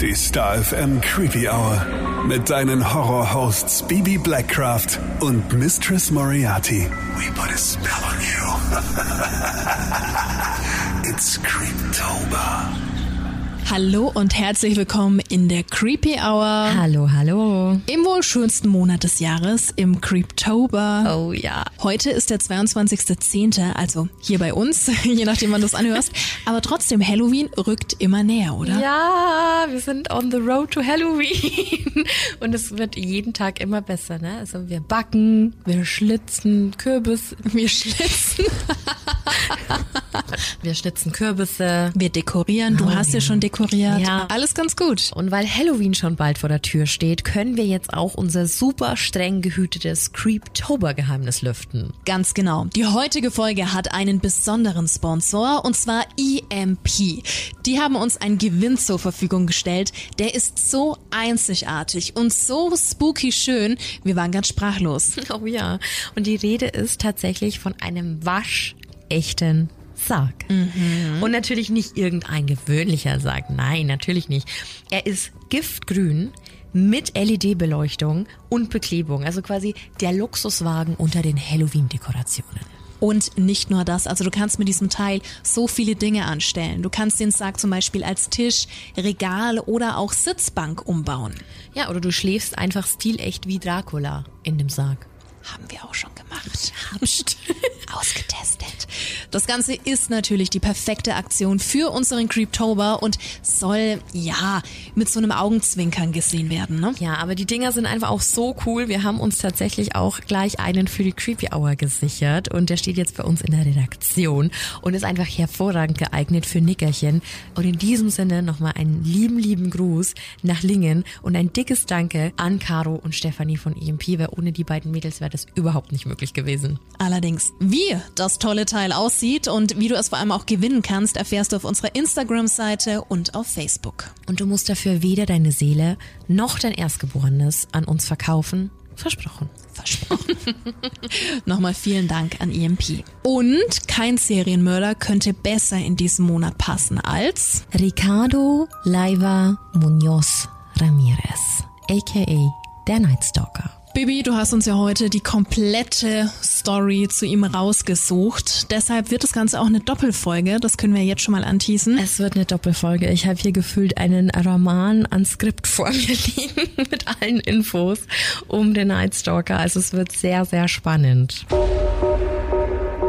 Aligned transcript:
Die 0.00 0.14
Star 0.14 0.56
FM 0.56 1.00
Creepy 1.02 1.46
Hour. 1.46 1.84
Mit 2.26 2.48
deinen 2.48 2.94
Horror-Hosts 2.94 3.82
Bibi 3.82 4.16
Blackcraft 4.16 4.98
und 5.20 5.52
Mistress 5.52 6.10
Moriarty. 6.10 6.88
We 7.18 7.30
put 7.34 7.50
a 7.50 7.58
spell 7.58 8.02
on 8.08 8.18
you. 8.18 8.46
It's 11.10 11.38
Creeptober. 11.42 12.89
Hallo 13.68 14.10
und 14.12 14.36
herzlich 14.36 14.74
willkommen 14.76 15.20
in 15.28 15.48
der 15.48 15.62
Creepy 15.62 16.14
Hour. 16.20 16.74
Hallo, 16.76 17.08
hallo. 17.12 17.80
Im 17.86 18.04
wohl 18.04 18.22
schönsten 18.24 18.68
Monat 18.68 19.04
des 19.04 19.20
Jahres, 19.20 19.72
im 19.76 20.00
Creeptober. 20.00 21.16
Oh 21.16 21.32
ja. 21.32 21.64
Heute 21.80 22.10
ist 22.10 22.30
der 22.30 22.40
22.10., 22.40 23.72
also 23.74 24.08
hier 24.20 24.40
bei 24.40 24.52
uns, 24.52 24.90
je 25.04 25.24
nachdem 25.24 25.52
wann 25.52 25.60
du 25.60 25.66
es 25.68 25.74
anhörst. 25.76 26.10
Aber 26.46 26.60
trotzdem, 26.62 27.06
Halloween 27.06 27.48
rückt 27.56 27.94
immer 28.00 28.24
näher, 28.24 28.56
oder? 28.56 28.80
Ja, 28.80 29.66
wir 29.70 29.80
sind 29.80 30.10
on 30.10 30.32
the 30.32 30.38
road 30.38 30.72
to 30.72 30.82
Halloween. 30.82 32.04
Und 32.40 32.54
es 32.56 32.76
wird 32.76 32.96
jeden 32.96 33.34
Tag 33.34 33.60
immer 33.60 33.80
besser, 33.82 34.18
ne? 34.18 34.38
Also 34.38 34.68
wir 34.68 34.80
backen, 34.80 35.54
wir 35.64 35.84
schlitzen 35.84 36.72
Kürbis, 36.76 37.36
Wir 37.44 37.68
schlitzen, 37.68 38.46
wir 40.62 40.74
schlitzen 40.74 41.12
Kürbisse. 41.12 41.92
wir 41.94 42.08
dekorieren. 42.10 42.76
Du 42.76 42.86
Oh, 42.86 42.90
hast 42.90 43.08
ja 43.08 43.14
ja. 43.14 43.20
schon 43.20 43.38
dekoriert. 43.38 43.59
Ja. 43.70 44.26
Alles 44.28 44.54
ganz 44.54 44.76
gut. 44.76 45.10
Und 45.14 45.30
weil 45.30 45.46
Halloween 45.46 45.94
schon 45.94 46.16
bald 46.16 46.38
vor 46.38 46.48
der 46.48 46.62
Tür 46.62 46.86
steht, 46.86 47.24
können 47.24 47.56
wir 47.56 47.66
jetzt 47.66 47.92
auch 47.92 48.14
unser 48.14 48.46
super 48.46 48.96
streng 48.96 49.42
gehütetes 49.42 50.12
Creeptober-Geheimnis 50.12 51.42
lüften. 51.42 51.92
Ganz 52.04 52.34
genau. 52.34 52.66
Die 52.76 52.86
heutige 52.86 53.30
Folge 53.30 53.72
hat 53.72 53.92
einen 53.92 54.20
besonderen 54.20 54.88
Sponsor 54.88 55.64
und 55.64 55.76
zwar 55.76 56.04
EMP. 56.18 57.22
Die 57.66 57.80
haben 57.80 57.96
uns 57.96 58.16
einen 58.16 58.38
Gewinn 58.38 58.78
zur 58.78 58.98
Verfügung 58.98 59.46
gestellt. 59.46 59.92
Der 60.18 60.34
ist 60.34 60.70
so 60.70 60.96
einzigartig 61.10 62.16
und 62.16 62.32
so 62.32 62.74
spooky 62.76 63.32
schön. 63.32 63.76
Wir 64.04 64.16
waren 64.16 64.32
ganz 64.32 64.48
sprachlos. 64.48 65.12
Oh 65.32 65.46
ja. 65.46 65.78
Und 66.16 66.26
die 66.26 66.34
Rede 66.34 66.66
ist 66.66 67.00
tatsächlich 67.00 67.60
von 67.60 67.74
einem 67.80 68.24
waschechten 68.26 69.70
Sarg. 70.06 70.44
Und 71.20 71.30
natürlich 71.30 71.70
nicht 71.70 71.96
irgendein 71.96 72.46
gewöhnlicher 72.46 73.20
Sarg. 73.20 73.50
Nein, 73.50 73.86
natürlich 73.86 74.28
nicht. 74.28 74.48
Er 74.90 75.06
ist 75.06 75.32
giftgrün 75.48 76.32
mit 76.72 77.16
LED-Beleuchtung 77.16 78.26
und 78.48 78.70
Beklebung. 78.70 79.24
Also 79.24 79.42
quasi 79.42 79.74
der 80.00 80.12
Luxuswagen 80.12 80.94
unter 80.94 81.22
den 81.22 81.36
Halloween-Dekorationen. 81.38 82.80
Und 83.00 83.38
nicht 83.38 83.70
nur 83.70 83.84
das, 83.84 84.06
also 84.06 84.24
du 84.24 84.30
kannst 84.30 84.58
mit 84.58 84.68
diesem 84.68 84.90
Teil 84.90 85.22
so 85.42 85.66
viele 85.66 85.96
Dinge 85.96 86.26
anstellen. 86.26 86.82
Du 86.82 86.90
kannst 86.90 87.18
den 87.18 87.30
Sarg 87.30 87.58
zum 87.58 87.70
Beispiel 87.70 88.04
als 88.04 88.28
Tisch, 88.28 88.66
Regal 88.96 89.58
oder 89.58 89.96
auch 89.96 90.12
Sitzbank 90.12 90.86
umbauen. 90.86 91.34
Ja, 91.74 91.88
oder 91.88 92.00
du 92.00 92.12
schläfst 92.12 92.58
einfach 92.58 92.86
stilecht 92.86 93.46
wie 93.46 93.58
Dracula 93.58 94.24
in 94.42 94.58
dem 94.58 94.68
Sarg. 94.68 95.06
Haben 95.44 95.64
wir 95.70 95.84
auch 95.84 95.94
schon 95.94 96.10
gemacht. 96.14 96.72
Ausgetestet. 97.92 98.86
Das 99.30 99.46
Ganze 99.46 99.74
ist 99.74 100.10
natürlich 100.10 100.50
die 100.50 100.60
perfekte 100.60 101.14
Aktion 101.14 101.58
für 101.58 101.90
unseren 101.90 102.28
Creeptober 102.28 103.02
und 103.02 103.18
soll, 103.42 104.00
ja, 104.12 104.62
mit 104.94 105.08
so 105.08 105.18
einem 105.18 105.32
Augenzwinkern 105.32 106.12
gesehen 106.12 106.50
werden, 106.50 106.80
ne? 106.80 106.94
Ja, 106.98 107.16
aber 107.16 107.34
die 107.34 107.46
Dinger 107.46 107.72
sind 107.72 107.86
einfach 107.86 108.10
auch 108.10 108.20
so 108.20 108.56
cool. 108.66 108.88
Wir 108.88 109.02
haben 109.02 109.20
uns 109.20 109.38
tatsächlich 109.38 109.94
auch 109.96 110.20
gleich 110.20 110.60
einen 110.60 110.88
für 110.88 111.02
die 111.02 111.12
Creepy 111.12 111.48
Hour 111.52 111.76
gesichert 111.76 112.52
und 112.52 112.70
der 112.70 112.76
steht 112.76 112.96
jetzt 112.96 113.16
bei 113.16 113.24
uns 113.24 113.40
in 113.40 113.52
der 113.52 113.64
Redaktion 113.64 114.50
und 114.82 114.94
ist 114.94 115.04
einfach 115.04 115.26
hervorragend 115.26 115.98
geeignet 115.98 116.46
für 116.46 116.60
Nickerchen. 116.60 117.22
Und 117.54 117.64
in 117.64 117.78
diesem 117.78 118.10
Sinne 118.10 118.42
nochmal 118.42 118.72
einen 118.76 119.04
lieben, 119.04 119.38
lieben 119.38 119.70
Gruß 119.70 120.14
nach 120.42 120.62
Lingen 120.62 121.04
und 121.22 121.36
ein 121.36 121.52
dickes 121.52 121.86
Danke 121.86 122.32
an 122.36 122.58
Caro 122.58 122.94
und 122.94 123.14
Stefanie 123.14 123.56
von 123.56 123.76
EMP, 123.76 124.18
weil 124.18 124.28
ohne 124.36 124.52
die 124.52 124.64
beiden 124.64 124.90
Mädels 124.90 125.20
wäre 125.20 125.29
das 125.30 125.46
überhaupt 125.54 125.92
nicht 125.92 126.06
möglich 126.06 126.34
gewesen. 126.34 126.78
Allerdings, 126.98 127.52
wie 127.60 127.96
das 128.14 128.38
tolle 128.38 128.66
Teil 128.66 128.92
aussieht 128.92 129.48
und 129.48 129.78
wie 129.78 129.88
du 129.88 129.94
es 129.94 130.08
vor 130.08 130.18
allem 130.18 130.32
auch 130.32 130.46
gewinnen 130.46 130.82
kannst, 130.82 131.16
erfährst 131.16 131.52
du 131.52 131.56
auf 131.56 131.64
unserer 131.64 131.94
Instagram-Seite 131.94 133.02
und 133.02 133.34
auf 133.34 133.46
Facebook. 133.46 134.10
Und 134.26 134.40
du 134.40 134.46
musst 134.46 134.68
dafür 134.68 135.02
weder 135.02 135.26
deine 135.26 135.52
Seele 135.52 135.96
noch 136.28 136.58
dein 136.58 136.72
Erstgeborenes 136.72 137.68
an 137.72 137.84
uns 137.84 138.06
verkaufen. 138.06 138.70
Versprochen. 138.96 139.48
Versprochen. 139.72 140.36
Nochmal 141.46 141.72
vielen 141.72 142.06
Dank 142.06 142.40
an 142.40 142.50
EMP. 142.50 143.04
Und 143.22 143.88
kein 143.88 144.18
Serienmörder 144.18 144.94
könnte 144.94 145.32
besser 145.32 145.78
in 145.78 145.96
diesem 145.96 146.26
Monat 146.26 146.58
passen 146.58 146.98
als 146.98 147.64
Ricardo 147.78 148.68
Leiva 148.84 149.58
Munoz 149.74 150.48
Ramirez, 150.76 151.64
aka 151.90 152.50
der 152.86 153.00
Night 153.00 153.24
Stalker. 153.24 153.79
Bibi, 153.92 154.22
du 154.22 154.34
hast 154.34 154.52
uns 154.52 154.66
ja 154.66 154.76
heute 154.76 155.10
die 155.10 155.20
komplette 155.20 156.30
Story 156.44 157.08
zu 157.10 157.26
ihm 157.26 157.42
rausgesucht. 157.42 158.70
Deshalb 158.70 159.10
wird 159.10 159.24
das 159.24 159.32
Ganze 159.32 159.60
auch 159.60 159.66
eine 159.66 159.80
Doppelfolge. 159.80 160.58
Das 160.60 160.76
können 160.76 160.94
wir 160.94 161.02
jetzt 161.02 161.22
schon 161.22 161.32
mal 161.32 161.42
anteasen. 161.42 161.98
Es 161.98 162.20
wird 162.20 162.36
eine 162.36 162.44
Doppelfolge. 162.44 163.10
Ich 163.10 163.26
habe 163.26 163.40
hier 163.40 163.50
gefühlt 163.50 163.98
einen 163.98 164.30
Roman 164.30 165.06
an 165.06 165.24
Skript 165.24 165.66
vor 165.66 165.90
mir 165.90 165.96
liegen 166.36 166.70
mit 166.76 167.04
allen 167.20 167.40
Infos 167.40 167.98
um 168.46 168.74
den 168.74 168.88
Night 168.88 169.16
Stalker. 169.16 169.58
Also 169.58 169.80
es 169.80 169.92
wird 169.92 170.12
sehr, 170.12 170.44
sehr 170.44 170.68
spannend. 170.68 171.44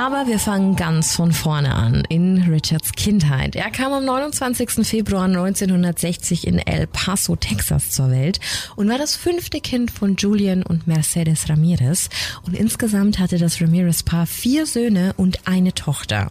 Aber 0.00 0.26
wir 0.26 0.38
fangen 0.38 0.76
ganz 0.76 1.14
von 1.14 1.30
vorne 1.30 1.74
an, 1.74 2.04
in 2.08 2.44
Richards 2.50 2.92
Kindheit. 2.92 3.54
Er 3.54 3.70
kam 3.70 3.92
am 3.92 4.06
29. 4.06 4.86
Februar 4.88 5.24
1960 5.24 6.46
in 6.46 6.58
El 6.58 6.86
Paso, 6.86 7.36
Texas 7.36 7.90
zur 7.90 8.10
Welt 8.10 8.40
und 8.76 8.88
war 8.88 8.96
das 8.96 9.14
fünfte 9.14 9.60
Kind 9.60 9.90
von 9.90 10.16
Julian 10.16 10.62
und 10.62 10.86
Mercedes 10.86 11.50
Ramirez. 11.50 12.08
Und 12.46 12.56
insgesamt 12.56 13.18
hatte 13.18 13.36
das 13.36 13.60
Ramirez-Paar 13.60 14.24
vier 14.24 14.64
Söhne 14.64 15.12
und 15.18 15.46
eine 15.46 15.74
Tochter. 15.74 16.30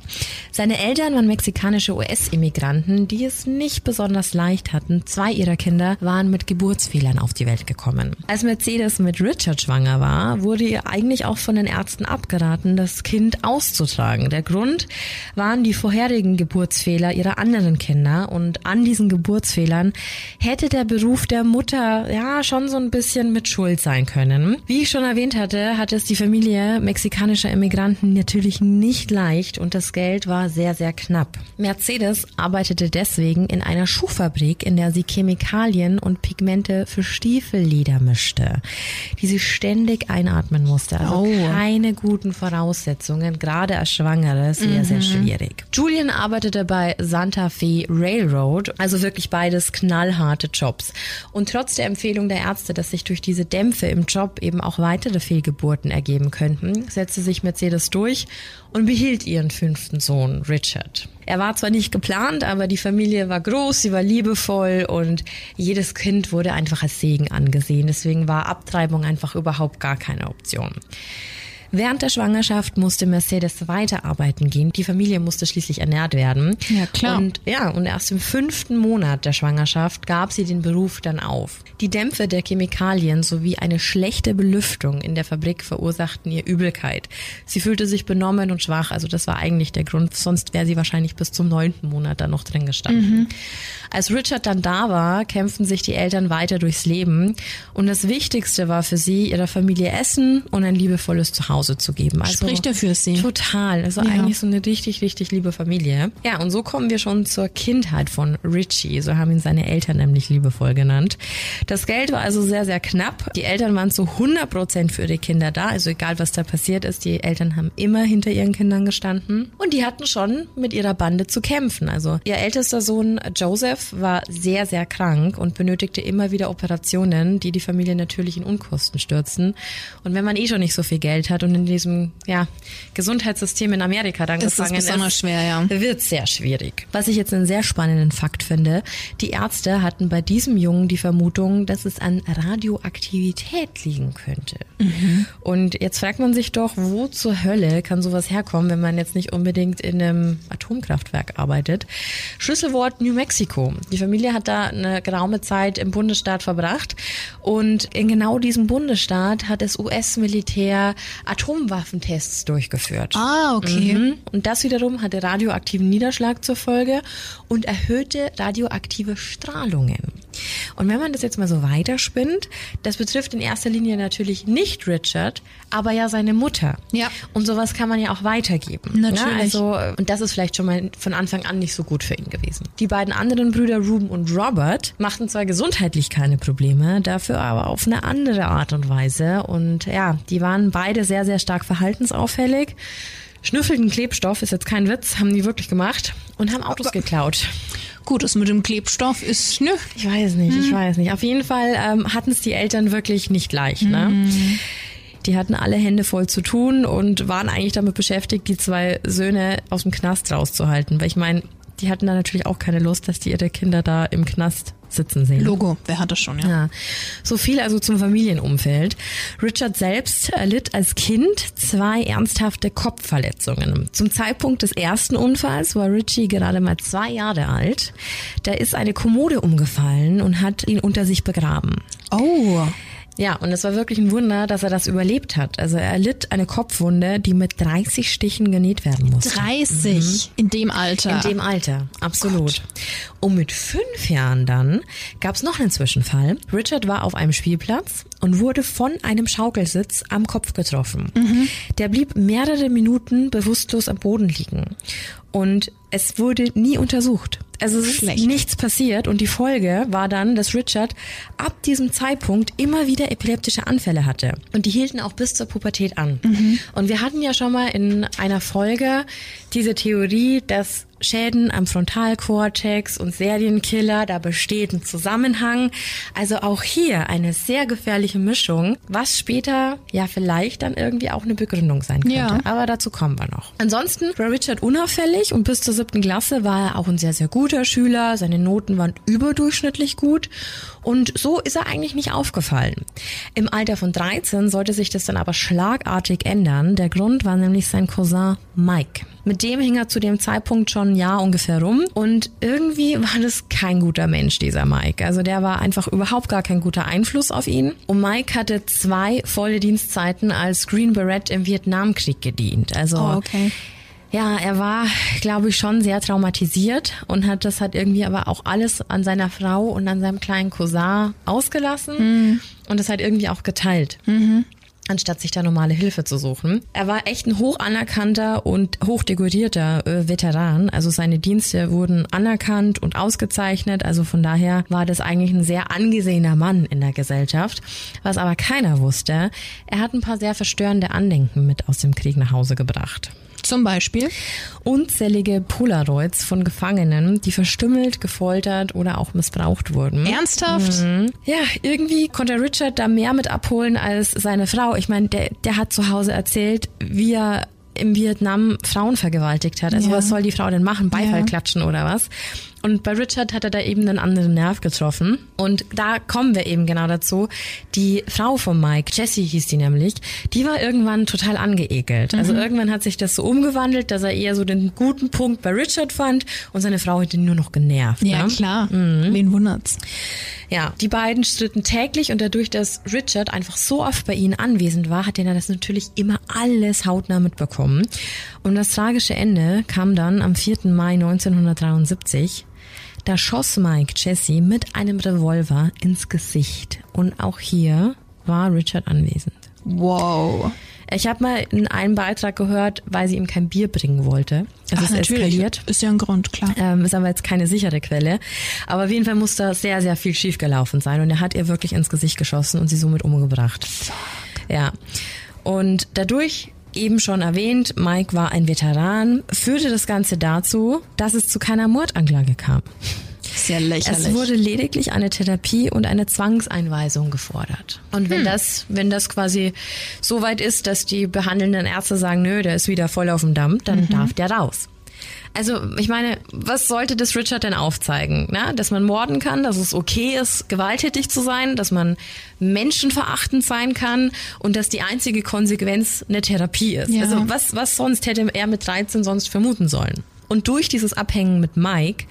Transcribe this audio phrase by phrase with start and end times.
[0.52, 5.06] Seine Eltern waren mexikanische US-Immigranten, die es nicht besonders leicht hatten.
[5.06, 8.16] Zwei ihrer Kinder waren mit Geburtsfehlern auf die Welt gekommen.
[8.25, 13.03] Als Mercedes mit Richard schwanger war, wurde ihr eigentlich auch von den Ärzten abgeraten, das
[13.03, 14.30] Kind auszutragen.
[14.30, 14.88] Der Grund
[15.36, 19.92] waren die vorherigen Geburtsfehler ihrer anderen Kinder und an diesen Geburtsfehlern
[20.40, 24.56] hätte der Beruf der Mutter ja schon so ein bisschen mit Schuld sein können.
[24.66, 29.76] Wie ich schon erwähnt hatte, hatte es die Familie mexikanischer Immigranten natürlich nicht leicht und
[29.76, 31.38] das Geld war sehr, sehr knapp.
[31.58, 38.62] Mercedes arbeitete deswegen in einer Schuhfabrik, in der sie Chemikalien und Pigmente für Stiefelleder mischte,
[39.22, 40.97] die sie ständig einatmen musste.
[41.02, 41.50] Also Oh.
[41.52, 45.66] keine guten Voraussetzungen, gerade als Schwangere, sehr, sehr schwierig.
[45.73, 50.93] Julian arbeitete bei Santa Fe Railroad, also wirklich beides knallharte Jobs.
[51.31, 54.79] Und trotz der Empfehlung der Ärzte, dass sich durch diese Dämpfe im Job eben auch
[54.79, 58.28] weitere Fehlgeburten ergeben könnten, setzte sich Mercedes durch
[58.72, 61.09] und behielt ihren fünften Sohn, Richard.
[61.25, 65.23] Er war zwar nicht geplant, aber die Familie war groß, sie war liebevoll und
[65.55, 67.87] jedes Kind wurde einfach als Segen angesehen.
[67.87, 70.72] Deswegen war Abtreibung einfach überhaupt gar keine Option.
[71.71, 74.71] Während der Schwangerschaft musste Mercedes weiterarbeiten gehen.
[74.71, 76.57] Die Familie musste schließlich ernährt werden.
[76.69, 77.17] Ja, klar.
[77.17, 81.63] Und ja, und erst im fünften Monat der Schwangerschaft gab sie den Beruf dann auf.
[81.81, 87.07] Die Dämpfe der Chemikalien sowie eine schlechte Belüftung in der Fabrik verursachten ihr Übelkeit.
[87.45, 90.75] Sie fühlte sich benommen und schwach, also das war eigentlich der Grund, sonst wäre sie
[90.75, 93.27] wahrscheinlich bis zum neunten Monat dann noch drin gestanden.
[93.91, 97.36] Als Richard dann da war, kämpften sich die Eltern weiter durchs Leben
[97.74, 102.22] und das Wichtigste war für sie, ihrer Familie Essen und ein liebevolles Zuhause zu geben.
[102.22, 103.16] Also Spricht er für sie.
[103.22, 104.09] Total, also Ja.
[104.12, 106.12] eigentlich so eine richtig, richtig liebe Familie.
[106.24, 109.97] Ja, und so kommen wir schon zur Kindheit von Richie, so haben ihn seine Eltern
[109.97, 111.18] nämlich liebevoll genannt.
[111.68, 113.34] Das Geld war also sehr, sehr knapp.
[113.34, 116.86] Die Eltern waren zu 100 Prozent für ihre Kinder da, also egal was da passiert
[116.86, 120.94] ist, die Eltern haben immer hinter ihren Kindern gestanden und die hatten schon mit ihrer
[120.94, 121.90] Bande zu kämpfen.
[121.90, 127.52] Also ihr ältester Sohn Joseph war sehr, sehr krank und benötigte immer wieder Operationen, die
[127.52, 129.55] die Familie natürlich in Unkosten stürzten.
[130.03, 132.47] Und wenn man eh schon nicht so viel Geld hat und in diesem ja,
[132.93, 135.70] Gesundheitssystem in Amerika dann Ist das gefangen besonders ist, schwer, ja.
[135.70, 136.87] wird sehr schwierig.
[136.91, 138.84] Was ich jetzt einen sehr spannenden Fakt finde,
[139.22, 144.58] die Ärzte hatten bei diesem Jungen die Vermutung, dass es an Radioaktivität liegen könnte.
[145.41, 149.16] Und jetzt fragt man sich doch, wo zur Hölle kann sowas herkommen, wenn man jetzt
[149.16, 151.85] nicht unbedingt in einem Atomkraftwerk arbeitet.
[152.37, 153.68] Schlüsselwort New Mexico.
[153.91, 156.95] Die Familie hat da eine geraume Zeit im Bundesstaat verbracht
[157.41, 160.95] und in genau diesem Bundesstaat hat das US-Militär
[161.25, 163.16] Atomwaffentests durchgeführt.
[163.16, 163.93] Ah, okay.
[163.93, 164.17] Mhm.
[164.31, 167.01] Und das wiederum hatte radioaktiven Niederschlag zur Folge
[167.47, 170.13] und erhöhte radioaktive Strahlungen.
[170.76, 172.50] Und wenn man das jetzt mal so weiterspinnt,
[172.84, 176.78] das betrifft in erster Linie natürlich nicht Richard, aber ja seine Mutter.
[176.91, 177.08] Ja.
[177.34, 179.02] Und sowas kann man ja auch weitergeben.
[179.02, 179.22] Natürlich.
[179.22, 182.16] Ja, also, und das ist vielleicht schon mal von Anfang an nicht so gut für
[182.16, 182.68] ihn gewesen.
[182.80, 187.86] Die beiden anderen Brüder Ruben und Robert machten zwar gesundheitlich keine Probleme, dafür aber auf
[187.86, 189.44] eine andere Art und Weise.
[189.44, 192.76] Und ja, die waren beide sehr, sehr stark verhaltensauffällig.
[193.41, 197.47] Schnüffelten Klebstoff, ist jetzt kein Witz, haben die wirklich gemacht und haben Autos geklaut.
[198.09, 199.70] Gut, das mit dem Klebstoff ist, nö.
[199.96, 201.11] Ich weiß nicht, ich weiß nicht.
[201.11, 203.84] Auf jeden Fall ähm, hatten es die Eltern wirklich nicht leicht.
[203.84, 204.28] Ne?
[205.28, 209.58] Die hatten alle Hände voll zu tun und waren eigentlich damit beschäftigt, die zwei Söhne
[209.70, 211.00] aus dem Knast rauszuhalten.
[211.00, 211.44] Weil ich meine,
[211.82, 215.26] die hatten da natürlich auch keine Lust, dass die ihre Kinder da im Knast sitzen
[215.26, 215.41] sehen.
[215.44, 216.47] Logo, wer hat das schon, ja.
[216.47, 216.70] Ja,
[217.24, 218.97] so viel also zum Familienumfeld.
[219.41, 223.90] Richard selbst erlitt als Kind zwei ernsthafte Kopfverletzungen.
[223.91, 227.94] Zum Zeitpunkt des ersten Unfalls war Richie gerade mal zwei Jahre alt.
[228.44, 231.76] Da ist eine Kommode umgefallen und hat ihn unter sich begraben.
[232.12, 232.68] Oh,
[233.19, 235.59] Ja, und es war wirklich ein Wunder, dass er das überlebt hat.
[235.59, 239.37] Also er erlitt eine Kopfwunde, die mit 30 Stichen genäht werden musste.
[239.37, 241.17] 30 in dem Alter.
[241.17, 242.61] In dem Alter, absolut.
[243.19, 244.79] Und mit fünf Jahren dann
[245.19, 246.37] gab es noch einen Zwischenfall.
[246.53, 251.11] Richard war auf einem Spielplatz und wurde von einem Schaukelsitz am Kopf getroffen.
[251.77, 254.77] Der blieb mehrere Minuten bewusstlos am Boden liegen.
[255.33, 257.39] Und es wurde nie untersucht.
[257.62, 258.25] Also es ist Schlecht.
[258.25, 260.96] nichts passiert und die Folge war dann, dass Richard
[261.38, 264.34] ab diesem Zeitpunkt immer wieder epileptische Anfälle hatte.
[264.53, 266.20] Und die hielten auch bis zur Pubertät an.
[266.75, 269.06] Und wir hatten ja schon mal in einer Folge
[269.53, 275.72] diese Theorie, dass Schäden am Frontalkortex und Serienkiller, da besteht ein Zusammenhang.
[276.13, 281.36] Also auch hier eine sehr gefährliche Mischung, was später ja vielleicht dann irgendwie auch eine
[281.36, 282.17] Begründung sein könnte.
[282.17, 282.39] Ja.
[282.43, 283.53] Aber dazu kommen wir noch.
[283.57, 287.27] Ansonsten war Richard unauffällig und bis zur siebten Klasse war er auch ein sehr, sehr
[287.27, 288.17] guter Schüler.
[288.17, 290.29] Seine Noten waren überdurchschnittlich gut
[290.89, 292.84] und so ist er eigentlich nicht aufgefallen.
[293.36, 296.75] Im Alter von 13 sollte sich das dann aber schlagartig ändern.
[296.75, 299.06] Der Grund war nämlich sein Cousin Mike.
[299.24, 303.22] Mit dem hing er zu dem Zeitpunkt schon ein Jahr ungefähr rum und irgendwie war
[303.22, 305.05] das kein guter Mensch, dieser Mike.
[305.05, 307.74] Also der war einfach überhaupt gar kein guter Einfluss auf ihn.
[307.86, 312.75] Und Mike hatte zwei volle Dienstzeiten als Green Beret im Vietnamkrieg gedient.
[312.75, 313.51] Also Oh, okay.
[314.11, 314.85] Ja, er war,
[315.21, 319.29] glaube ich, schon sehr traumatisiert und hat das halt irgendwie aber auch alles an seiner
[319.29, 323.99] Frau und an seinem kleinen Cousin ausgelassen und das halt irgendwie auch geteilt.
[324.87, 326.61] Anstatt sich da normale Hilfe zu suchen.
[326.73, 330.71] Er war echt ein hoch anerkannter und hochdekorierter äh, Veteran.
[330.71, 333.85] Also seine Dienste wurden anerkannt und ausgezeichnet.
[333.85, 337.61] Also von daher war das eigentlich ein sehr angesehener Mann in der Gesellschaft.
[338.01, 339.29] Was aber keiner wusste,
[339.67, 343.11] er hat ein paar sehr verstörende Andenken mit aus dem Krieg nach Hause gebracht
[343.50, 344.10] Zum Beispiel.
[344.63, 350.06] unzählige Polaroids von Gefangenen, die verstümmelt, gefoltert oder auch missbraucht wurden.
[350.06, 350.82] Ernsthaft?
[350.84, 351.12] Mhm.
[351.25, 354.75] Ja, irgendwie konnte Richard da mehr mit abholen als seine Frau.
[354.75, 359.74] Ich meine, der, der hat zu Hause erzählt, wie er im Vietnam Frauen vergewaltigt hat.
[359.74, 359.98] Also Ja.
[359.98, 360.89] was soll die Frau denn machen?
[360.89, 361.25] Beifall Ja.
[361.25, 362.10] klatschen oder was?
[362.61, 365.17] Und bei Richard hat er da eben einen anderen Nerv getroffen.
[365.37, 367.29] Und da kommen wir eben genau dazu.
[367.75, 369.93] Die Frau von Mike, Jessie hieß die nämlich,
[370.33, 372.13] die war irgendwann total angeekelt.
[372.13, 372.39] Also Mhm.
[372.39, 375.93] irgendwann hat sich das so umgewandelt, dass er eher so den guten Punkt bei Richard
[375.93, 378.03] fand und seine Frau hat ihn nur noch genervt.
[378.03, 378.29] Ja, ne?
[378.29, 378.67] klar.
[378.71, 379.77] Wen wundert's?
[380.49, 384.89] Ja, die beiden stritten täglich und dadurch, dass Richard einfach so oft bei ihnen anwesend
[384.89, 387.87] war, hat er das natürlich immer alles hautnah mitbekommen.
[388.43, 390.57] Und das tragische Ende kam dann am 4.
[390.71, 392.45] Mai 1973.
[393.09, 396.77] Da schoss Mike Jesse mit einem Revolver ins Gesicht.
[396.93, 397.95] Und auch hier
[398.27, 399.33] war Richard anwesend.
[399.65, 400.51] Wow.
[400.93, 404.45] Ich habe mal in einem Beitrag gehört, weil sie ihm kein Bier bringen wollte.
[404.69, 405.63] Es ist eskaliert.
[405.65, 406.53] Ist ja ein Grund, klar.
[406.55, 408.19] Ähm, ist aber jetzt keine sichere Quelle.
[408.67, 411.01] Aber auf jeden Fall muss da sehr, sehr viel schiefgelaufen sein.
[411.01, 413.67] Und er hat ihr wirklich ins Gesicht geschossen und sie somit umgebracht.
[414.49, 414.71] Ja.
[415.43, 421.27] Und dadurch, eben schon erwähnt, Mike war ein Veteran, führte das Ganze dazu, dass es
[421.27, 422.61] zu keiner Mordanklage kam.
[423.35, 424.07] Sehr lächerlich.
[424.07, 427.81] Es wurde lediglich eine Therapie und eine Zwangseinweisung gefordert.
[427.91, 429.53] Und wenn das, wenn das quasi
[430.01, 433.33] so weit ist, dass die behandelnden Ärzte sagen, nö, der ist wieder voll auf dem
[433.33, 434.67] Damm, dann darf der raus.
[435.34, 438.27] Also, ich meine, was sollte das Richard denn aufzeigen?
[438.32, 441.98] Na, dass man morden kann, dass es okay ist, gewalttätig zu sein, dass man
[442.39, 446.89] menschenverachtend sein kann und dass die einzige Konsequenz eine Therapie ist.
[446.89, 447.03] Ja.
[447.03, 450.03] Also, was, was sonst hätte er mit 13 sonst vermuten sollen?
[450.29, 452.05] Und durch dieses Abhängen mit Mike,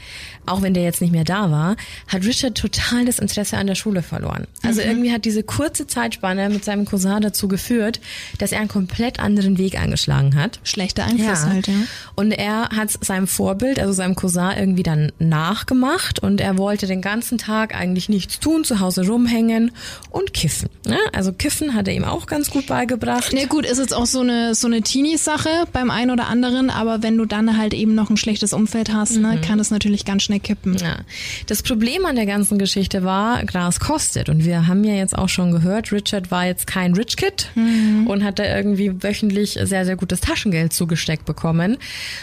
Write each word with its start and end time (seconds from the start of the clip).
auch 0.45 0.63
wenn 0.63 0.75
der 0.75 0.83
jetzt 0.83 1.01
nicht 1.01 1.13
mehr 1.13 1.25
da 1.25 1.51
war, 1.51 1.77
hat 2.09 2.25
Richard 2.25 2.57
total 2.57 3.05
das 3.05 3.19
Interesse 3.19 3.57
an 3.57 3.67
der 3.67 3.75
Schule 3.75 4.03
verloren. 4.03 4.47
Also 4.63 4.81
irgendwie 4.81 5.13
hat 5.13 5.25
diese 5.25 5.43
kurze 5.43 5.87
Zeitspanne 5.87 6.51
mit 6.51 6.65
seinem 6.65 6.85
Cousin 6.85 7.21
dazu 7.21 7.49
geführt, 7.49 8.01
dass 8.39 8.53
er 8.53 8.61
einen 8.61 8.69
komplett 8.69 9.21
anderen 9.21 9.57
Weg 9.57 9.79
eingeschlagen 9.79 10.35
hat. 10.35 10.59
Schlechter 10.65 11.05
Einfluss 11.05 11.45
halt, 11.47 11.69
ja. 11.69 11.75
Und 12.17 12.33
er 12.33 12.71
hat 12.71 12.91
seinem 13.05 13.27
Vorbild, 13.27 13.79
also 13.79 13.93
seinem 13.93 14.15
Cousin, 14.15 14.51
irgendwie 14.57 14.83
dann 14.83 15.13
nachgemacht 15.19 16.19
und 16.21 16.41
er 16.41 16.59
wollte 16.59 16.87
den 16.87 17.03
ganzen 17.03 17.39
Tag 17.39 17.75
eigentlich 17.75 18.09
nichts 18.09 18.41
tun, 18.41 18.65
zu 18.65 18.81
Hause 18.81 19.07
rumhängen 19.07 19.71
und 20.11 20.35
kiffen. 20.35 20.69
Ne? 20.87 20.99
Also 21.13 21.33
kiffen 21.33 21.75
hat 21.75 21.89
er 21.89 21.95
ihm 21.95 22.05
auch 22.05 22.27
ganz 22.27 22.51
gut 22.51 22.67
beigebracht. 22.67 23.31
Na 23.33 23.45
gut, 23.47 23.65
ist 23.65 23.79
jetzt 23.79 23.95
auch 23.95 24.07
so 24.07 24.21
eine, 24.21 24.55
so 24.55 24.67
eine 24.67 24.83
Teenie-Sache 24.83 25.67
beim 25.73 25.91
einen 25.91 26.11
oder 26.11 26.27
anderen, 26.27 26.71
aber 26.71 27.03
wenn 27.03 27.17
du 27.17 27.25
dann 27.25 27.57
halt 27.57 27.75
eben 27.75 27.95
noch 27.95 28.08
ein 28.11 28.17
schlechtes 28.17 28.53
Umfeld 28.53 28.93
hast, 28.93 29.17
ne, 29.17 29.41
kann 29.41 29.59
es 29.61 29.71
natürlich 29.71 30.05
ganz 30.05 30.23
schnell 30.23 30.41
kippen. 30.41 30.77
Ja. 30.77 30.99
Das 31.47 31.63
Problem 31.63 32.05
an 32.07 32.17
der 32.17 32.27
ganzen 32.27 32.59
Geschichte 32.59 33.03
war, 33.05 33.45
Gras 33.45 33.81
kostet. 33.81 34.29
Und 34.29 34.45
wir 34.45 34.67
haben 34.67 34.85
ja 34.85 34.95
jetzt 34.95 35.17
auch 35.17 35.29
schon 35.29 35.53
gehört, 35.53 35.93
Richard 35.93 36.31
war 36.31 36.47
jetzt 36.47 36.67
kein 36.67 36.95
Rich 36.95 37.17
Kid 37.17 37.51
und 38.07 38.25
hat 38.25 38.39
da 38.39 38.45
irgendwie 38.45 39.03
wöchentlich 39.03 39.59
sehr, 39.63 39.85
sehr 39.85 39.97
gutes 39.97 40.21
Taschengeld 40.21 40.73
zugesteckt 40.73 41.25
bekommen, 41.25 41.77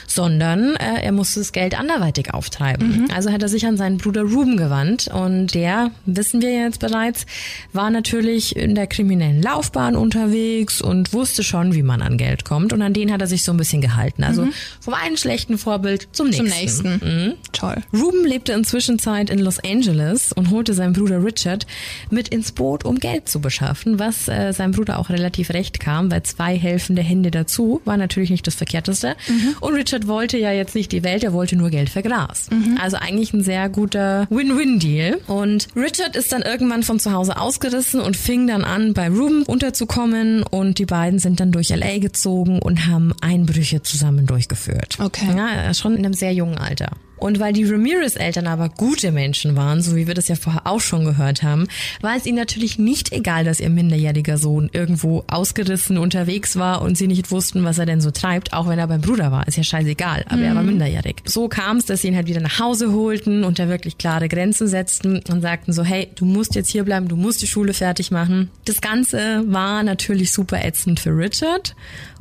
sondern 0.08 0.76
äh, 0.76 1.02
er 1.02 1.12
musste 1.12 1.40
das 1.40 1.52
Geld 1.52 1.78
anderweitig 1.78 2.34
auftreiben. 2.34 3.08
Also 3.14 3.32
hat 3.32 3.42
er 3.42 3.50
sich 3.50 3.66
an 3.66 3.78
seinen 3.78 3.98
Bruder 3.98 4.22
Ruben 4.24 4.58
gewandt 4.58 5.08
und 5.08 5.54
der, 5.54 5.92
wissen 6.06 6.42
wir 6.42 6.52
jetzt 6.52 6.80
bereits, 6.80 7.26
war 7.74 7.90
natürlich 7.90 8.56
in 8.56 8.76
der 8.76 8.88
kriminellen 8.88 9.42
Laufbahn 9.42 9.96
unterwegs 9.96 10.82
und 10.82 11.14
wusste 11.14 11.44
schon, 11.44 11.74
wie 11.74 11.84
man 11.84 12.02
an 12.02 12.18
Geld 12.18 12.46
kommt. 12.46 12.74
Und 12.74 12.82
an 12.82 12.94
den 12.94 13.12
hat 13.12 13.22
er 13.22 13.28
sich 13.28 13.44
so 13.44 13.52
ein 13.52 13.58
bisschen 13.58 13.82
gehalten. 13.82 14.24
Also 14.24 14.48
vom 14.80 14.94
einen 14.94 15.18
schlechten 15.18 15.58
Vorbild 15.76 16.08
zum 16.14 16.30
nächsten. 16.30 16.48
Zum 16.48 17.00
nächsten. 17.02 17.34
Toll. 17.52 17.76
Ruben 17.94 18.26
lebte 18.26 18.54
inzwischen 18.54 18.98
Zeit 18.98 19.30
in 19.30 19.40
Los 19.40 19.60
Angeles 19.60 20.32
und 20.32 20.52
holte 20.52 20.74
seinen 20.74 20.94
Bruder 20.94 21.24
Richard 21.24 21.68
mit 22.10 22.30
ins 22.30 22.54
Boot, 22.54 22.86
um 22.86 22.98
Geld 22.98 23.28
zu 23.28 23.42
beschaffen, 23.42 24.00
was 24.00 24.30
äh, 24.30 24.54
seinem 24.54 24.72
Bruder 24.72 25.00
auch 25.00 25.10
relativ 25.10 25.50
recht 25.50 25.82
kam, 25.82 26.10
weil 26.12 26.24
zwei 26.24 26.58
helfende 26.58 27.02
Hände 27.02 27.30
dazu 27.30 27.82
war 27.84 27.98
natürlich 27.98 28.30
nicht 28.30 28.48
das 28.48 28.56
Verkehrteste. 28.56 29.16
Und 29.60 29.74
Richard 29.74 30.08
wollte 30.08 30.38
ja 30.38 30.52
jetzt 30.52 30.76
nicht 30.76 30.94
die 30.94 31.04
Welt, 31.04 31.24
er 31.26 31.34
wollte 31.34 31.58
nur 31.58 31.70
Geld 31.70 31.90
für 31.90 32.02
Gras. 32.02 32.48
Also 32.82 32.98
eigentlich 32.98 33.34
ein 33.34 33.44
sehr 33.44 33.68
guter 33.68 34.28
Win-Win-Deal. 34.30 35.20
Und 35.28 35.68
Richard 35.76 36.16
ist 36.16 36.32
dann 36.32 36.42
irgendwann 36.42 36.84
von 36.84 37.00
zu 37.00 37.12
Hause 37.12 37.38
ausgerissen 37.38 38.00
und 38.00 38.16
fing 38.16 38.48
dann 38.48 38.64
an, 38.64 38.94
bei 38.94 39.10
Ruben 39.10 39.44
unterzukommen 39.44 40.44
und 40.44 40.80
die 40.80 40.86
beiden 40.86 41.20
sind 41.20 41.40
dann 41.40 41.52
durch 41.52 41.70
LA 41.70 41.98
gezogen 42.00 42.60
und 42.60 42.88
haben 42.88 43.14
Einbrüche 43.22 43.82
zusammen 43.82 44.26
durchgeführt. 44.26 44.98
Okay. 45.02 45.26
Ja, 45.36 45.65
schon 45.74 45.96
in 45.98 46.06
einem 46.06 46.14
sehr 46.14 46.34
jungen 46.34 46.58
Alter. 46.58 46.92
Und 47.18 47.40
weil 47.40 47.54
die 47.54 47.64
Ramirez-Eltern 47.64 48.48
aber 48.48 48.70
gute 48.70 49.12
Menschen 49.12 49.56
waren, 49.56 49.82
so 49.82 49.96
wie 49.96 50.08
wir 50.08 50.14
das 50.14 50.28
ja 50.28 50.36
vorher 50.36 50.68
auch 50.68 50.82
schon 50.82 51.06
gehört 51.06 51.44
haben, 51.44 51.68
war 52.02 52.16
es 52.16 52.26
ihnen 52.26 52.38
natürlich 52.38 52.78
nicht 52.78 53.12
egal, 53.12 53.46
dass 53.46 53.60
ihr 53.60 53.70
minderjähriger 53.70 54.38
Sohn 54.38 54.70
irgendwo 54.74 55.24
ausgerissen 55.28 55.98
unterwegs 55.98 56.58
war 56.58 56.82
und 56.82 56.98
sie 56.98 57.08
nicht 57.08 57.32
wussten, 57.32 57.64
was 57.64 57.78
er 57.78 57.86
denn 57.86 58.02
so 58.02 58.12
treibt, 58.12 58.54
auch 58.54 58.68
wenn 58.68 58.80
er 58.80 58.88
beim 58.88 59.02
Bruder 59.02 59.32
war. 59.32 59.48
Ist 59.48 59.58
ja 59.58 59.64
scheißegal, 59.64 60.26
aber 60.28 60.42
er 60.42 60.56
war 60.56 60.64
minderjährig. 60.64 61.18
So 61.26 61.48
kam 61.48 61.78
es, 61.78 61.86
dass 61.86 62.02
sie 62.02 62.10
ihn 62.10 62.16
halt 62.16 62.28
wieder 62.28 62.42
nach 62.42 62.60
Hause 62.60 62.92
holten 62.92 63.44
und 63.44 63.60
da 63.60 63.70
wirklich 63.70 63.98
klare 63.98 64.28
Grenzen 64.28 64.68
setzten 64.68 65.22
und 65.30 65.42
sagten 65.42 65.72
so, 65.72 65.84
hey, 65.84 66.10
du 66.16 66.26
musst 66.26 66.56
jetzt 66.56 66.70
hier 66.70 66.84
bleiben, 66.84 67.08
du 67.08 67.16
musst 67.16 67.42
die 67.42 67.48
Schule 67.48 67.74
fertig 67.74 68.12
machen. 68.12 68.52
Das 68.66 68.82
Ganze 68.82 69.44
war 69.48 69.84
natürlich 69.84 70.34
super 70.34 70.64
ätzend 70.64 71.00
für 71.00 71.12
Richard. 71.12 71.76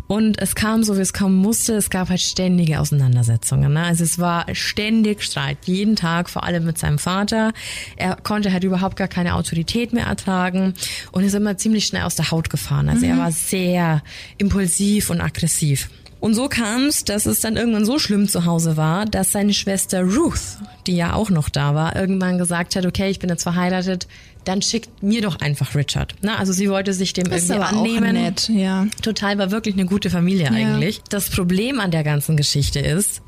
Und 0.07 0.41
es 0.41 0.55
kam 0.55 0.83
so, 0.83 0.97
wie 0.97 1.01
es 1.01 1.13
kommen 1.13 1.37
musste. 1.37 1.75
Es 1.75 1.89
gab 1.89 2.11
halt 2.11 2.21
ständige 2.21 2.81
Auseinandersetzungen. 2.81 3.73
Ne? 3.73 3.83
Also 3.83 4.05
es 4.05 4.19
war 4.19 4.47
ständig 4.55 5.23
Streit, 5.23 5.59
jeden 5.65 5.97
Tag, 5.97 6.29
vor 6.29 6.45
allem 6.45 6.65
mit 6.65 6.79
seinem 6.79 6.99
Vater. 6.99 7.53
Er 7.97 8.17
konnte 8.17 8.53
halt 8.53 8.65
überhaupt 8.65 8.97
gar 8.97 9.09
keine 9.09 9.35
Autorität 9.35 9.93
mehr 9.93 10.07
ertragen 10.07 10.75
und 11.13 11.25
ist 11.25 11.35
immer 11.35 11.57
ziemlich 11.57 11.87
schnell 11.87 12.03
aus 12.03 12.17
der 12.17 12.31
Haut 12.31 12.51
gefahren. 12.51 12.89
Also 12.89 13.07
er 13.07 13.17
war 13.17 13.33
sehr 13.33 14.03
impulsiv 14.37 15.09
und 15.11 15.21
aggressiv. 15.21 15.89
Und 16.25 16.33
so 16.33 16.49
kam 16.49 16.87
es, 16.87 17.05
dass 17.05 17.27
es 17.27 17.41
dann 17.41 17.57
irgendwann 17.57 17.85
so 17.85 17.99
schlimm 17.99 18.29
zu 18.29 18.47
Hause 18.47 18.79
war, 18.79 19.05
dass 19.05 19.33
seine 19.33 19.53
Schwester 19.53 20.03
Ruth, 20.03 20.57
die 20.87 20.97
ja 20.97 21.13
auch 21.13 21.29
noch 21.29 21.51
da 21.51 21.75
war, 21.75 21.97
irgendwann 21.97 22.39
gesagt 22.39 22.77
hat, 22.77 22.87
okay, 22.87 23.11
ich 23.11 23.19
bin 23.19 23.29
jetzt 23.29 23.43
verheiratet, 23.43 24.07
dann 24.45 24.63
schickt 24.63 25.03
mir 25.03 25.23
doch 25.23 25.41
einfach 25.41 25.75
Richard. 25.75 26.15
Na, 26.23 26.37
also 26.37 26.53
sie 26.53 26.69
wollte 26.71 26.93
sich 26.93 27.13
dem 27.13 27.25
Das 27.25 27.45
ist 27.45 27.51
irgendwie 27.51 27.69
aber 27.69 27.77
auch 27.79 27.85
annehmen. 27.85 28.13
nett, 28.15 28.49
ja. 28.49 28.87
Total 29.03 29.39
war 29.39 29.51
wirklich 29.51 29.75
eine 29.75 29.87
gute 29.87 30.11
Familie 30.11 30.51
eigentlich. 30.51 31.03
Das 31.09 31.31
Problem 31.31 31.81
an 31.81 31.91
der 31.91 32.05
ganzen 32.05 32.37
Geschichte 32.37 32.81
ist, 32.81 33.23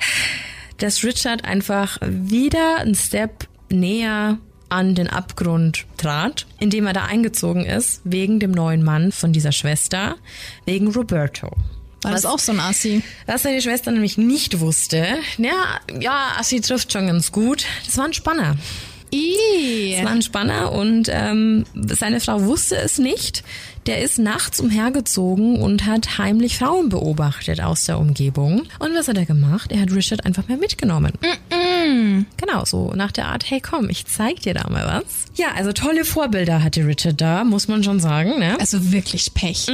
dass 0.78 1.04
Richard 1.04 1.44
einfach 1.44 1.98
wieder 2.02 2.78
einen 2.78 2.94
Step 2.94 3.48
näher 3.70 4.38
an 4.68 4.94
den 4.94 5.08
Abgrund 5.08 5.86
trat, 5.96 6.46
indem 6.58 6.86
er 6.86 6.92
da 6.92 7.04
eingezogen 7.04 7.64
ist, 7.64 8.00
wegen 8.04 8.40
dem 8.40 8.50
neuen 8.50 8.82
Mann 8.82 9.12
von 9.12 9.32
dieser 9.32 9.52
Schwester, 9.52 10.16
wegen 10.64 10.88
Roberto. 10.88 11.50
War 12.02 12.12
das 12.12 12.26
auch 12.26 12.38
so 12.38 12.52
ein 12.52 12.60
Assi? 12.60 13.02
Was 13.26 13.42
seine 13.42 13.62
Schwester 13.62 13.90
nämlich 13.90 14.18
nicht 14.18 14.60
wusste, 14.60 15.06
ja, 15.38 15.80
ja, 16.00 16.32
Assi 16.38 16.60
trifft 16.60 16.92
schon 16.92 17.06
ganz 17.06 17.32
gut, 17.32 17.64
das 17.84 17.96
war 17.96 18.04
ein 18.04 18.12
Spanner. 18.12 18.56
Das 19.96 20.04
war 20.04 20.12
ein 20.12 20.22
Spanner 20.22 20.72
und 20.72 21.08
ähm, 21.10 21.64
seine 21.74 22.20
Frau 22.20 22.42
wusste 22.42 22.76
es 22.76 22.98
nicht. 22.98 23.42
Der 23.86 24.02
ist 24.02 24.18
nachts 24.18 24.58
umhergezogen 24.60 25.60
und 25.62 25.86
hat 25.86 26.18
heimlich 26.18 26.58
Frauen 26.58 26.88
beobachtet 26.88 27.60
aus 27.62 27.84
der 27.84 27.98
Umgebung. 27.98 28.62
Und 28.80 28.94
was 28.96 29.06
hat 29.06 29.16
er 29.16 29.26
gemacht? 29.26 29.70
Er 29.70 29.80
hat 29.80 29.92
Richard 29.92 30.26
einfach 30.26 30.48
mal 30.48 30.58
mitgenommen. 30.58 31.12
Genau, 32.36 32.64
so 32.64 32.92
nach 32.94 33.12
der 33.12 33.28
Art, 33.28 33.48
hey 33.48 33.60
komm, 33.60 33.88
ich 33.88 34.06
zeig 34.06 34.40
dir 34.40 34.54
da 34.54 34.68
mal 34.68 34.86
was. 34.86 35.26
Ja, 35.36 35.48
also 35.54 35.72
tolle 35.72 36.04
Vorbilder 36.04 36.64
hatte 36.64 36.84
Richard 36.84 37.20
da, 37.20 37.44
muss 37.44 37.68
man 37.68 37.84
schon 37.84 38.00
sagen. 38.00 38.38
Ne? 38.40 38.58
Also 38.58 38.90
wirklich 38.92 39.34
Pech. 39.34 39.66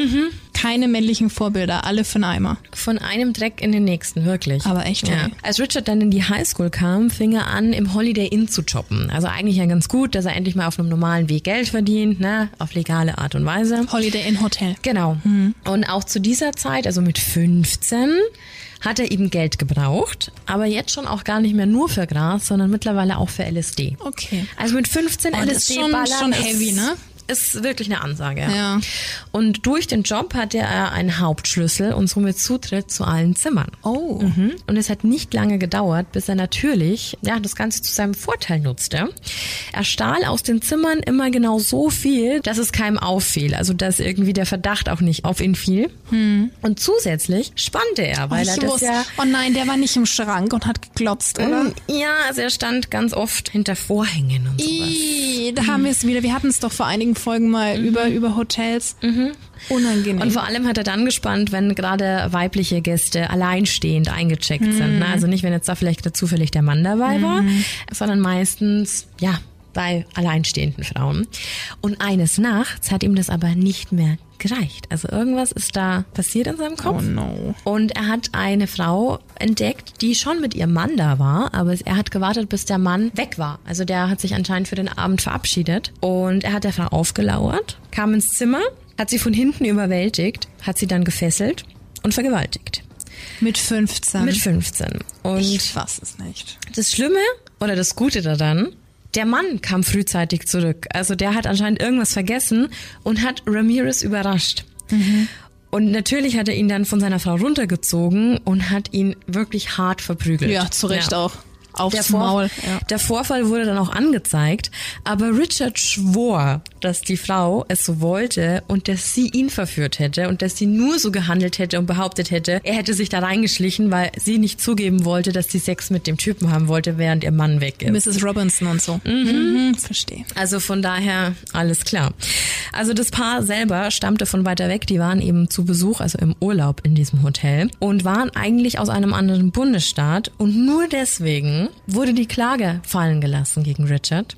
Keine 0.54 0.86
männlichen 0.88 1.30
Vorbilder, 1.30 1.84
alle 1.84 2.04
einen 2.14 2.24
Eimer. 2.24 2.56
Von 2.72 2.98
einem 2.98 3.32
Dreck 3.32 3.60
in 3.60 3.72
den 3.72 3.84
nächsten, 3.84 4.24
wirklich. 4.24 4.64
Aber 4.66 4.86
echt, 4.86 5.08
ja. 5.08 5.28
Als 5.42 5.58
Richard 5.58 5.88
dann 5.88 6.00
in 6.00 6.10
die 6.10 6.22
Highschool 6.22 6.70
kam, 6.70 7.10
fing 7.10 7.32
er 7.32 7.48
an, 7.48 7.72
im 7.72 7.94
Holiday 7.94 8.26
Inn 8.28 8.48
zu 8.48 8.62
jobben. 8.62 9.10
Also 9.10 9.26
eigentlich 9.28 9.56
ja 9.56 9.66
ganz 9.66 9.88
gut, 9.88 10.14
dass 10.14 10.24
er 10.24 10.36
endlich 10.36 10.54
mal 10.54 10.66
auf 10.68 10.78
einem 10.78 10.88
normalen 10.88 11.28
Weg 11.28 11.44
Geld 11.44 11.68
verdient, 11.70 12.20
ne? 12.20 12.48
auf 12.58 12.74
legale 12.74 13.18
Art 13.18 13.34
und 13.34 13.44
Weise. 13.44 13.86
Holiday 13.90 14.28
Inn 14.28 14.40
Hotel. 14.42 14.76
Genau. 14.82 15.16
Und 15.64 15.84
auch 15.84 16.04
zu 16.04 16.20
dieser 16.20 16.52
Zeit, 16.52 16.86
also 16.86 17.00
mit 17.00 17.18
15, 17.18 18.10
hat 18.80 18.98
er 18.98 19.10
eben 19.10 19.30
Geld 19.30 19.58
gebraucht, 19.60 20.32
aber 20.46 20.66
jetzt 20.66 20.90
schon 20.90 21.06
auch 21.06 21.22
gar 21.24 21.40
nicht 21.40 21.54
mehr 21.54 21.66
nur 21.66 21.88
für 21.88 22.06
Gras, 22.06 22.48
sondern 22.48 22.68
mittlerweile 22.70 23.16
auch 23.18 23.28
für 23.28 23.44
LSD. 23.44 23.96
Okay. 24.00 24.44
Also 24.56 24.74
mit 24.74 24.88
15 24.88 25.32
Oh, 25.34 25.36
das 25.46 25.56
ist 25.58 25.70
LSD 25.70 25.74
schon- 25.80 25.92
ballern 25.92 26.08
schon 26.20 26.32
heavy, 26.32 26.72
ne? 26.72 26.94
Ist 27.32 27.62
wirklich 27.62 27.88
eine 27.90 28.02
Ansage. 28.02 28.42
Ja. 28.42 28.78
Und 29.30 29.66
durch 29.66 29.86
den 29.86 30.02
Job 30.02 30.34
hatte 30.34 30.58
er 30.58 30.92
einen 30.92 31.18
Hauptschlüssel 31.18 31.94
und 31.94 32.08
somit 32.08 32.38
Zutritt 32.38 32.90
zu 32.90 33.04
allen 33.04 33.34
Zimmern. 33.36 33.70
Oh. 33.82 34.20
Mhm. 34.20 34.52
Und 34.66 34.76
es 34.76 34.90
hat 34.90 35.02
nicht 35.02 35.32
lange 35.32 35.58
gedauert, 35.58 36.12
bis 36.12 36.28
er 36.28 36.34
natürlich 36.34 37.16
ja, 37.22 37.40
das 37.40 37.56
Ganze 37.56 37.80
zu 37.80 37.90
seinem 37.92 38.12
Vorteil 38.12 38.60
nutzte. 38.60 39.08
Er 39.72 39.84
stahl 39.84 40.24
aus 40.24 40.42
den 40.42 40.60
Zimmern 40.60 40.98
immer 40.98 41.30
genau 41.30 41.58
so 41.58 41.88
viel, 41.88 42.40
dass 42.40 42.58
es 42.58 42.70
keinem 42.70 42.98
auffiel. 42.98 43.54
Also 43.54 43.72
dass 43.72 43.98
irgendwie 43.98 44.34
der 44.34 44.44
Verdacht 44.46 44.90
auch 44.90 45.00
nicht 45.00 45.24
auf 45.24 45.40
ihn 45.40 45.54
fiel. 45.54 45.90
Und 46.10 46.78
zusätzlich 46.78 47.52
spannte 47.54 48.02
er, 48.02 48.28
weil 48.28 48.46
er 48.46 48.54
ich 48.54 48.60
das 48.60 48.80
ja... 48.82 49.04
oh 49.18 49.24
nein, 49.24 49.54
der 49.54 49.66
war 49.66 49.78
nicht 49.78 49.96
im 49.96 50.04
Schrank 50.04 50.52
und 50.52 50.66
hat 50.66 50.82
geglotzt, 50.82 51.38
oder? 51.38 51.72
Ja, 51.88 52.14
also 52.28 52.42
er 52.42 52.50
stand 52.50 52.90
ganz 52.90 53.14
oft 53.14 53.48
hinter 53.48 53.74
Vorhängen 53.74 54.46
und 54.48 54.60
sowas. 54.60 54.88
Ih, 54.88 55.52
da 55.54 55.66
haben 55.66 55.84
wir 55.84 55.90
es 55.90 56.06
wieder. 56.06 56.22
Wir 56.22 56.34
hatten 56.34 56.48
es 56.48 56.60
doch 56.60 56.72
vor 56.72 56.86
einigen 56.86 57.14
Folgen 57.22 57.50
mal 57.50 57.78
über, 57.78 58.08
über 58.08 58.36
Hotels. 58.36 58.96
Unangenehm. 59.68 60.20
Und 60.20 60.32
vor 60.32 60.44
allem 60.44 60.66
hat 60.66 60.78
er 60.78 60.84
dann 60.84 61.04
gespannt, 61.04 61.52
wenn 61.52 61.74
gerade 61.74 62.28
weibliche 62.30 62.80
Gäste 62.82 63.30
alleinstehend 63.30 64.12
eingecheckt 64.12 64.64
sind. 64.64 64.98
Ne? 64.98 65.06
Also 65.06 65.26
nicht, 65.26 65.42
wenn 65.42 65.52
jetzt 65.52 65.68
da 65.68 65.74
vielleicht 65.74 66.16
zufällig 66.16 66.50
der 66.50 66.62
Mann 66.62 66.82
dabei 66.82 67.22
war, 67.22 67.44
sondern 67.92 68.20
meistens, 68.20 69.06
ja, 69.20 69.38
bei 69.72 70.04
alleinstehenden 70.14 70.84
Frauen. 70.84 71.26
Und 71.80 72.00
eines 72.00 72.38
Nachts 72.38 72.90
hat 72.90 73.02
ihm 73.02 73.14
das 73.14 73.30
aber 73.30 73.54
nicht 73.54 73.92
mehr 73.92 74.18
gereicht. 74.42 74.86
Also 74.90 75.08
irgendwas 75.08 75.52
ist 75.52 75.76
da 75.76 76.04
passiert 76.12 76.46
in 76.48 76.56
seinem 76.56 76.76
Kopf. 76.76 76.98
oh 76.98 77.02
no. 77.02 77.54
Und 77.64 77.96
er 77.96 78.08
hat 78.08 78.30
eine 78.32 78.66
Frau 78.66 79.20
entdeckt, 79.38 80.02
die 80.02 80.14
schon 80.14 80.40
mit 80.40 80.54
ihrem 80.54 80.72
Mann 80.72 80.96
da 80.96 81.18
war, 81.18 81.54
aber 81.54 81.74
er 81.84 81.96
hat 81.96 82.10
gewartet, 82.10 82.48
bis 82.48 82.64
der 82.66 82.78
Mann 82.78 83.10
weg 83.14 83.38
war. 83.38 83.58
Also 83.64 83.84
der 83.84 84.10
hat 84.10 84.20
sich 84.20 84.34
anscheinend 84.34 84.68
für 84.68 84.74
den 84.74 84.88
Abend 84.88 85.22
verabschiedet. 85.22 85.92
Und 86.00 86.44
er 86.44 86.52
hat 86.52 86.64
der 86.64 86.72
Frau 86.72 86.86
aufgelauert, 86.86 87.78
kam 87.90 88.12
ins 88.14 88.32
Zimmer, 88.34 88.60
hat 88.98 89.08
sie 89.10 89.18
von 89.18 89.32
hinten 89.32 89.64
überwältigt, 89.64 90.48
hat 90.62 90.76
sie 90.76 90.86
dann 90.86 91.04
gefesselt 91.04 91.64
und 92.02 92.12
vergewaltigt. 92.12 92.82
Mit 93.40 93.58
15. 93.58 94.24
Mit 94.24 94.36
15. 94.36 94.98
Und 95.22 95.40
ich 95.40 95.62
fass 95.62 96.00
es 96.02 96.18
nicht. 96.18 96.58
das 96.74 96.90
Schlimme 96.90 97.20
oder 97.60 97.76
das 97.76 97.94
Gute 97.94 98.22
daran, 98.22 98.72
der 99.14 99.26
Mann 99.26 99.60
kam 99.60 99.82
frühzeitig 99.82 100.46
zurück. 100.46 100.86
Also 100.92 101.14
der 101.14 101.34
hat 101.34 101.46
anscheinend 101.46 101.82
irgendwas 101.82 102.12
vergessen 102.12 102.68
und 103.02 103.22
hat 103.22 103.42
Ramirez 103.46 104.02
überrascht. 104.02 104.64
Und 105.70 105.90
natürlich 105.90 106.36
hat 106.36 106.48
er 106.48 106.54
ihn 106.54 106.68
dann 106.68 106.84
von 106.84 107.00
seiner 107.00 107.18
Frau 107.18 107.36
runtergezogen 107.36 108.38
und 108.38 108.70
hat 108.70 108.92
ihn 108.92 109.16
wirklich 109.26 109.78
hart 109.78 110.02
verprügelt. 110.02 110.50
Ja, 110.50 110.70
zu 110.70 110.86
Recht 110.86 111.14
auch. 111.14 111.32
Aufs 111.74 112.08
Der, 112.08 112.16
Maul. 112.16 112.44
Ja. 112.66 112.80
der 112.90 112.98
Vorfall 112.98 113.48
wurde 113.48 113.64
dann 113.64 113.78
auch 113.78 113.90
angezeigt, 113.90 114.70
aber 115.04 115.36
Richard 115.36 115.78
schwor, 115.78 116.60
dass 116.80 117.00
die 117.00 117.16
Frau 117.16 117.64
es 117.68 117.84
so 117.84 118.00
wollte 118.00 118.62
und 118.68 118.88
dass 118.88 119.14
sie 119.14 119.28
ihn 119.28 119.50
verführt 119.50 119.98
hätte 119.98 120.28
und 120.28 120.42
dass 120.42 120.56
sie 120.56 120.66
nur 120.66 120.98
so 120.98 121.10
gehandelt 121.10 121.58
hätte 121.58 121.78
und 121.78 121.86
behauptet 121.86 122.30
hätte, 122.30 122.60
er 122.64 122.74
hätte 122.74 122.94
sich 122.94 123.08
da 123.08 123.20
reingeschlichen, 123.20 123.90
weil 123.90 124.10
sie 124.18 124.38
nicht 124.38 124.60
zugeben 124.60 125.04
wollte, 125.04 125.32
dass 125.32 125.48
sie 125.48 125.58
Sex 125.58 125.90
mit 125.90 126.06
dem 126.06 126.16
Typen 126.16 126.50
haben 126.50 126.68
wollte, 126.68 126.98
während 126.98 127.24
ihr 127.24 127.32
Mann 127.32 127.60
weg 127.60 127.82
ist. 127.82 128.06
Mrs. 128.06 128.24
Robinson 128.24 128.68
und 128.68 128.82
so. 128.82 129.00
Mhm. 129.04 129.74
Verstehe. 129.78 130.24
Also 130.34 130.60
von 130.60 130.82
daher 130.82 131.34
alles 131.52 131.84
klar. 131.84 132.12
Also 132.72 132.92
das 132.94 133.10
Paar 133.10 133.42
selber 133.42 133.90
stammte 133.90 134.26
von 134.26 134.44
weiter 134.44 134.68
weg, 134.68 134.86
die 134.86 134.98
waren 134.98 135.20
eben 135.20 135.48
zu 135.50 135.64
Besuch, 135.64 136.00
also 136.00 136.18
im 136.18 136.34
Urlaub 136.40 136.80
in 136.84 136.94
diesem 136.94 137.22
Hotel 137.22 137.70
und 137.78 138.04
waren 138.04 138.30
eigentlich 138.30 138.78
aus 138.78 138.88
einem 138.88 139.14
anderen 139.14 139.50
Bundesstaat 139.50 140.30
und 140.38 140.56
nur 140.64 140.88
deswegen 140.88 141.61
wurde 141.86 142.14
die 142.14 142.26
Klage 142.26 142.80
fallen 142.86 143.20
gelassen 143.20 143.62
gegen 143.62 143.84
Richard, 143.84 144.36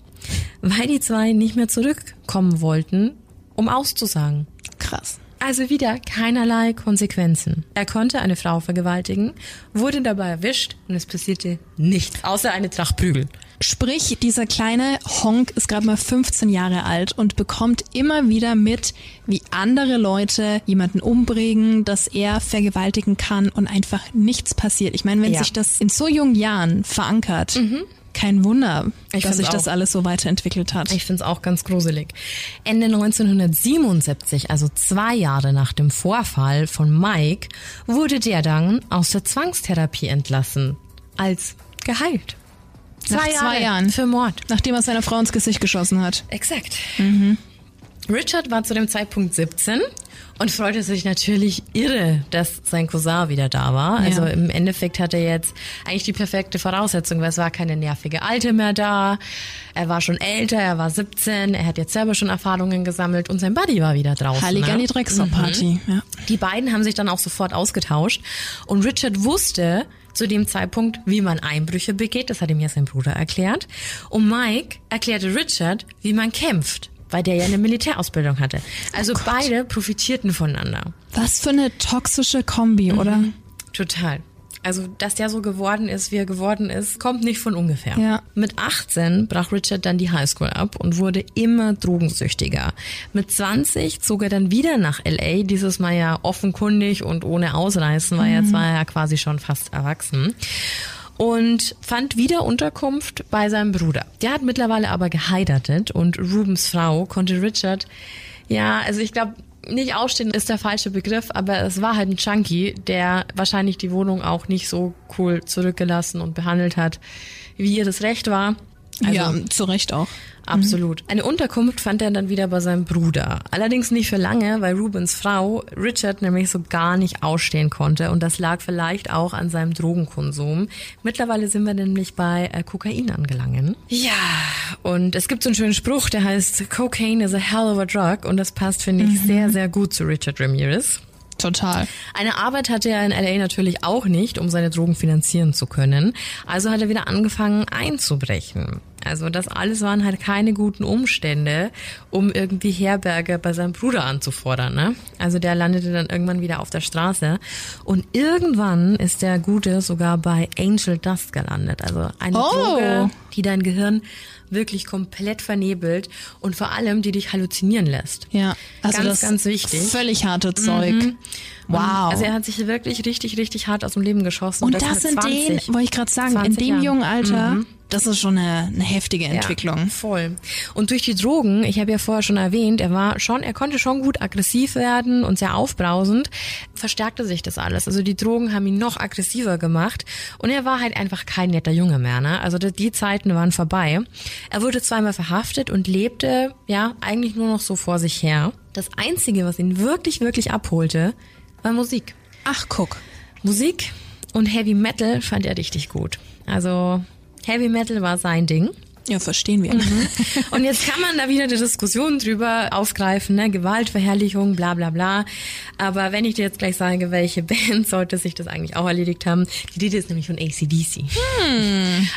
weil 0.63 0.87
die 0.87 1.01
zwei 1.01 1.33
nicht 1.33 1.57
mehr 1.57 1.69
zurückkommen 1.69 2.61
wollten, 2.61 3.13
um 3.55 3.69
auszusagen. 3.69 4.47
Krass. 4.79 5.19
Also 5.39 5.69
wieder 5.69 5.99
keinerlei 5.99 6.73
Konsequenzen. 6.73 7.67
Er 7.75 7.85
konnte 7.85 8.21
eine 8.21 8.35
Frau 8.35 8.61
vergewaltigen, 8.61 9.35
wurde 9.75 10.01
dabei 10.01 10.29
erwischt 10.29 10.77
und 10.89 10.95
es 10.95 11.05
passierte 11.05 11.59
nichts, 11.77 12.25
außer 12.25 12.51
eine 12.53 12.71
Tracht 12.71 12.97
Prügel. 12.97 13.27
Sprich, 13.61 14.19
dieser 14.21 14.47
kleine 14.47 14.99
Honk 15.23 15.53
ist 15.53 15.69
gerade 15.69 15.87
mal 15.87 15.97
15 15.97 16.49
Jahre 16.49 16.85
alt 16.85 17.13
und 17.13 17.37
bekommt 17.37 17.85
immer 17.93 18.29
wieder 18.29 18.55
mit, 18.55 18.95
wie 19.27 19.43
andere 19.51 19.97
Leute 19.97 20.61
jemanden 20.67 21.01
umbringen, 21.01 21.85
dass 21.85 22.07
er 22.07 22.41
vergewaltigen 22.41 23.17
kann 23.17 23.49
und 23.49 23.67
einfach 23.67 24.01
nichts 24.13 24.55
passiert. 24.55 24.95
Ich 24.95 25.05
meine, 25.05 25.23
wenn 25.23 25.33
Ja. 25.33 25.39
Mhm. 25.41 25.45
sich 25.45 25.53
das 25.53 25.81
in 25.81 25.89
so 25.89 26.09
jungen 26.09 26.35
Jahren 26.35 26.85
verankert, 26.85 27.59
kein 28.13 28.45
Wunder, 28.45 28.87
Ich 29.13 29.25
dass 29.25 29.37
sich 29.39 29.49
das 29.49 29.67
alles 29.67 29.91
so 29.93 30.05
weiterentwickelt 30.05 30.73
hat. 30.75 30.93
Ich 30.93 31.05
find's 31.05 31.23
auch 31.23 31.43
ganz 31.43 31.65
gruselig. 31.65 32.09
Ende 32.63 32.87
1977, 32.87 34.51
also 34.51 34.69
zwei 34.75 35.15
Jahre 35.15 35.53
nach 35.53 35.73
dem 35.73 35.91
Vorfall 35.91 36.67
von 36.67 36.97
Mike, 36.97 37.49
wurde 37.87 38.21
der 38.21 38.43
dann 38.43 38.81
aus 38.91 39.11
der 39.11 39.25
Zwangstherapie 39.25 40.07
entlassen. 40.09 40.77
Als 41.17 41.57
geheilt. 41.85 42.37
Nach 43.11 43.27
zwei 43.29 43.61
Jahren. 43.61 43.91
Für 43.91 44.07
Mord. 44.07 44.35
Nachdem 44.49 44.75
er 44.75 44.83
seiner 44.83 45.03
Frau 45.03 45.19
ins 45.19 45.33
Gesicht 45.33 45.61
geschossen 45.61 46.01
hat. 46.03 46.25
Exakt. 46.29 46.79
Richard 48.09 48.51
war 48.51 48.63
zu 48.65 48.75
dem 48.75 48.87
Zeitpunkt 48.89 49.35
17 49.35 49.81
und 50.39 50.51
freute 50.51 50.83
sich 50.83 51.05
natürlich 51.05 51.63
irre, 51.73 52.23
dass 52.31 52.61
sein 52.65 52.87
Cousin 52.87 53.29
wieder 53.29 53.49
da 53.49 53.73
war. 53.73 53.99
Also 54.01 54.23
Ja. 54.23 54.29
im 54.29 54.51
Endeffekt 54.51 54.99
hatte 54.99 55.17
er 55.17 55.31
jetzt 55.35 55.55
eigentlich 55.87 56.03
die 56.03 56.13
perfekte 56.13 56.59
Voraussetzung, 56.59 57.21
weil 57.21 57.29
es 57.31 57.39
war 57.39 57.51
keine 57.51 57.77
nervige 57.77 58.21
Alte 58.23 58.53
mehr 58.53 58.73
da. 58.75 59.19
Er 59.75 59.89
war 59.89 60.01
schon 60.03 60.17
älter, 60.19 60.57
er 60.59 60.77
war 60.77 60.91
17, 60.91 61.55
er 61.55 61.65
hat 61.65 61.79
jetzt 61.79 61.93
selber 61.95 62.15
schon 62.15 62.29
Erfahrungen 62.29 62.85
gesammelt 62.85 63.31
und 63.31 63.39
sein 63.39 63.55
Buddy 63.55 63.81
war 63.81 63.95
wieder 63.95 64.15
draußen. 64.15 64.43
Halligalli 64.43 64.83
ne? 64.83 64.89
Drecksau-Party. 64.89 65.81
Ja. 65.87 66.03
Die 66.29 66.37
beiden 66.37 66.73
haben 66.73 66.85
sich 66.85 66.95
dann 66.95 67.09
auch 67.09 67.19
sofort 67.19 67.55
ausgetauscht 67.55 68.21
und 68.67 68.85
Richard 68.85 69.25
wusste 69.25 69.87
zu 70.15 70.27
dem 70.29 70.47
Zeitpunkt, 70.47 71.01
wie 71.07 71.21
man 71.21 71.41
Einbrüche 71.41 71.93
begeht, 71.95 72.31
das 72.31 72.41
hat 72.41 72.51
ihm 72.51 72.61
ja 72.61 72.69
sein 72.69 72.85
Bruder 72.87 73.13
erklärt. 73.13 73.69
Und 74.11 74.29
Mike 74.29 74.79
erklärte 74.89 75.35
Richard, 75.35 75.87
wie 76.03 76.13
man 76.13 76.33
kämpft, 76.33 76.91
weil 77.11 77.23
der 77.23 77.35
ja 77.35 77.45
eine 77.45 77.59
Militärausbildung 77.59 78.39
hatte. 78.41 78.61
Also 78.97 79.13
beide 79.25 79.65
profitierten 79.65 80.33
voneinander. 80.33 80.93
Was 81.13 81.41
für 81.41 81.51
eine 81.51 81.77
toxische 81.79 82.43
Kombi, 82.43 82.93
Mhm. 82.93 82.99
oder? 82.99 83.25
Total. 83.73 84.21
Also, 84.65 84.87
dass 84.99 85.15
der 85.15 85.29
so 85.29 85.43
geworden 85.43 85.89
ist, 85.89 86.11
wie 86.11 86.17
er 86.17 86.25
geworden 86.25 86.71
ist, 86.71 86.99
kommt 86.99 87.23
nicht 87.23 87.39
von 87.39 87.55
ungefähr. 87.55 87.99
Ja. 87.99 88.23
Mit 88.35 88.59
18 88.59 89.29
brach 89.29 89.53
Richard 89.53 89.85
dann 89.85 89.99
die 89.99 90.11
Highschool 90.11 90.49
ab 90.49 90.77
und 90.77 90.97
wurde 90.97 91.25
immer 91.35 91.75
drogensüchtiger. 91.75 92.73
Mit 93.13 93.31
20 93.31 94.01
zog 94.01 94.23
er 94.23 94.31
dann 94.31 94.51
wieder 94.51 94.79
nach 94.79 95.01
LA, 95.05 95.43
dieses 95.43 95.79
Mal 95.79 95.95
ja 95.95 96.19
offenkundig 96.23 97.05
und 97.05 97.25
ohne 97.25 97.55
Ausreißen, 97.55 98.17
weil 98.17 98.33
jetzt 98.33 98.53
war 98.55 98.65
er 98.65 98.75
ja 98.75 98.85
quasi 98.87 99.19
schon 99.19 99.39
fast 99.39 99.75
erwachsen. 99.75 100.35
Und 101.19 101.77
fand 101.81 102.17
wieder 102.17 102.43
Unterkunft 102.45 103.25
bei 103.31 103.49
seinem 103.51 103.71
Bruder. 103.71 104.07
Der 104.23 104.33
hat 104.33 104.43
mittlerweile 104.43 104.89
aber 104.89 105.11
geheiratet 105.11 105.91
und 105.91 106.19
Rubens 106.19 106.69
Frau 106.69 107.05
konnte 107.05 107.41
Richard, 107.41 107.87
ja, 108.49 108.81
also 108.81 109.01
ich 109.01 109.13
glaube, 109.13 109.35
nicht 109.69 109.95
ausstehen 109.95 110.31
ist 110.31 110.49
der 110.49 110.59
falsche 110.59 110.91
Begriff, 110.91 111.29
aber 111.31 111.61
es 111.61 111.81
war 111.81 111.97
halt 111.97 112.09
ein 112.09 112.17
Junkie, 112.17 112.75
der 112.87 113.27
wahrscheinlich 113.35 113.79
die 113.79 113.91
Wohnung 113.91 114.23
auch 114.23 114.49
nicht 114.49 114.69
so 114.69 114.95
cool 115.19 115.45
zurückgelassen 115.45 116.21
und 116.21 116.35
behandelt 116.35 116.77
hat, 116.77 117.01
wie 117.57 117.77
ihr 117.77 117.85
das 117.85 118.03
Recht 118.03 118.29
war. 118.29 118.57
Also, 119.07 119.17
ja, 119.17 119.35
zu 119.49 119.65
Recht 119.65 119.93
auch. 119.93 120.09
Absolut. 120.47 121.05
Eine 121.09 121.25
Unterkunft 121.25 121.81
fand 121.81 122.03
er 122.03 122.11
dann 122.11 122.29
wieder 122.29 122.49
bei 122.49 122.61
seinem 122.61 122.85
Bruder. 122.85 123.41
Allerdings 123.51 123.91
nicht 123.91 124.11
für 124.11 124.17
lange, 124.17 124.61
weil 124.61 124.77
Rubens 124.77 125.15
Frau 125.15 125.65
Richard 125.77 126.23
nämlich 126.23 126.51
so 126.51 126.61
gar 126.69 126.97
nicht 126.97 127.23
ausstehen 127.23 127.71
konnte 127.71 128.11
und 128.11 128.23
das 128.23 128.39
lag 128.39 128.61
vielleicht 128.61 129.11
auch 129.11 129.33
an 129.33 129.49
seinem 129.49 129.73
Drogenkonsum. 129.73 130.69
Mittlerweile 131.03 131.49
sind 131.49 131.65
wir 131.65 131.75
nämlich 131.75 132.15
bei 132.15 132.51
äh, 132.53 132.63
Kokain 132.63 133.11
angelangen. 133.11 133.77
Ja, 133.89 134.13
und 134.83 135.15
es 135.15 135.29
gibt 135.29 135.43
so 135.43 135.49
einen 135.49 135.55
schönen 135.55 135.75
Spruch, 135.75 136.11
der 136.11 136.25
heißt 136.25 136.69
Cocaine 136.71 137.25
is 137.25 137.35
a 137.35 137.39
hell 137.39 137.67
of 137.67 137.79
a 137.79 137.87
drug 137.87 138.29
und 138.29 138.37
das 138.37 138.53
passt, 138.53 138.83
finde 138.83 139.05
ich, 139.05 139.21
sehr, 139.21 139.51
sehr 139.51 139.69
gut 139.69 139.95
zu 139.95 140.05
Richard 140.05 140.41
Ramirez. 140.41 141.01
Total. 141.39 141.87
Eine 142.15 142.39
Arbeit 142.39 142.71
hatte 142.71 142.89
er 142.91 143.05
in 143.05 143.11
LA 143.11 143.39
natürlich 143.39 143.85
auch 143.85 144.07
nicht, 144.07 144.39
um 144.39 144.49
seine 144.49 144.71
Drogen 144.71 144.95
finanzieren 144.95 145.53
zu 145.53 145.67
können. 145.67 146.15
Also 146.47 146.71
hat 146.71 146.81
er 146.81 146.89
wieder 146.89 147.09
angefangen 147.09 147.67
einzubrechen. 147.69 148.81
Also 149.05 149.29
das 149.29 149.49
alles 149.49 149.83
waren 149.83 150.03
halt 150.05 150.19
keine 150.21 150.55
guten 150.55 150.83
Umstände, 150.83 151.71
um 152.11 152.31
irgendwie 152.33 152.71
Herberge 152.71 153.39
bei 153.39 153.53
seinem 153.53 153.73
Bruder 153.73 154.05
anzufordern. 154.05 154.75
Ne? 154.75 154.95
Also 155.19 155.39
der 155.39 155.55
landete 155.55 155.93
dann 155.93 156.07
irgendwann 156.07 156.41
wieder 156.41 156.61
auf 156.61 156.71
der 156.71 156.81
Straße 156.81 157.39
und 157.85 158.07
irgendwann 158.13 158.97
ist 158.97 159.21
der 159.21 159.39
Gute 159.39 159.83
sogar 159.83 160.17
bei 160.17 160.49
Angel 160.59 160.97
Dust 160.97 161.33
gelandet. 161.35 161.83
Also 161.83 162.09
eine 162.19 162.39
Oh. 162.39 162.51
Droge, 162.53 163.11
die 163.35 163.43
dein 163.43 163.63
Gehirn 163.63 164.01
wirklich 164.55 164.87
komplett 164.87 165.43
vernebelt 165.43 166.09
und 166.41 166.57
vor 166.57 166.73
allem 166.73 167.03
die 167.03 167.13
dich 167.13 167.33
halluzinieren 167.33 167.87
lässt. 167.87 168.27
Ja, 168.31 168.57
also 168.83 168.99
Ganz, 168.99 169.09
das 169.09 169.21
ganz 169.21 169.45
wichtig. 169.45 169.81
Mhm. 169.83 169.87
Völlig 169.87 170.25
harte 170.25 170.55
Zeug. 170.55 171.15
Wow. 171.69 172.13
Also 172.13 172.25
er 172.25 172.33
hat 172.33 172.45
sich 172.45 172.67
wirklich 172.67 173.05
richtig, 173.07 173.37
richtig 173.39 173.67
hart 173.67 173.85
aus 173.85 173.95
dem 173.95 174.03
Leben 174.03 174.25
geschossen. 174.25 174.65
und 174.65 174.75
das 174.75 174.83
das 174.83 175.05
mit 175.05 175.13
in 175.13 175.19
den, 175.31 175.47
20. 175.47 175.69
wollte 175.69 175.85
ich 175.85 175.91
gerade 175.91 176.13
sagen, 176.13 176.35
in 176.37 176.41
20 176.55 176.57
dem 176.57 176.69
Jahren. 176.69 176.83
jungen 176.83 177.03
Alter, 177.03 177.57
das 177.95 178.07
ist 178.07 178.19
schon 178.19 178.37
eine, 178.37 178.73
eine 178.75 178.83
heftige 178.83 179.27
Entwicklung. 179.27 179.79
Ja, 179.79 179.87
voll. 179.87 180.37
Und 180.75 180.91
durch 180.91 181.03
die 181.03 181.15
Drogen, 181.15 181.63
ich 181.63 181.79
habe 181.79 181.93
ja 181.93 181.99
vorher 181.99 182.23
schon 182.23 182.37
erwähnt, 182.37 182.81
er 182.81 182.91
war 182.91 183.21
schon, 183.21 183.43
er 183.43 183.53
konnte 183.53 183.79
schon 183.79 184.03
gut 184.03 184.21
aggressiv 184.21 184.75
werden 184.75 185.23
und 185.23 185.39
sehr 185.39 185.55
aufbrausend, 185.55 186.29
verstärkte 186.75 187.25
sich 187.25 187.43
das 187.43 187.57
alles. 187.57 187.87
Also 187.87 188.03
die 188.03 188.17
Drogen 188.17 188.53
haben 188.53 188.67
ihn 188.67 188.79
noch 188.79 188.99
aggressiver 188.99 189.59
gemacht 189.59 190.05
und 190.39 190.51
er 190.51 190.65
war 190.65 190.81
halt 190.81 190.97
einfach 190.97 191.25
kein 191.25 191.51
netter 191.51 191.71
Junge 191.71 192.01
mehr. 192.01 192.21
Ne? 192.21 192.41
Also 192.41 192.59
die, 192.59 192.73
die 192.73 192.91
Zeiten 192.91 193.33
waren 193.35 193.53
vorbei. 193.53 194.01
Er 194.51 194.63
wurde 194.63 194.83
zweimal 194.83 195.13
verhaftet 195.13 195.71
und 195.71 195.87
lebte 195.87 196.53
ja 196.67 196.95
eigentlich 197.01 197.37
nur 197.37 197.49
noch 197.49 197.61
so 197.61 197.77
vor 197.77 198.01
sich 198.01 198.23
her. 198.23 198.53
Das 198.73 198.89
Einzige, 198.97 199.45
was 199.45 199.61
ihn 199.61 199.79
wirklich, 199.79 200.21
wirklich 200.21 200.51
abholte, 200.51 201.15
war 201.63 201.73
Musik. 201.73 202.17
Ach, 202.43 202.67
guck. 202.69 202.97
Musik 203.45 203.93
und 204.33 204.47
Heavy 204.47 204.75
Metal 204.75 205.21
fand 205.21 205.47
er 205.47 205.57
richtig 205.57 205.89
gut. 205.89 206.19
Also 206.47 207.03
Heavy 207.47 207.69
Metal 207.69 208.01
war 208.03 208.19
sein 208.19 208.47
Ding. 208.47 208.71
Ja, 209.09 209.19
verstehen 209.19 209.63
wir. 209.63 209.73
Und 210.51 210.65
jetzt 210.65 210.87
kann 210.89 211.01
man 211.01 211.19
da 211.19 211.29
wieder 211.29 211.45
eine 211.45 211.57
Diskussion 211.57 212.19
drüber 212.19 212.71
aufgreifen, 212.73 213.37
ne? 213.37 213.51
Gewaltverherrlichung, 213.51 214.57
bla 214.57 214.73
bla 214.75 214.89
bla. 214.91 215.27
Aber 215.77 216.13
wenn 216.13 216.25
ich 216.25 216.35
dir 216.35 216.43
jetzt 216.43 216.59
gleich 216.59 216.77
sage, 216.77 217.11
welche 217.11 217.43
Band 217.45 217.87
sollte 217.87 218.17
sich 218.17 218.35
das 218.35 218.47
eigentlich 218.47 218.77
auch 218.77 218.87
erledigt 218.87 219.27
haben, 219.27 219.47
die 219.75 219.81
Rede 219.85 219.99
ist 219.99 220.09
nämlich 220.09 220.27
von 220.27 220.37
ACDC. 220.39 221.05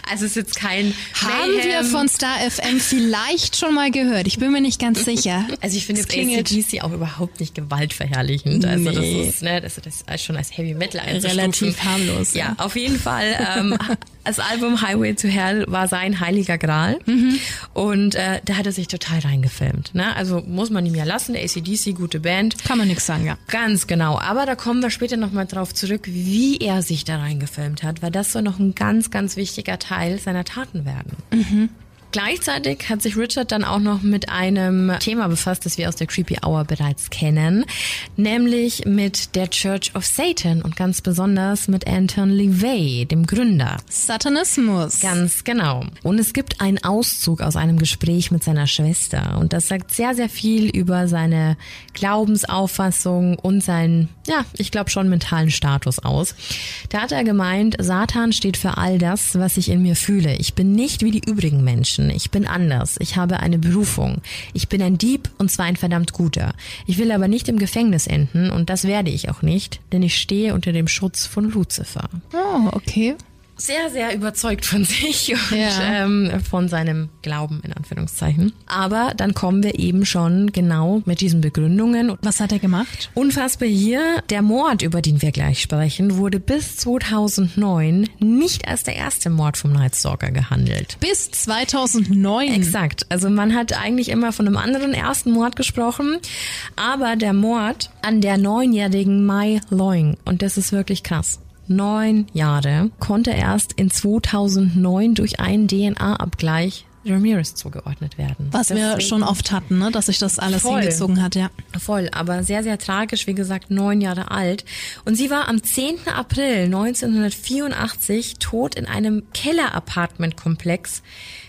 Also 0.10 0.26
es 0.26 0.32
ist 0.32 0.36
jetzt 0.36 0.56
kein 0.56 0.94
Haben 1.14 1.52
wir 1.58 1.66
Mayhem. 1.82 1.86
von 1.88 2.08
Star 2.08 2.38
FM 2.50 2.80
vielleicht 2.80 3.58
schon 3.58 3.74
mal 3.76 3.92
gehört? 3.92 4.28
Ich 4.28 4.40
bin 4.40 4.52
mir 4.52 4.62
nicht 4.62 4.80
ganz 4.80 5.04
sicher. 5.06 5.46
Also 5.62 5.76
ich 5.76 5.86
finde 5.86 6.02
ACDC 6.02 6.84
auch 6.84 6.92
überhaupt 6.94 7.40
nicht 7.40 7.56
gewaltverherrlichend. 7.56 8.64
Also 8.66 8.90
Nee. 8.92 9.24
das 9.26 9.34
ist, 9.36 9.42
ne, 9.44 9.60
das, 9.60 9.76
das 9.76 10.04
ist 10.16 10.24
schon 10.24 10.38
als 10.38 10.56
Heavy 10.56 10.74
Metal 10.74 11.02
einzustufen. 11.02 11.40
Relativ 11.40 11.84
harmlos, 11.84 12.34
Ja, 12.34 12.56
ja. 12.58 12.64
auf 12.64 12.76
jeden 12.76 13.00
Fall. 13.00 13.26
Ähm, 13.58 13.78
das 14.24 14.40
Album 14.40 14.82
Highway 14.82 15.14
to 15.16 15.28
Hell 15.28 15.66
war 15.68 15.88
sein 15.88 16.20
heiliger 16.20 16.58
Gral. 16.78 17.00
Mhm. 17.06 17.40
Und 17.74 18.16
äh, 18.16 18.42
da 18.46 18.56
hat 18.56 18.66
er 18.66 18.72
sich 18.72 18.88
total 18.88 19.20
reingefilmt. 19.20 19.96
Ne? 19.96 20.16
Also 20.16 20.44
muss 20.46 20.70
man 20.70 20.86
ihm 20.86 20.96
ja 20.96 21.04
lassen. 21.04 21.34
Der 21.34 21.44
ACDC, 21.44 21.96
gute 21.96 22.20
Band. 22.20 22.64
Kann 22.64 22.78
man 22.78 22.88
nichts 22.88 23.06
sagen, 23.06 23.26
ja. 23.26 23.38
Ganz 23.48 23.88
genau. 23.88 24.20
Aber 24.20 24.46
da 24.46 24.56
kommen 24.56 24.82
wir 24.82 24.90
später 24.90 25.18
nochmal 25.18 25.46
drauf 25.46 25.74
zurück, 25.74 26.02
wie 26.06 26.58
er 26.58 26.82
sich 26.82 27.04
da 27.04 27.18
reingefilmt 27.18 27.84
hat, 27.84 28.02
weil 28.02 28.12
das 28.12 28.32
soll 28.32 28.42
noch 28.42 28.60
ein 28.60 28.76
ganz, 28.76 29.12
ganz 29.12 29.36
wichtiger 29.38 29.80
Teil 29.80 30.20
seiner 30.20 30.44
Taten 30.44 30.86
werden. 30.86 31.18
Gleichzeitig 32.12 32.90
hat 32.90 33.02
sich 33.02 33.18
Richard 33.18 33.52
dann 33.52 33.64
auch 33.64 33.80
noch 33.80 34.02
mit 34.02 34.30
einem 34.30 34.94
Thema 35.00 35.28
befasst, 35.28 35.66
das 35.66 35.78
wir 35.78 35.90
aus 35.90 35.96
der 35.96 36.08
Creepy 36.08 36.38
Hour 36.46 36.64
bereits 36.64 37.10
kennen, 37.10 37.66
nämlich 38.16 38.86
mit 38.86 39.36
der 39.36 39.50
Church 39.50 39.94
of 39.96 40.06
Satan 40.06 40.62
und 40.62 40.76
ganz 40.76 41.02
besonders 41.02 41.68
mit 41.68 41.86
Anton 41.88 42.30
LaVey, 42.30 43.06
dem 43.06 43.26
Gründer. 43.26 43.78
Satanismus. 43.90 45.02
Ganz 45.02 45.44
genau. 45.44 45.84
Und 46.04 46.20
es 46.20 46.34
gibt 46.34 46.62
einen 46.62 46.84
Auszug 46.84 47.42
aus 47.42 47.56
einem 47.56 47.78
Gespräch 47.78 48.32
mit 48.32 48.44
seiner 48.44 48.68
Schwester 48.68 49.38
und 49.40 49.54
das 49.54 49.68
sagt 49.68 49.94
sehr, 49.94 50.16
sehr 50.16 50.30
viel 50.30 50.70
über 50.70 51.08
seine 51.08 51.58
Glaubensauffassung 51.94 53.38
und 53.38 53.64
seinen, 53.64 54.10
ja, 54.28 54.46
ich 54.58 54.72
glaube 54.72 54.90
schon 54.90 55.10
mentalen 55.10 55.50
Status 55.52 56.00
aus. 56.00 56.36
Da 56.90 57.02
hat 57.02 57.12
er 57.12 57.24
gemeint, 57.24 57.76
Satan 57.80 58.34
steht 58.34 58.58
für 58.58 58.78
all 58.78 58.98
das, 58.98 59.36
was 59.40 59.58
ich 59.58 59.70
in 59.70 59.82
mir 59.82 59.96
fühle. 59.96 60.36
Ich 60.36 60.54
bin 60.54 60.74
nicht 60.74 61.02
wie 61.04 61.12
die 61.12 61.28
übrigen 61.28 61.64
Menschen. 61.64 62.10
Ich 62.10 62.30
bin 62.30 62.46
anders. 62.46 62.98
Ich 63.00 63.16
habe 63.16 63.40
eine 63.40 63.58
Berufung. 63.58 64.22
Ich 64.54 64.68
bin 64.68 64.82
ein 64.82 64.98
Dieb 64.98 65.30
und 65.38 65.50
zwar 65.50 65.66
ein 65.66 65.78
verdammt 65.78 66.14
guter. 66.14 66.54
Ich 66.86 66.98
will 66.98 67.12
aber 67.12 67.28
nicht 67.28 67.48
im 67.48 67.58
Gefängnis 67.58 68.08
enden 68.08 68.52
und 68.52 68.70
das 68.70 68.84
werde 68.84 69.10
ich 69.10 69.30
auch 69.30 69.42
nicht, 69.42 69.80
denn 69.92 70.04
ich 70.04 70.18
stehe 70.18 70.54
unter 70.54 70.72
dem 70.72 70.88
Schutz 70.88 71.26
von 71.26 71.50
Lucifer 71.50 72.10
Oh, 72.34 72.70
okay. 72.74 73.16
Sehr, 73.58 73.90
sehr 73.90 74.14
überzeugt 74.16 74.66
von 74.66 74.86
sich 74.86 75.34
und 75.34 75.58
Ja. 75.58 76.04
ähm, 76.06 76.32
von 76.50 76.68
seinem 76.70 77.10
Glauben 77.22 77.62
in 77.64 77.74
Anführungszeichen. 77.74 78.54
Aber 78.68 79.14
dann 79.18 79.34
kommen 79.34 79.64
wir 79.64 79.80
eben 79.80 80.06
schon 80.06 80.52
genau 80.52 81.02
mit 81.06 81.22
diesen 81.22 81.42
Begründungen. 81.42 82.18
Was 82.22 82.40
hat 82.40 82.52
er 82.52 82.60
gemacht? 82.60 83.10
Unfassbar 83.14 83.68
hier, 83.68 84.22
der 84.30 84.42
Mord, 84.42 84.82
über 84.82 85.02
den 85.02 85.22
wir 85.22 85.32
gleich 85.32 85.62
sprechen, 85.62 86.18
wurde 86.18 86.40
bis 86.40 86.78
2009 86.78 88.08
nicht 88.20 88.68
als 88.68 88.84
der 88.84 88.96
erste 88.96 89.30
Mord 89.30 89.58
vom 89.58 89.74
Night 89.74 89.96
Stalker 89.96 90.32
gehandelt. 90.32 90.98
Bis 91.00 91.30
2009. 91.32 92.54
Exakt. 92.54 93.06
Also 93.10 93.30
man 93.30 93.56
hat 93.56 93.74
eigentlich 93.80 94.10
immer 94.10 94.32
von 94.32 94.48
einem 94.48 94.58
anderen 94.58 94.94
ersten 94.94 95.32
Mord 95.32 95.56
gesprochen, 95.56 96.18
aber 96.76 97.16
der 97.16 97.34
Mord 97.34 97.90
an 98.02 98.22
der 98.22 98.38
neunjährigen 98.38 99.26
Mai 99.26 99.60
Loing, 99.70 100.18
und 100.26 100.42
das 100.42 100.58
ist 100.58 100.72
wirklich 100.72 101.04
krass. 101.04 101.40
Neun 101.68 102.28
Jahre 102.34 102.92
konnte 103.00 103.32
erst 103.32 103.74
in 103.74 103.90
2009 103.92 105.16
durch 105.16 105.40
einen 105.40 105.68
DNA-Abgleich 105.68 106.86
Ramirez 107.06 107.56
zugeordnet 107.56 108.18
werden. 108.18 108.48
Was 108.52 108.70
wir 108.70 108.76
Deswegen- 108.96 109.02
schon 109.02 109.24
oft 109.24 109.52
hatten, 109.54 109.78
ne? 109.80 109.92
dass 109.92 110.08
sich 110.08 110.20
das 110.20 110.40
alles 110.40 110.64
Voll. 110.64 110.82
hingezogen 110.82 111.22
hat, 111.22 111.36
ja. 111.36 111.50
Voll, 111.80 112.10
aber 112.12 112.44
sehr, 112.44 112.64
sehr 112.64 112.78
tragisch, 112.78 113.28
wie 113.28 113.34
gesagt, 113.34 113.72
neun 113.72 114.02
Jahre 114.02 114.30
alt. 114.32 114.66
Und 115.06 115.16
sie 115.16 115.30
war 115.30 115.48
am 115.48 115.64
10. 115.64 116.10
April 116.14 116.66
1984 116.66 118.40
tot 118.40 118.76
in 118.76 118.86
einem 118.88 119.24
Keller-Apartment-Komplex 119.34 121.02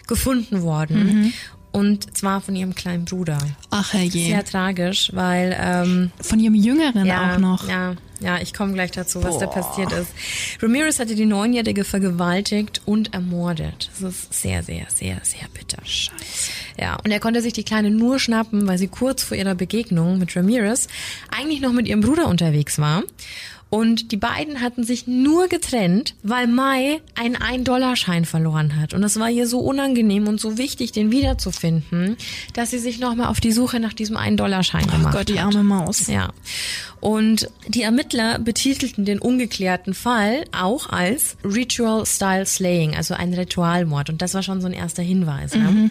gefunden 0.07 0.63
worden. 0.63 1.33
Und 1.71 2.17
zwar 2.17 2.41
von 2.41 2.57
ihrem 2.57 2.75
kleinen 2.75 3.05
Bruder. 3.05 3.39
Ach 3.71 3.93
herrje. 3.93 4.27
Sehr 4.27 4.45
tragisch, 4.45 5.11
weil 5.15 5.57
ähm, 5.61 6.11
Von 6.21 6.41
ihrem 6.41 6.55
Jüngeren 6.55 7.07
ja, 7.07 7.35
auch 7.35 7.39
noch. 7.39 7.69
Ja, 7.69 7.95
ja, 8.21 8.41
ich 8.41 8.53
komme 8.53 8.73
gleich 8.73 8.91
dazu, 8.91 9.23
was 9.23 9.39
da 9.39 9.47
Boah. 9.47 9.55
passiert 9.55 9.93
ist. 9.93 10.11
Ramirez 10.61 10.99
hatte 10.99 11.15
die 11.15 11.27
Neunjährige 11.27 11.85
vergewaltigt 11.85 12.83
und 12.85 13.15
ermordet. 13.15 13.91
Das 14.01 14.13
ist 14.13 14.35
sehr, 14.35 14.63
sehr, 14.63 14.87
sehr, 14.89 15.21
sehr 15.23 15.47
bitter. 15.55 15.79
Scheiße. 15.85 16.51
Ja, 16.81 16.97
und 17.05 17.11
er 17.11 17.21
konnte 17.21 17.43
sich 17.43 17.53
die 17.53 17.65
Kleine 17.65 17.91
nur 17.91 18.19
schnappen, 18.19 18.67
weil 18.67 18.79
sie 18.79 18.89
kurz 18.89 19.23
vor 19.23 19.37
ihrer 19.37 19.55
Begegnung 19.55 20.19
mit 20.19 20.35
Ramirez 20.35 20.89
eigentlich 21.31 21.61
noch 21.61 21.73
mit 21.73 21.87
ihrem 21.87 22.01
Bruder 22.01 22.27
unterwegs 22.27 22.79
war. 22.79 23.03
Und 23.71 24.13
die 24.13 24.17
beiden 24.17 24.63
hatten 24.63 24.83
sich 24.83 25.07
nur 25.07 25.49
getrennt, 25.49 26.15
weil 26.23 26.47
Mai 26.47 27.01
einen 27.15 27.37
1-Dollar-Schein 27.37 28.25
verloren 28.25 28.81
hat. 28.81 28.95
Und 28.95 29.03
es 29.03 29.19
war 29.19 29.29
ihr 29.29 29.47
so 29.47 29.61
unangenehm 29.61 30.27
und 30.27 30.41
so 30.41 30.57
wichtig, 30.57 30.93
den 30.93 31.11
wiederzufinden, 31.11 32.17
dass 32.55 32.71
sie 32.71 32.79
sich 32.79 32.99
nochmal 32.99 33.27
auf 33.27 33.41
die 33.41 33.53
Suche 33.53 33.79
nach 33.79 33.93
diesem 33.93 34.17
1-Dollar-Schein 34.17 34.87
Oh 34.89 34.93
gemacht 34.93 35.15
Gott, 35.15 35.29
die 35.29 35.39
hat. 35.39 35.55
arme 35.55 35.65
Maus. 35.65 36.07
Ja. 36.07 36.33
Und 37.01 37.51
die 37.67 37.83
Ermittler 37.83 38.39
betitelten 38.39 39.05
den 39.05 39.19
ungeklärten 39.19 39.93
Fall 39.93 40.45
auch 40.53 40.89
als 40.89 41.37
Ritual 41.45 42.07
Style 42.07 42.47
Slaying, 42.47 42.97
also 42.97 43.15
ein 43.15 43.35
Ritualmord. 43.35 44.09
Und 44.09 44.23
das 44.23 44.33
war 44.33 44.43
schon 44.43 44.63
so 44.63 44.67
ein 44.67 44.73
erster 44.73 45.03
Hinweis. 45.03 45.55
Ne? 45.55 45.91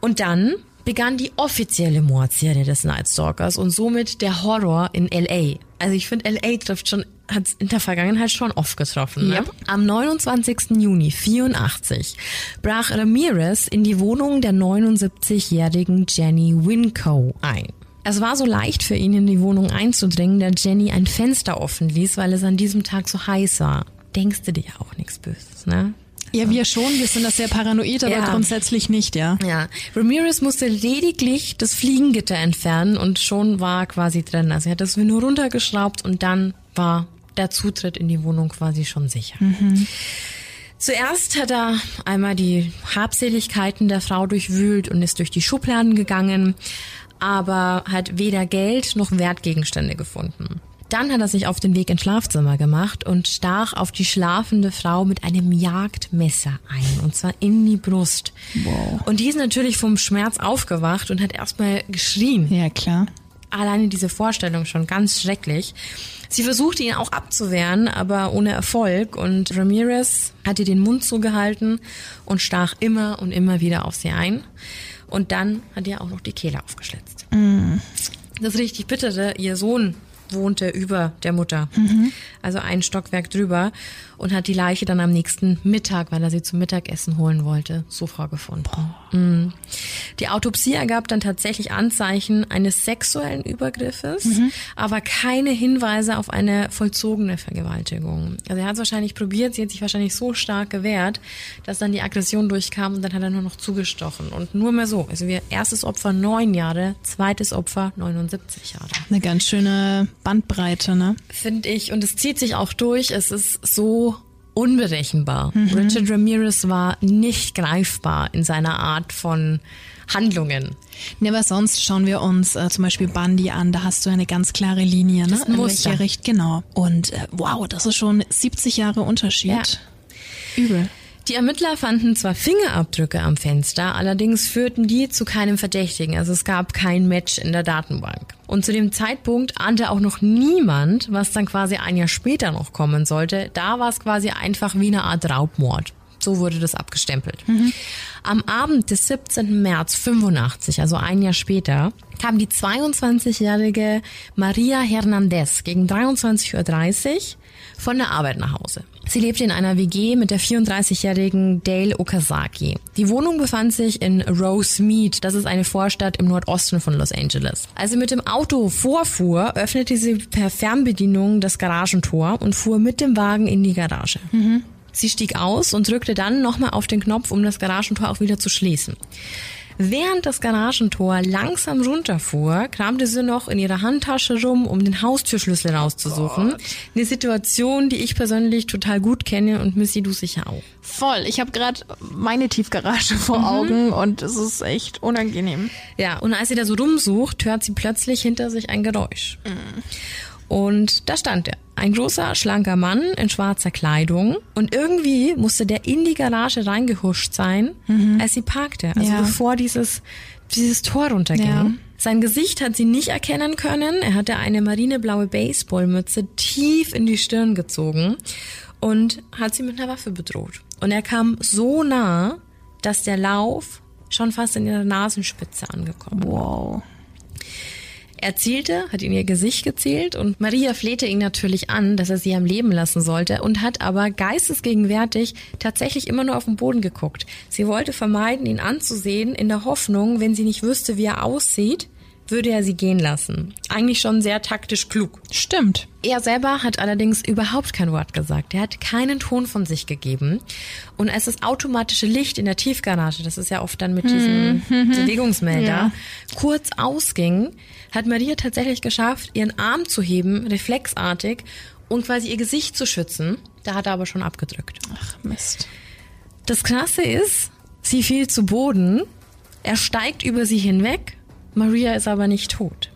Und 0.00 0.20
dann 0.20 0.54
begann 0.84 1.16
die 1.16 1.32
offizielle 1.36 2.02
Mordserie 2.02 2.64
des 2.64 2.84
Night 2.84 3.08
Stalkers 3.08 3.56
und 3.56 3.70
somit 3.70 4.20
der 4.20 4.42
Horror 4.42 4.90
in 4.92 5.08
LA. 5.08 5.56
Also 5.78 5.94
ich 5.94 6.08
finde, 6.08 6.30
LA 6.30 6.56
trifft 6.58 6.88
schon, 6.88 7.04
hat 7.28 7.48
in 7.58 7.68
der 7.68 7.80
Vergangenheit 7.80 8.30
schon 8.30 8.52
oft 8.52 8.76
getroffen. 8.76 9.28
Ne? 9.28 9.36
Yep. 9.36 9.52
Am 9.66 9.86
29. 9.86 10.70
Juni 10.78 11.10
84 11.10 12.16
brach 12.62 12.90
Ramirez 12.90 13.66
in 13.68 13.84
die 13.84 13.98
Wohnung 13.98 14.40
der 14.40 14.52
79-jährigen 14.52 16.06
Jenny 16.08 16.54
Winco 16.56 17.34
ein. 17.40 17.68
Es 18.06 18.20
war 18.20 18.36
so 18.36 18.44
leicht 18.44 18.82
für 18.82 18.96
ihn, 18.96 19.14
in 19.14 19.26
die 19.26 19.40
Wohnung 19.40 19.70
einzudringen, 19.70 20.38
da 20.38 20.50
Jenny 20.54 20.92
ein 20.92 21.06
Fenster 21.06 21.58
offen 21.60 21.88
ließ, 21.88 22.18
weil 22.18 22.34
es 22.34 22.44
an 22.44 22.58
diesem 22.58 22.82
Tag 22.82 23.08
so 23.08 23.26
heiß 23.26 23.60
war. 23.60 23.86
Denkst 24.14 24.42
du 24.42 24.52
dir 24.52 24.64
auch 24.78 24.94
nichts 24.98 25.18
Böses, 25.18 25.66
ne? 25.66 25.94
Ja, 26.34 26.50
wir 26.50 26.64
schon, 26.64 26.98
wir 26.98 27.06
sind 27.06 27.22
das 27.22 27.36
sehr 27.36 27.48
paranoid, 27.48 28.02
aber 28.02 28.16
Ja. 28.16 28.30
grundsätzlich 28.30 28.88
nicht, 28.88 29.14
ja. 29.14 29.38
Ja, 29.46 29.68
Ramirez 29.94 30.40
musste 30.40 30.66
lediglich 30.66 31.56
das 31.56 31.74
Fliegengitter 31.74 32.34
entfernen 32.34 32.96
und 32.96 33.18
schon 33.20 33.60
war 33.60 33.86
quasi 33.86 34.24
drin. 34.24 34.50
Also 34.50 34.68
er 34.68 34.72
hat 34.72 34.80
das 34.80 34.96
nur 34.96 35.22
runtergeschraubt 35.22 36.04
und 36.04 36.22
dann 36.24 36.52
war 36.74 37.06
der 37.36 37.50
Zutritt 37.50 37.96
in 37.96 38.08
die 38.08 38.22
Wohnung 38.24 38.48
quasi 38.48 38.84
schon 38.84 39.08
sicher. 39.08 39.36
Zuerst 40.78 41.40
hat 41.40 41.50
er 41.50 41.76
einmal 42.04 42.34
die 42.34 42.72
Habseligkeiten 42.94 43.88
der 43.88 44.00
Frau 44.00 44.26
durchwühlt 44.26 44.88
und 44.88 45.02
ist 45.02 45.18
durch 45.18 45.30
die 45.30 45.40
Schubladen 45.42 45.94
gegangen, 45.94 46.54
aber 47.20 47.84
hat 47.90 48.18
weder 48.18 48.44
Geld 48.44 48.96
noch 48.96 49.10
Wertgegenstände 49.12 49.94
gefunden. 49.94 50.60
Dann 50.94 51.10
hat 51.10 51.20
er 51.20 51.26
sich 51.26 51.48
auf 51.48 51.58
den 51.58 51.74
Weg 51.74 51.90
ins 51.90 52.02
Schlafzimmer 52.02 52.56
gemacht 52.56 53.04
und 53.04 53.26
stach 53.26 53.72
auf 53.72 53.90
die 53.90 54.04
schlafende 54.04 54.70
Frau 54.70 55.04
mit 55.04 55.24
einem 55.24 55.50
Jagdmesser 55.50 56.60
ein, 56.68 57.00
und 57.02 57.16
zwar 57.16 57.34
in 57.40 57.66
die 57.66 57.76
Brust. 57.76 58.32
Wow. 58.62 59.00
Und 59.04 59.18
die 59.18 59.28
ist 59.28 59.36
natürlich 59.36 59.76
vom 59.76 59.96
Schmerz 59.96 60.38
aufgewacht 60.38 61.10
und 61.10 61.20
hat 61.20 61.34
erstmal 61.34 61.82
geschrien. 61.88 62.46
Ja, 62.48 62.70
klar. 62.70 63.06
Alleine 63.50 63.88
diese 63.88 64.08
Vorstellung 64.08 64.66
schon 64.66 64.86
ganz 64.86 65.20
schrecklich. 65.20 65.74
Sie 66.28 66.44
versuchte 66.44 66.84
ihn 66.84 66.94
auch 66.94 67.10
abzuwehren, 67.10 67.88
aber 67.88 68.32
ohne 68.32 68.52
Erfolg. 68.52 69.16
Und 69.16 69.56
Ramirez 69.56 70.32
hat 70.46 70.60
ihr 70.60 70.64
den 70.64 70.78
Mund 70.78 71.02
zugehalten 71.02 71.80
und 72.24 72.40
stach 72.40 72.76
immer 72.78 73.18
und 73.20 73.32
immer 73.32 73.60
wieder 73.60 73.86
auf 73.86 73.96
sie 73.96 74.10
ein. 74.10 74.44
Und 75.08 75.32
dann 75.32 75.60
hat 75.74 75.88
ihr 75.88 76.00
auch 76.00 76.08
noch 76.08 76.20
die 76.20 76.32
Kehle 76.32 76.62
aufgeschlitzt. 76.62 77.26
Mm. 77.32 77.78
Das 78.40 78.56
richtig 78.56 78.86
bittere, 78.86 79.34
ihr 79.38 79.56
Sohn 79.56 79.96
wohnte 80.34 80.68
über 80.68 81.12
der 81.22 81.32
Mutter, 81.32 81.68
also 82.42 82.58
ein 82.58 82.82
Stockwerk 82.82 83.30
drüber 83.30 83.72
und 84.16 84.32
hat 84.32 84.46
die 84.46 84.54
Leiche 84.54 84.84
dann 84.84 85.00
am 85.00 85.12
nächsten 85.12 85.58
Mittag, 85.64 86.12
weil 86.12 86.22
er 86.22 86.30
sie 86.30 86.42
zum 86.42 86.58
Mittagessen 86.58 87.18
holen 87.18 87.44
wollte, 87.44 87.84
so 87.88 88.06
vorgefunden. 88.06 88.70
Mhm. 89.12 89.52
Die 90.20 90.28
Autopsie 90.28 90.74
ergab 90.74 91.08
dann 91.08 91.20
tatsächlich 91.20 91.72
Anzeichen 91.72 92.50
eines 92.50 92.84
sexuellen 92.84 93.42
Übergriffes, 93.42 94.28
aber 94.76 95.00
keine 95.00 95.50
Hinweise 95.50 96.18
auf 96.18 96.30
eine 96.30 96.68
vollzogene 96.70 97.38
Vergewaltigung. 97.38 98.36
Also 98.48 98.60
er 98.60 98.66
hat 98.66 98.74
es 98.74 98.78
wahrscheinlich 98.78 99.14
probiert, 99.14 99.54
sie 99.54 99.62
hat 99.62 99.70
sich 99.70 99.80
wahrscheinlich 99.80 100.14
so 100.14 100.34
stark 100.34 100.70
gewehrt, 100.70 101.20
dass 101.64 101.78
dann 101.78 101.92
die 101.92 102.02
Aggression 102.02 102.48
durchkam 102.48 102.94
und 102.94 103.02
dann 103.02 103.12
hat 103.12 103.22
er 103.22 103.30
nur 103.30 103.42
noch 103.42 103.56
zugestochen 103.56 104.28
und 104.28 104.54
nur 104.54 104.72
mehr 104.72 104.86
so. 104.86 105.06
Also 105.10 105.26
wir 105.26 105.42
erstes 105.50 105.84
Opfer 105.84 106.12
neun 106.12 106.54
Jahre, 106.54 106.94
zweites 107.02 107.52
Opfer 107.52 107.92
79 107.96 108.74
Jahre. 108.74 108.88
Eine 109.10 109.20
ganz 109.20 109.44
schöne 109.44 110.08
Bandbreite, 110.24 110.96
ne? 110.96 111.14
Finde 111.28 111.68
ich. 111.68 111.92
Und 111.92 112.02
es 112.02 112.16
zieht 112.16 112.38
sich 112.38 112.54
auch 112.54 112.72
durch. 112.72 113.10
Es 113.10 113.30
ist 113.30 113.64
so 113.64 114.16
unberechenbar. 114.54 115.52
Richard 115.54 116.10
Ramirez 116.10 116.68
war 116.68 116.96
nicht 117.00 117.54
greifbar 117.54 118.32
in 118.32 118.44
seiner 118.44 118.78
Art 118.78 119.12
von 119.12 119.60
Handlungen. 120.12 120.76
Ne, 121.20 121.30
aber 121.30 121.42
sonst 121.42 121.84
schauen 121.84 122.06
wir 122.06 122.20
uns 122.20 122.56
äh, 122.56 122.68
zum 122.68 122.84
Beispiel 122.84 123.08
Bundy 123.08 123.50
an, 123.50 123.72
da 123.72 123.82
hast 123.84 124.04
du 124.06 124.10
eine 124.10 124.26
ganz 124.26 124.52
klare 124.52 124.82
Linie, 124.82 125.26
ne? 125.26 125.40
In 125.46 125.58
welche 125.58 125.98
Richt 125.98 126.24
genau. 126.24 126.62
Und 126.74 127.12
äh, 127.12 127.26
wow, 127.32 127.66
das 127.66 127.86
ist 127.86 127.96
schon 127.96 128.24
70 128.28 128.76
Jahre 128.76 129.00
Unterschied. 129.00 129.80
Übel. 130.56 130.88
Die 131.28 131.36
Ermittler 131.36 131.78
fanden 131.78 132.16
zwar 132.16 132.34
Fingerabdrücke 132.34 133.22
am 133.22 133.38
Fenster, 133.38 133.94
allerdings 133.94 134.46
führten 134.46 134.86
die 134.86 135.08
zu 135.08 135.24
keinem 135.24 135.56
Verdächtigen. 135.56 136.18
Also 136.18 136.32
es 136.32 136.44
gab 136.44 136.74
kein 136.74 137.08
Match 137.08 137.38
in 137.38 137.52
der 137.52 137.62
Datenbank. 137.62 138.34
Und 138.46 138.66
zu 138.66 138.74
dem 138.74 138.92
Zeitpunkt 138.92 139.58
ahnte 139.58 139.90
auch 139.90 140.00
noch 140.00 140.20
niemand, 140.20 141.10
was 141.10 141.32
dann 141.32 141.46
quasi 141.46 141.76
ein 141.76 141.96
Jahr 141.96 142.08
später 142.08 142.52
noch 142.52 142.74
kommen 142.74 143.06
sollte. 143.06 143.50
Da 143.54 143.78
war 143.78 143.88
es 143.88 144.00
quasi 144.00 144.30
einfach 144.30 144.74
wie 144.74 144.88
eine 144.88 145.04
Art 145.04 145.30
Raubmord. 145.30 145.94
So 146.18 146.38
wurde 146.38 146.58
das 146.58 146.74
abgestempelt. 146.74 147.42
Am 148.22 148.42
Abend 148.42 148.90
des 148.90 149.08
17. 149.08 149.62
März 149.62 149.94
85, 149.94 150.80
also 150.82 150.96
ein 150.96 151.22
Jahr 151.22 151.32
später, 151.32 151.92
kam 152.20 152.38
die 152.38 152.48
22-jährige 152.48 154.02
Maria 154.36 154.80
Hernandez 154.80 155.64
gegen 155.64 155.86
23.30 155.86 157.14
Uhr 157.14 157.20
von 157.78 157.96
der 157.96 158.10
Arbeit 158.10 158.38
nach 158.38 158.58
Hause. 158.58 158.84
Sie 159.08 159.20
lebte 159.20 159.44
in 159.44 159.50
einer 159.50 159.76
WG 159.76 160.16
mit 160.16 160.30
der 160.30 160.40
34-jährigen 160.40 161.62
Dale 161.62 161.98
Okazaki. 162.00 162.76
Die 162.96 163.08
Wohnung 163.08 163.38
befand 163.38 163.72
sich 163.72 164.02
in 164.02 164.22
Rosemead, 164.22 165.22
das 165.24 165.34
ist 165.34 165.46
eine 165.46 165.64
Vorstadt 165.64 166.16
im 166.16 166.26
Nordosten 166.26 166.80
von 166.80 166.94
Los 166.94 167.12
Angeles. 167.12 167.68
Als 167.74 167.90
sie 167.90 167.96
mit 167.96 168.10
dem 168.10 168.26
Auto 168.26 168.68
vorfuhr, 168.68 169.56
öffnete 169.56 169.96
sie 169.96 170.14
per 170.14 170.50
Fernbedienung 170.50 171.40
das 171.40 171.58
Garagentor 171.58 172.40
und 172.40 172.54
fuhr 172.54 172.78
mit 172.78 173.00
dem 173.00 173.16
Wagen 173.16 173.46
in 173.46 173.62
die 173.62 173.74
Garage. 173.74 174.18
Sie 174.92 175.08
stieg 175.08 175.36
aus 175.36 175.74
und 175.74 175.88
drückte 175.88 176.14
dann 176.14 176.40
nochmal 176.40 176.70
auf 176.70 176.86
den 176.86 177.00
Knopf, 177.00 177.30
um 177.30 177.42
das 177.42 177.58
Garagentor 177.58 178.10
auch 178.10 178.20
wieder 178.20 178.38
zu 178.38 178.48
schließen. 178.48 178.96
Während 179.78 180.26
das 180.26 180.40
Garagentor 180.40 181.22
langsam 181.22 181.82
runterfuhr, 181.82 182.68
kramte 182.70 183.06
sie 183.06 183.22
noch 183.22 183.48
in 183.48 183.58
ihrer 183.58 183.82
Handtasche 183.82 184.40
rum, 184.40 184.66
um 184.66 184.84
den 184.84 185.02
Haustürschlüssel 185.02 185.74
rauszusuchen. 185.74 186.56
Eine 186.94 187.04
Situation, 187.04 187.88
die 187.88 187.96
ich 187.96 188.14
persönlich 188.14 188.66
total 188.66 189.00
gut 189.00 189.24
kenne 189.24 189.60
und 189.60 189.76
Missy, 189.76 190.02
du 190.02 190.12
sicher 190.12 190.46
auch. 190.46 190.62
Voll. 190.80 191.24
Ich 191.26 191.40
habe 191.40 191.50
gerade 191.50 191.80
meine 191.98 192.48
Tiefgarage 192.48 193.14
vor 193.18 193.50
Augen 193.50 193.92
und 193.92 194.22
es 194.22 194.36
ist 194.36 194.62
echt 194.62 195.02
unangenehm. 195.02 195.70
Ja, 195.96 196.18
und 196.18 196.34
als 196.34 196.48
sie 196.48 196.54
da 196.54 196.64
so 196.64 196.74
rumsucht, 196.74 197.44
hört 197.44 197.64
sie 197.64 197.72
plötzlich 197.72 198.22
hinter 198.22 198.50
sich 198.50 198.70
ein 198.70 198.82
Geräusch. 198.82 199.38
Und 200.54 201.08
da 201.08 201.16
stand 201.16 201.48
er. 201.48 201.56
Ein 201.74 201.92
großer, 201.94 202.36
schlanker 202.36 202.76
Mann 202.76 203.00
in 203.16 203.28
schwarzer 203.28 203.72
Kleidung. 203.72 204.36
Und 204.54 204.72
irgendwie 204.72 205.34
musste 205.34 205.66
der 205.66 205.84
in 205.86 206.04
die 206.04 206.14
Garage 206.14 206.64
reingehuscht 206.64 207.34
sein, 207.34 207.72
als 208.20 208.34
sie 208.34 208.42
parkte. 208.42 208.92
Also 208.94 209.10
Ja. 209.10 209.20
bevor 209.22 209.56
dieses, 209.56 210.00
dieses 210.54 210.82
Tor 210.82 211.10
runterging. 211.10 211.46
Ja. 211.48 211.70
Sein 211.98 212.20
Gesicht 212.20 212.60
hat 212.60 212.76
sie 212.76 212.84
nicht 212.84 213.08
erkennen 213.08 213.56
können. 213.56 213.96
Er 214.02 214.14
hatte 214.14 214.36
eine 214.36 214.62
marineblaue 214.62 215.26
Baseballmütze 215.26 216.26
tief 216.36 216.94
in 216.94 217.06
die 217.06 217.18
Stirn 217.18 217.56
gezogen 217.56 218.16
und 218.78 219.22
hat 219.36 219.56
sie 219.56 219.64
mit 219.64 219.80
einer 219.80 219.90
Waffe 219.90 220.12
bedroht. 220.12 220.60
Und 220.80 220.92
er 220.92 221.02
kam 221.02 221.36
so 221.40 221.82
nah, 221.82 222.38
dass 222.82 223.02
der 223.02 223.16
Lauf 223.16 223.80
schon 224.08 224.30
fast 224.30 224.54
in 224.54 224.66
ihrer 224.66 224.84
Nasenspitze 224.84 225.68
angekommen 225.70 226.22
war. 226.24 226.30
Wow. 226.30 226.82
Er 228.24 228.36
zielte, 228.36 228.84
hat 228.90 229.02
in 229.02 229.12
ihr 229.12 229.24
Gesicht 229.24 229.64
gezielt 229.64 230.16
und 230.16 230.40
Maria 230.40 230.72
flehte 230.72 231.04
ihn 231.04 231.18
natürlich 231.18 231.68
an, 231.68 231.98
dass 231.98 232.08
er 232.08 232.16
sie 232.16 232.34
am 232.34 232.46
Leben 232.46 232.72
lassen 232.72 233.02
sollte 233.02 233.42
und 233.42 233.60
hat 233.60 233.82
aber 233.82 234.08
geistesgegenwärtig 234.08 235.34
tatsächlich 235.58 236.06
immer 236.08 236.24
nur 236.24 236.34
auf 236.38 236.46
den 236.46 236.56
Boden 236.56 236.80
geguckt. 236.80 237.26
Sie 237.50 237.66
wollte 237.66 237.92
vermeiden, 237.92 238.46
ihn 238.46 238.60
anzusehen, 238.60 239.34
in 239.34 239.48
der 239.50 239.66
Hoffnung, 239.66 240.20
wenn 240.20 240.34
sie 240.34 240.44
nicht 240.44 240.62
wüsste, 240.62 240.96
wie 240.96 241.04
er 241.04 241.22
aussieht, 241.22 241.90
würde 242.26 242.48
er 242.48 242.62
sie 242.62 242.72
gehen 242.72 242.98
lassen. 242.98 243.52
Eigentlich 243.68 244.00
schon 244.00 244.22
sehr 244.22 244.40
taktisch 244.40 244.88
klug. 244.88 245.20
Stimmt. 245.30 245.88
Er 246.02 246.20
selber 246.20 246.62
hat 246.62 246.78
allerdings 246.78 247.20
überhaupt 247.26 247.74
kein 247.74 247.92
Wort 247.92 248.14
gesagt. 248.14 248.54
Er 248.54 248.62
hat 248.62 248.80
keinen 248.80 249.18
Ton 249.20 249.46
von 249.46 249.66
sich 249.66 249.84
gegeben. 249.86 250.40
Und 250.96 251.10
als 251.10 251.26
das 251.26 251.42
automatische 251.42 252.06
Licht 252.06 252.38
in 252.38 252.46
der 252.46 252.56
Tiefgarage, 252.56 253.22
das 253.22 253.36
ist 253.36 253.50
ja 253.50 253.60
oft 253.60 253.82
dann 253.82 253.92
mit 253.92 254.04
diesem 254.04 254.62
Bewegungsmelder, 254.68 255.66
Ja. 255.66 255.92
kurz 256.34 256.70
ausging, 256.78 257.50
hat 257.94 258.06
Maria 258.06 258.34
tatsächlich 258.34 258.80
geschafft, 258.80 259.30
ihren 259.34 259.58
Arm 259.58 259.86
zu 259.88 260.02
heben, 260.02 260.46
reflexartig, 260.46 261.44
und 261.88 262.06
quasi 262.06 262.28
ihr 262.28 262.36
Gesicht 262.36 262.76
zu 262.76 262.86
schützen. 262.86 263.36
Da 263.62 263.74
hat 263.74 263.86
er 263.86 263.92
aber 263.92 264.06
schon 264.06 264.22
abgedrückt. 264.22 264.78
Ach, 264.94 265.16
Mist. 265.22 265.68
Das 266.46 266.64
Krasse 266.64 267.02
ist, 267.02 267.50
sie 267.82 268.02
fiel 268.02 268.26
zu 268.26 268.44
Boden, 268.46 269.02
er 269.62 269.76
steigt 269.76 270.22
über 270.22 270.44
sie 270.46 270.58
hinweg, 270.58 271.16
Maria 271.54 271.94
ist 271.94 272.08
aber 272.08 272.26
nicht 272.26 272.50
tot. 272.52 272.90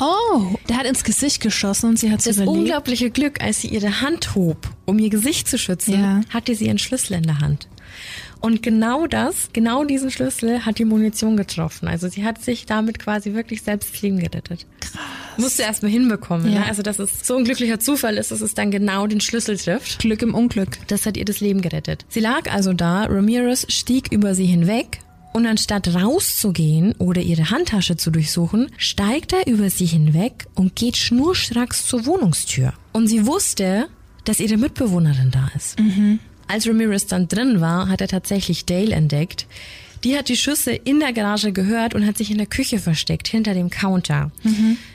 Oh, 0.00 0.56
der 0.68 0.76
hat 0.76 0.86
ins 0.86 1.04
Gesicht 1.04 1.40
geschossen 1.40 1.90
und 1.90 1.98
sie 1.98 2.10
hat 2.10 2.18
Das 2.26 2.36
überlebt. 2.36 2.48
unglaubliche 2.56 3.10
Glück, 3.10 3.40
als 3.40 3.60
sie 3.60 3.68
ihre 3.68 4.00
Hand 4.00 4.34
hob, 4.34 4.68
um 4.84 4.98
ihr 4.98 5.10
Gesicht 5.10 5.48
zu 5.48 5.56
schützen, 5.58 6.00
Ja. 6.00 6.20
hatte 6.30 6.54
sie 6.54 6.66
ihren 6.66 6.78
Schlüssel 6.78 7.14
in 7.14 7.22
der 7.22 7.38
Hand. 7.40 7.68
Und 8.44 8.62
genau 8.62 9.06
das, 9.06 9.48
genau 9.54 9.84
diesen 9.84 10.10
Schlüssel 10.10 10.66
hat 10.66 10.78
die 10.78 10.84
Munition 10.84 11.34
getroffen. 11.34 11.88
Also 11.88 12.08
sie 12.08 12.24
hat 12.24 12.44
sich 12.44 12.66
damit 12.66 12.98
quasi 12.98 13.32
wirklich 13.32 13.62
selbst 13.62 13.94
das 13.94 14.02
Leben 14.02 14.18
gerettet. 14.18 14.66
Krass. 14.80 15.00
Musste 15.38 15.62
erst 15.62 15.82
mal 15.82 15.88
hinbekommen. 15.88 16.52
Ja. 16.52 16.58
Ne? 16.58 16.66
Also 16.66 16.82
dass 16.82 16.98
es 16.98 17.26
so 17.26 17.38
ein 17.38 17.44
glücklicher 17.44 17.80
Zufall 17.80 18.18
ist, 18.18 18.32
dass 18.32 18.42
es 18.42 18.52
dann 18.52 18.70
genau 18.70 19.06
den 19.06 19.22
Schlüssel 19.22 19.56
trifft. 19.56 20.00
Glück 20.00 20.20
im 20.20 20.34
Unglück. 20.34 20.76
Das 20.88 21.06
hat 21.06 21.16
ihr 21.16 21.24
das 21.24 21.40
Leben 21.40 21.62
gerettet. 21.62 22.04
Sie 22.10 22.20
lag 22.20 22.52
also 22.52 22.74
da, 22.74 23.04
Ramirez 23.04 23.64
stieg 23.72 24.12
über 24.12 24.34
sie 24.34 24.44
hinweg 24.44 24.98
und 25.32 25.46
anstatt 25.46 25.94
rauszugehen 25.94 26.94
oder 26.98 27.22
ihre 27.22 27.48
Handtasche 27.48 27.96
zu 27.96 28.10
durchsuchen, 28.10 28.70
steigt 28.76 29.32
er 29.32 29.46
über 29.46 29.70
sie 29.70 29.86
hinweg 29.86 30.48
und 30.54 30.76
geht 30.76 30.98
schnurstracks 30.98 31.86
zur 31.86 32.04
Wohnungstür. 32.04 32.74
Und 32.92 33.06
sie 33.06 33.26
wusste, 33.26 33.88
dass 34.24 34.38
ihre 34.38 34.58
Mitbewohnerin 34.58 35.30
da 35.30 35.50
ist. 35.56 35.78
Als 36.48 36.68
Ramirez 36.68 37.06
dann 37.06 37.28
drin 37.28 37.60
war, 37.60 37.88
hat 37.88 38.00
er 38.00 38.08
tatsächlich 38.08 38.64
Dale 38.64 38.94
entdeckt. 38.94 39.46
Die 40.04 40.18
hat 40.18 40.28
die 40.28 40.36
Schüsse 40.36 40.72
in 40.72 41.00
der 41.00 41.14
Garage 41.14 41.52
gehört 41.52 41.94
und 41.94 42.06
hat 42.06 42.18
sich 42.18 42.30
in 42.30 42.36
der 42.36 42.46
Küche 42.46 42.78
versteckt, 42.78 43.26
hinter 43.26 43.54
dem 43.54 43.70
Counter. 43.70 44.30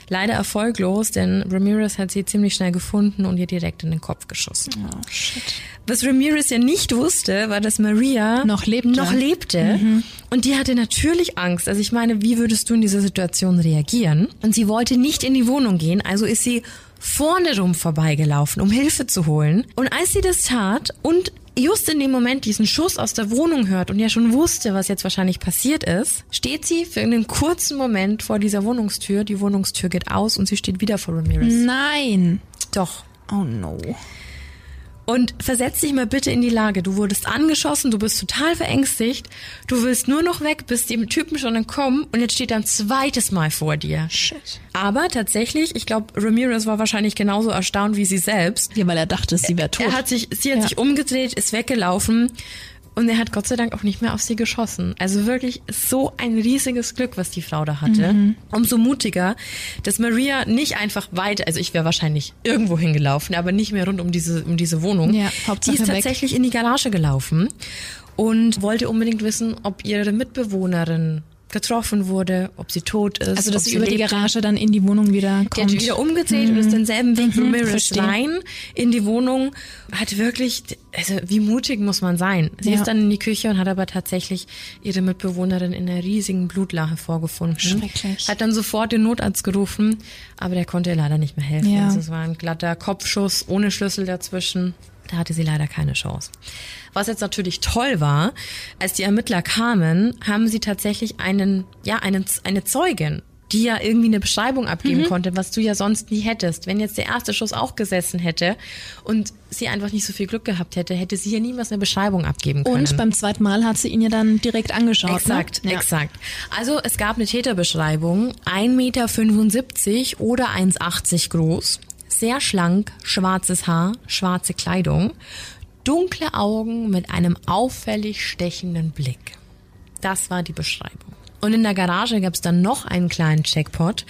Leider 0.08 0.34
erfolglos, 0.34 1.10
denn 1.10 1.42
Ramirez 1.50 1.98
hat 1.98 2.12
sie 2.12 2.24
ziemlich 2.24 2.54
schnell 2.54 2.70
gefunden 2.70 3.26
und 3.26 3.36
ihr 3.36 3.48
direkt 3.48 3.82
in 3.82 3.90
den 3.90 4.00
Kopf 4.00 4.28
geschossen. 4.28 4.72
Oh, 4.86 5.00
shit. 5.10 5.42
Was 5.88 6.04
Ramirez 6.06 6.50
ja 6.50 6.58
nicht 6.58 6.94
wusste, 6.94 7.50
war, 7.50 7.60
dass 7.60 7.80
Maria 7.80 8.44
Noch 8.44 8.66
lebte. 8.66 8.90
Noch 8.90 9.12
lebte. 9.12 9.78
Mhm. 9.78 10.04
Und 10.30 10.44
die 10.44 10.54
hatte 10.54 10.76
natürlich 10.76 11.36
Angst. 11.36 11.68
Also 11.68 11.80
ich 11.80 11.90
meine, 11.90 12.22
wie 12.22 12.38
würdest 12.38 12.70
du 12.70 12.74
in 12.74 12.80
dieser 12.80 13.00
Situation 13.00 13.58
reagieren? 13.58 14.28
Und 14.42 14.54
sie 14.54 14.68
wollte 14.68 14.96
nicht 14.96 15.24
in 15.24 15.34
die 15.34 15.48
Wohnung 15.48 15.78
gehen, 15.78 16.00
also 16.02 16.24
ist 16.24 16.44
sie 16.44 16.62
vorne 17.00 17.58
rum 17.58 17.74
vorbeigelaufen, 17.74 18.62
um 18.62 18.70
Hilfe 18.70 19.06
zu 19.06 19.26
holen. 19.26 19.66
Und 19.74 19.92
als 19.92 20.12
sie 20.12 20.20
das 20.20 20.42
tat 20.42 20.90
und 21.02 21.32
just 21.58 21.88
in 21.88 22.00
dem 22.00 22.10
Moment 22.10 22.44
diesen 22.44 22.66
Schuss 22.66 22.98
aus 22.98 23.12
der 23.12 23.30
Wohnung 23.30 23.68
hört 23.68 23.90
und 23.90 23.98
ja 23.98 24.08
schon 24.08 24.32
wusste, 24.32 24.74
was 24.74 24.88
jetzt 24.88 25.04
wahrscheinlich 25.04 25.40
passiert 25.40 25.84
ist, 25.84 26.24
steht 26.30 26.64
sie 26.64 26.84
für 26.84 27.00
einen 27.00 27.26
kurzen 27.26 27.76
Moment 27.76 28.22
vor 28.22 28.38
dieser 28.38 28.64
Wohnungstür. 28.64 29.24
Die 29.24 29.40
Wohnungstür 29.40 29.88
geht 29.88 30.10
aus 30.10 30.36
und 30.36 30.46
sie 30.46 30.56
steht 30.56 30.80
wieder 30.80 30.98
vor 30.98 31.16
Ramirez. 31.16 31.52
Nein. 31.52 32.40
Doch. 32.72 33.04
Oh 33.32 33.44
no. 33.44 33.78
Und 35.06 35.34
versetz 35.42 35.80
dich 35.80 35.92
mal 35.92 36.06
bitte 36.06 36.30
in 36.30 36.40
die 36.40 36.50
Lage. 36.50 36.82
Du 36.82 36.96
wurdest 36.96 37.26
angeschossen, 37.26 37.90
du 37.90 37.98
bist 37.98 38.20
total 38.20 38.54
verängstigt, 38.54 39.28
du 39.66 39.82
willst 39.82 40.06
nur 40.06 40.22
noch 40.22 40.40
weg, 40.40 40.66
bist 40.68 40.88
dem 40.88 41.08
Typen 41.08 41.36
schon 41.38 41.56
entkommen 41.56 42.06
und 42.12 42.20
jetzt 42.20 42.34
steht 42.34 42.52
er 42.52 42.58
ein 42.58 42.64
zweites 42.64 43.32
Mal 43.32 43.50
vor 43.50 43.76
dir. 43.76 44.06
Shit. 44.08 44.60
Aber 44.72 45.08
tatsächlich, 45.08 45.74
ich 45.74 45.86
glaube, 45.86 46.06
Ramirez 46.16 46.66
war 46.66 46.78
wahrscheinlich 46.78 47.16
genauso 47.16 47.50
erstaunt 47.50 47.96
wie 47.96 48.04
sie 48.04 48.18
selbst. 48.18 48.76
Ja, 48.76 48.86
weil 48.86 48.98
er 48.98 49.06
dachte, 49.06 49.36
sie 49.36 49.56
wäre 49.58 49.70
tot. 49.70 49.86
Er 49.86 49.92
hat 49.92 50.06
sich, 50.06 50.28
sie 50.30 50.52
hat 50.52 50.58
Ja. 50.58 50.62
sich 50.68 50.78
umgedreht, 50.78 51.32
ist 51.34 51.52
weggelaufen 51.52 52.30
und 52.94 53.08
er 53.08 53.18
hat 53.18 53.32
Gott 53.32 53.46
sei 53.46 53.56
Dank 53.56 53.72
auch 53.72 53.82
nicht 53.82 54.02
mehr 54.02 54.14
auf 54.14 54.20
sie 54.20 54.36
geschossen. 54.36 54.94
Also 54.98 55.26
wirklich 55.26 55.62
so 55.70 56.12
ein 56.16 56.34
riesiges 56.34 56.94
Glück, 56.94 57.16
was 57.16 57.30
die 57.30 57.42
Frau 57.42 57.64
da 57.64 57.80
hatte. 57.80 58.12
Mhm. 58.12 58.34
Umso 58.52 58.78
mutiger, 58.78 59.36
dass 59.84 59.98
Maria 59.98 60.44
nicht 60.44 60.76
einfach 60.76 61.08
weiter, 61.12 61.44
also 61.46 61.60
ich 61.60 61.72
wäre 61.72 61.84
wahrscheinlich 61.84 62.34
irgendwo 62.42 62.78
hingelaufen, 62.78 63.34
aber 63.34 63.52
nicht 63.52 63.72
mehr 63.72 63.86
rund 63.86 64.00
um 64.00 64.10
diese, 64.12 64.44
um 64.44 64.56
diese 64.56 64.82
Wohnung. 64.82 65.14
Ja, 65.14 65.28
die 65.28 65.48
Hauptsache 65.48 65.76
ist 65.76 65.88
weg. 65.88 65.94
tatsächlich 65.94 66.34
in 66.34 66.42
die 66.42 66.50
Garage 66.50 66.90
gelaufen 66.90 67.48
und 68.16 68.60
wollte 68.60 68.88
unbedingt 68.88 69.22
wissen, 69.22 69.56
ob 69.62 69.84
ihre 69.84 70.12
Mitbewohnerin 70.12 71.22
getroffen 71.52 72.06
wurde, 72.08 72.50
ob 72.56 72.70
sie 72.72 72.82
tot 72.82 73.18
ist. 73.18 73.28
also, 73.36 73.50
dass 73.50 73.64
sie 73.64 73.76
über 73.76 73.86
die. 73.86 73.96
Garage 73.98 74.40
dann 74.40 74.56
in 74.56 74.72
die 74.72 74.82
Wohnung 74.82 75.12
wieder 75.12 75.40
Die 75.42 75.48
kommt. 75.48 75.66
hat 75.72 75.72
wieder 75.82 75.98
umgedreht 75.98 76.48
und 76.48 76.56
ist 76.56 76.72
denselben 76.72 77.16
Weg 77.18 77.36
Mhm, 77.36 77.42
Ramirez 77.54 77.96
rein 77.96 78.38
in 78.74 78.90
die 78.90 79.04
Wohnung. 79.04 79.54
Hat 79.92 80.16
wirklich, 80.16 80.62
also 80.96 81.16
wie 81.26 81.40
mutig 81.40 81.80
muss 81.80 82.00
man 82.00 82.16
sein? 82.16 82.50
Sie 82.60 82.70
Ja. 82.70 82.76
ist 82.76 82.86
dann 82.86 82.98
in 82.98 83.10
die 83.10 83.18
Küche 83.18 83.48
und 83.50 83.58
hat 83.58 83.68
aber 83.68 83.86
tatsächlich 83.86 84.46
ihre 84.82 85.00
Mitbewohnerin 85.02 85.72
in 85.72 85.88
einer 85.88 86.02
riesigen 86.02 86.48
Blutlache 86.48 86.96
vorgefunden. 86.96 87.58
Schrecklich. 87.58 88.28
Hat 88.28 88.40
dann 88.40 88.52
sofort 88.52 88.92
den 88.92 89.02
Notarzt 89.02 89.44
gerufen, 89.44 89.98
aber 90.38 90.54
der 90.54 90.64
konnte 90.64 90.90
ihr 90.90 90.96
leider 90.96 91.18
nicht 91.18 91.36
mehr 91.36 91.46
helfen. 91.46 91.74
Ja. 91.74 91.86
Also 91.86 91.98
es 92.00 92.08
war 92.10 92.20
ein 92.22 92.38
glatter 92.38 92.74
Kopfschuss 92.76 93.44
ohne 93.48 93.70
Schlüssel 93.70 94.06
dazwischen. 94.06 94.74
Da 95.10 95.16
hatte 95.16 95.34
sie 95.34 95.42
leider 95.42 95.66
keine 95.66 95.92
Chance. 95.94 96.30
Was 96.92 97.06
jetzt 97.06 97.20
natürlich 97.20 97.60
toll 97.60 98.00
war, 98.00 98.32
als 98.78 98.94
die 98.94 99.02
Ermittler 99.02 99.42
kamen, 99.42 100.16
haben 100.26 100.48
sie 100.48 100.60
tatsächlich 100.60 101.20
einen, 101.20 101.64
ja, 101.84 101.96
einen, 101.96 102.24
eine 102.44 102.64
Zeugin, 102.64 103.22
die 103.52 103.64
ja 103.64 103.80
irgendwie 103.80 104.06
eine 104.06 104.20
Beschreibung 104.20 104.66
abgeben 104.66 105.04
konnte, 105.06 105.36
was 105.36 105.50
du 105.50 105.60
ja 105.60 105.74
sonst 105.74 106.10
nie 106.10 106.20
hättest. 106.20 106.66
Wenn 106.66 106.78
jetzt 106.78 106.98
der 106.98 107.06
erste 107.06 107.32
Schuss 107.32 107.52
auch 107.52 107.74
gesessen 107.74 108.20
hätte 108.20 108.56
und 109.04 109.32
sie 109.50 109.68
einfach 109.68 109.92
nicht 109.92 110.06
so 110.06 110.12
viel 110.12 110.26
Glück 110.26 110.44
gehabt 110.44 110.76
hätte, 110.76 110.94
hätte 110.94 111.16
sie 111.16 111.32
ja 111.32 111.40
niemals 111.40 111.72
eine 111.72 111.78
Beschreibung 111.78 112.24
abgeben 112.24 112.64
können. 112.64 112.76
Und 112.76 112.96
beim 112.96 113.12
zweiten 113.12 113.42
Mal 113.42 113.64
hat 113.64 113.78
sie 113.78 113.88
ihn 113.88 114.02
ja 114.02 114.08
dann 114.08 114.40
direkt 114.40 114.72
angeschaut. 114.72 115.16
Exakt, 115.16 115.64
ne? 115.64 115.72
Ja. 115.72 115.78
exakt. 115.78 116.16
Also 116.56 116.80
es 116.82 116.96
gab 116.96 117.16
eine 117.16 117.26
Täterbeschreibung, 117.26 118.32
1,75 118.44 118.68
Meter 118.68 120.20
oder 120.20 120.48
1,80 120.50 121.30
groß, 121.30 121.80
sehr 122.08 122.40
schlank, 122.40 122.92
schwarzes 123.02 123.66
Haar, 123.66 123.92
schwarze 124.06 124.54
Kleidung, 124.54 125.12
dunkle 125.84 126.34
Augen 126.34 126.90
mit 126.90 127.10
einem 127.10 127.36
auffällig 127.46 128.26
stechenden 128.26 128.90
Blick. 128.90 129.36
Das 130.00 130.30
war 130.30 130.42
die 130.42 130.52
Beschreibung. 130.52 131.12
Und 131.40 131.52
in 131.54 131.62
der 131.62 131.74
Garage 131.74 132.20
gab 132.20 132.34
es 132.34 132.40
dann 132.40 132.62
noch 132.62 132.84
einen 132.84 133.08
kleinen 133.08 133.44
Checkpot. 133.44 134.04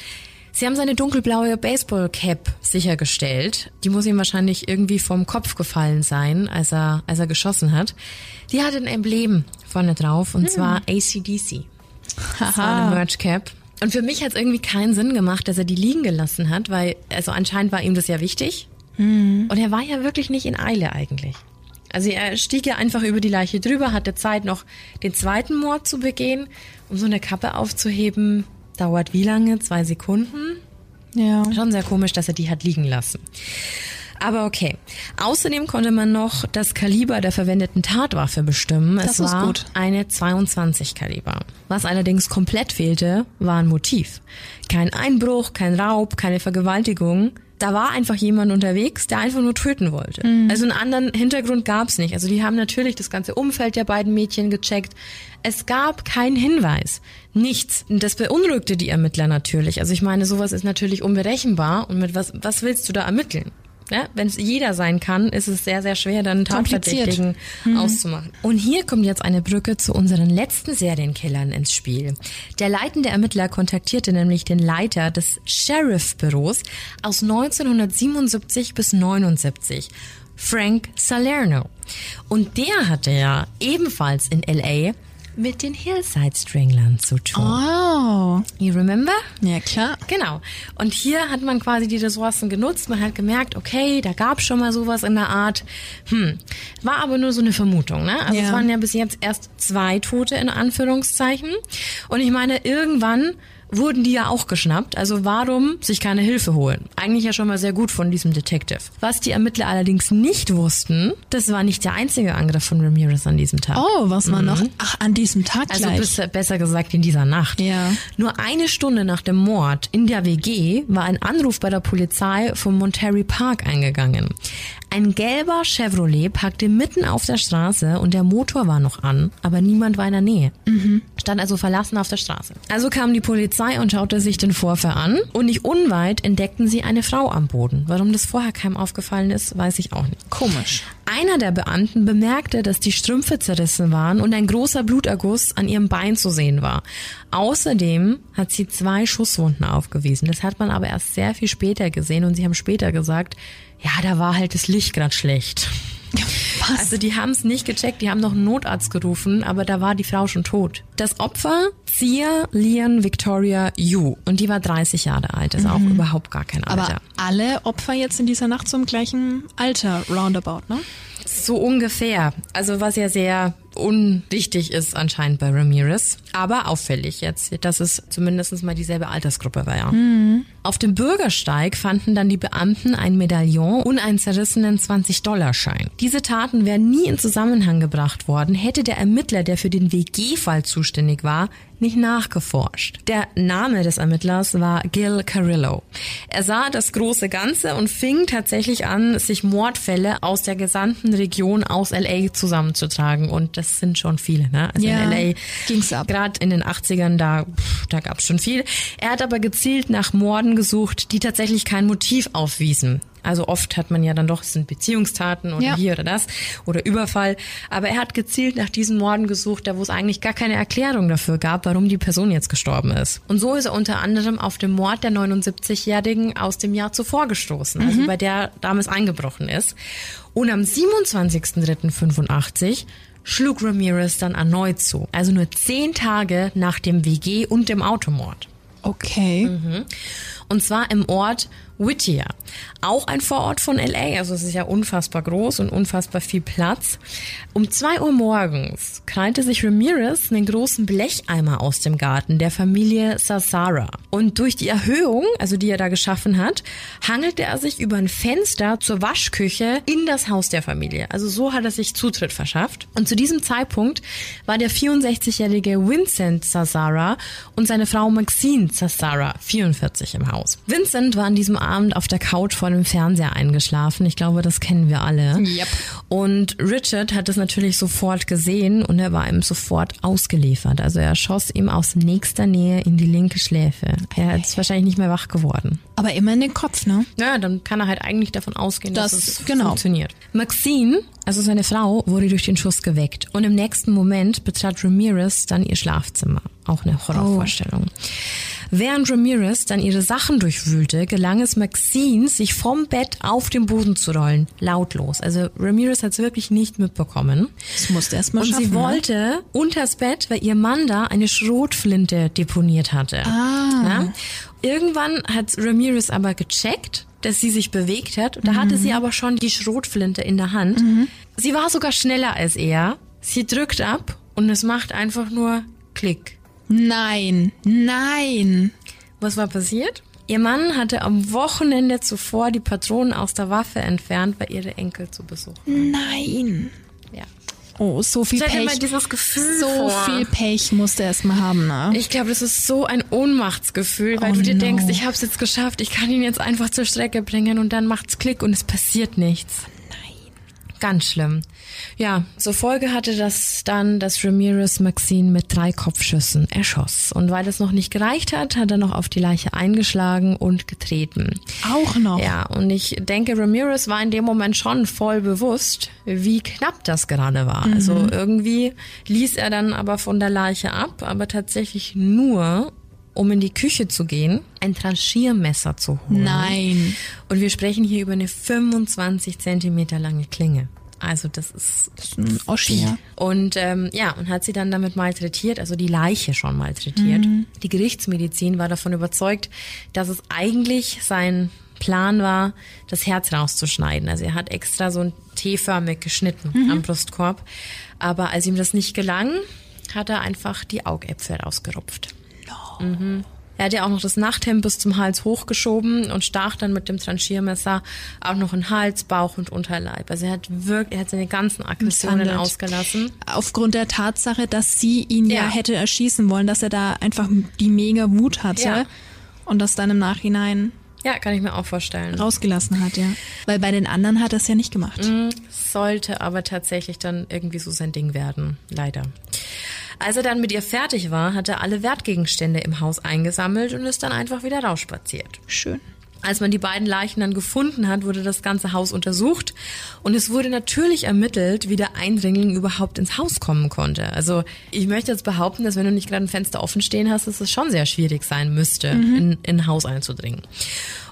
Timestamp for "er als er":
6.73-7.29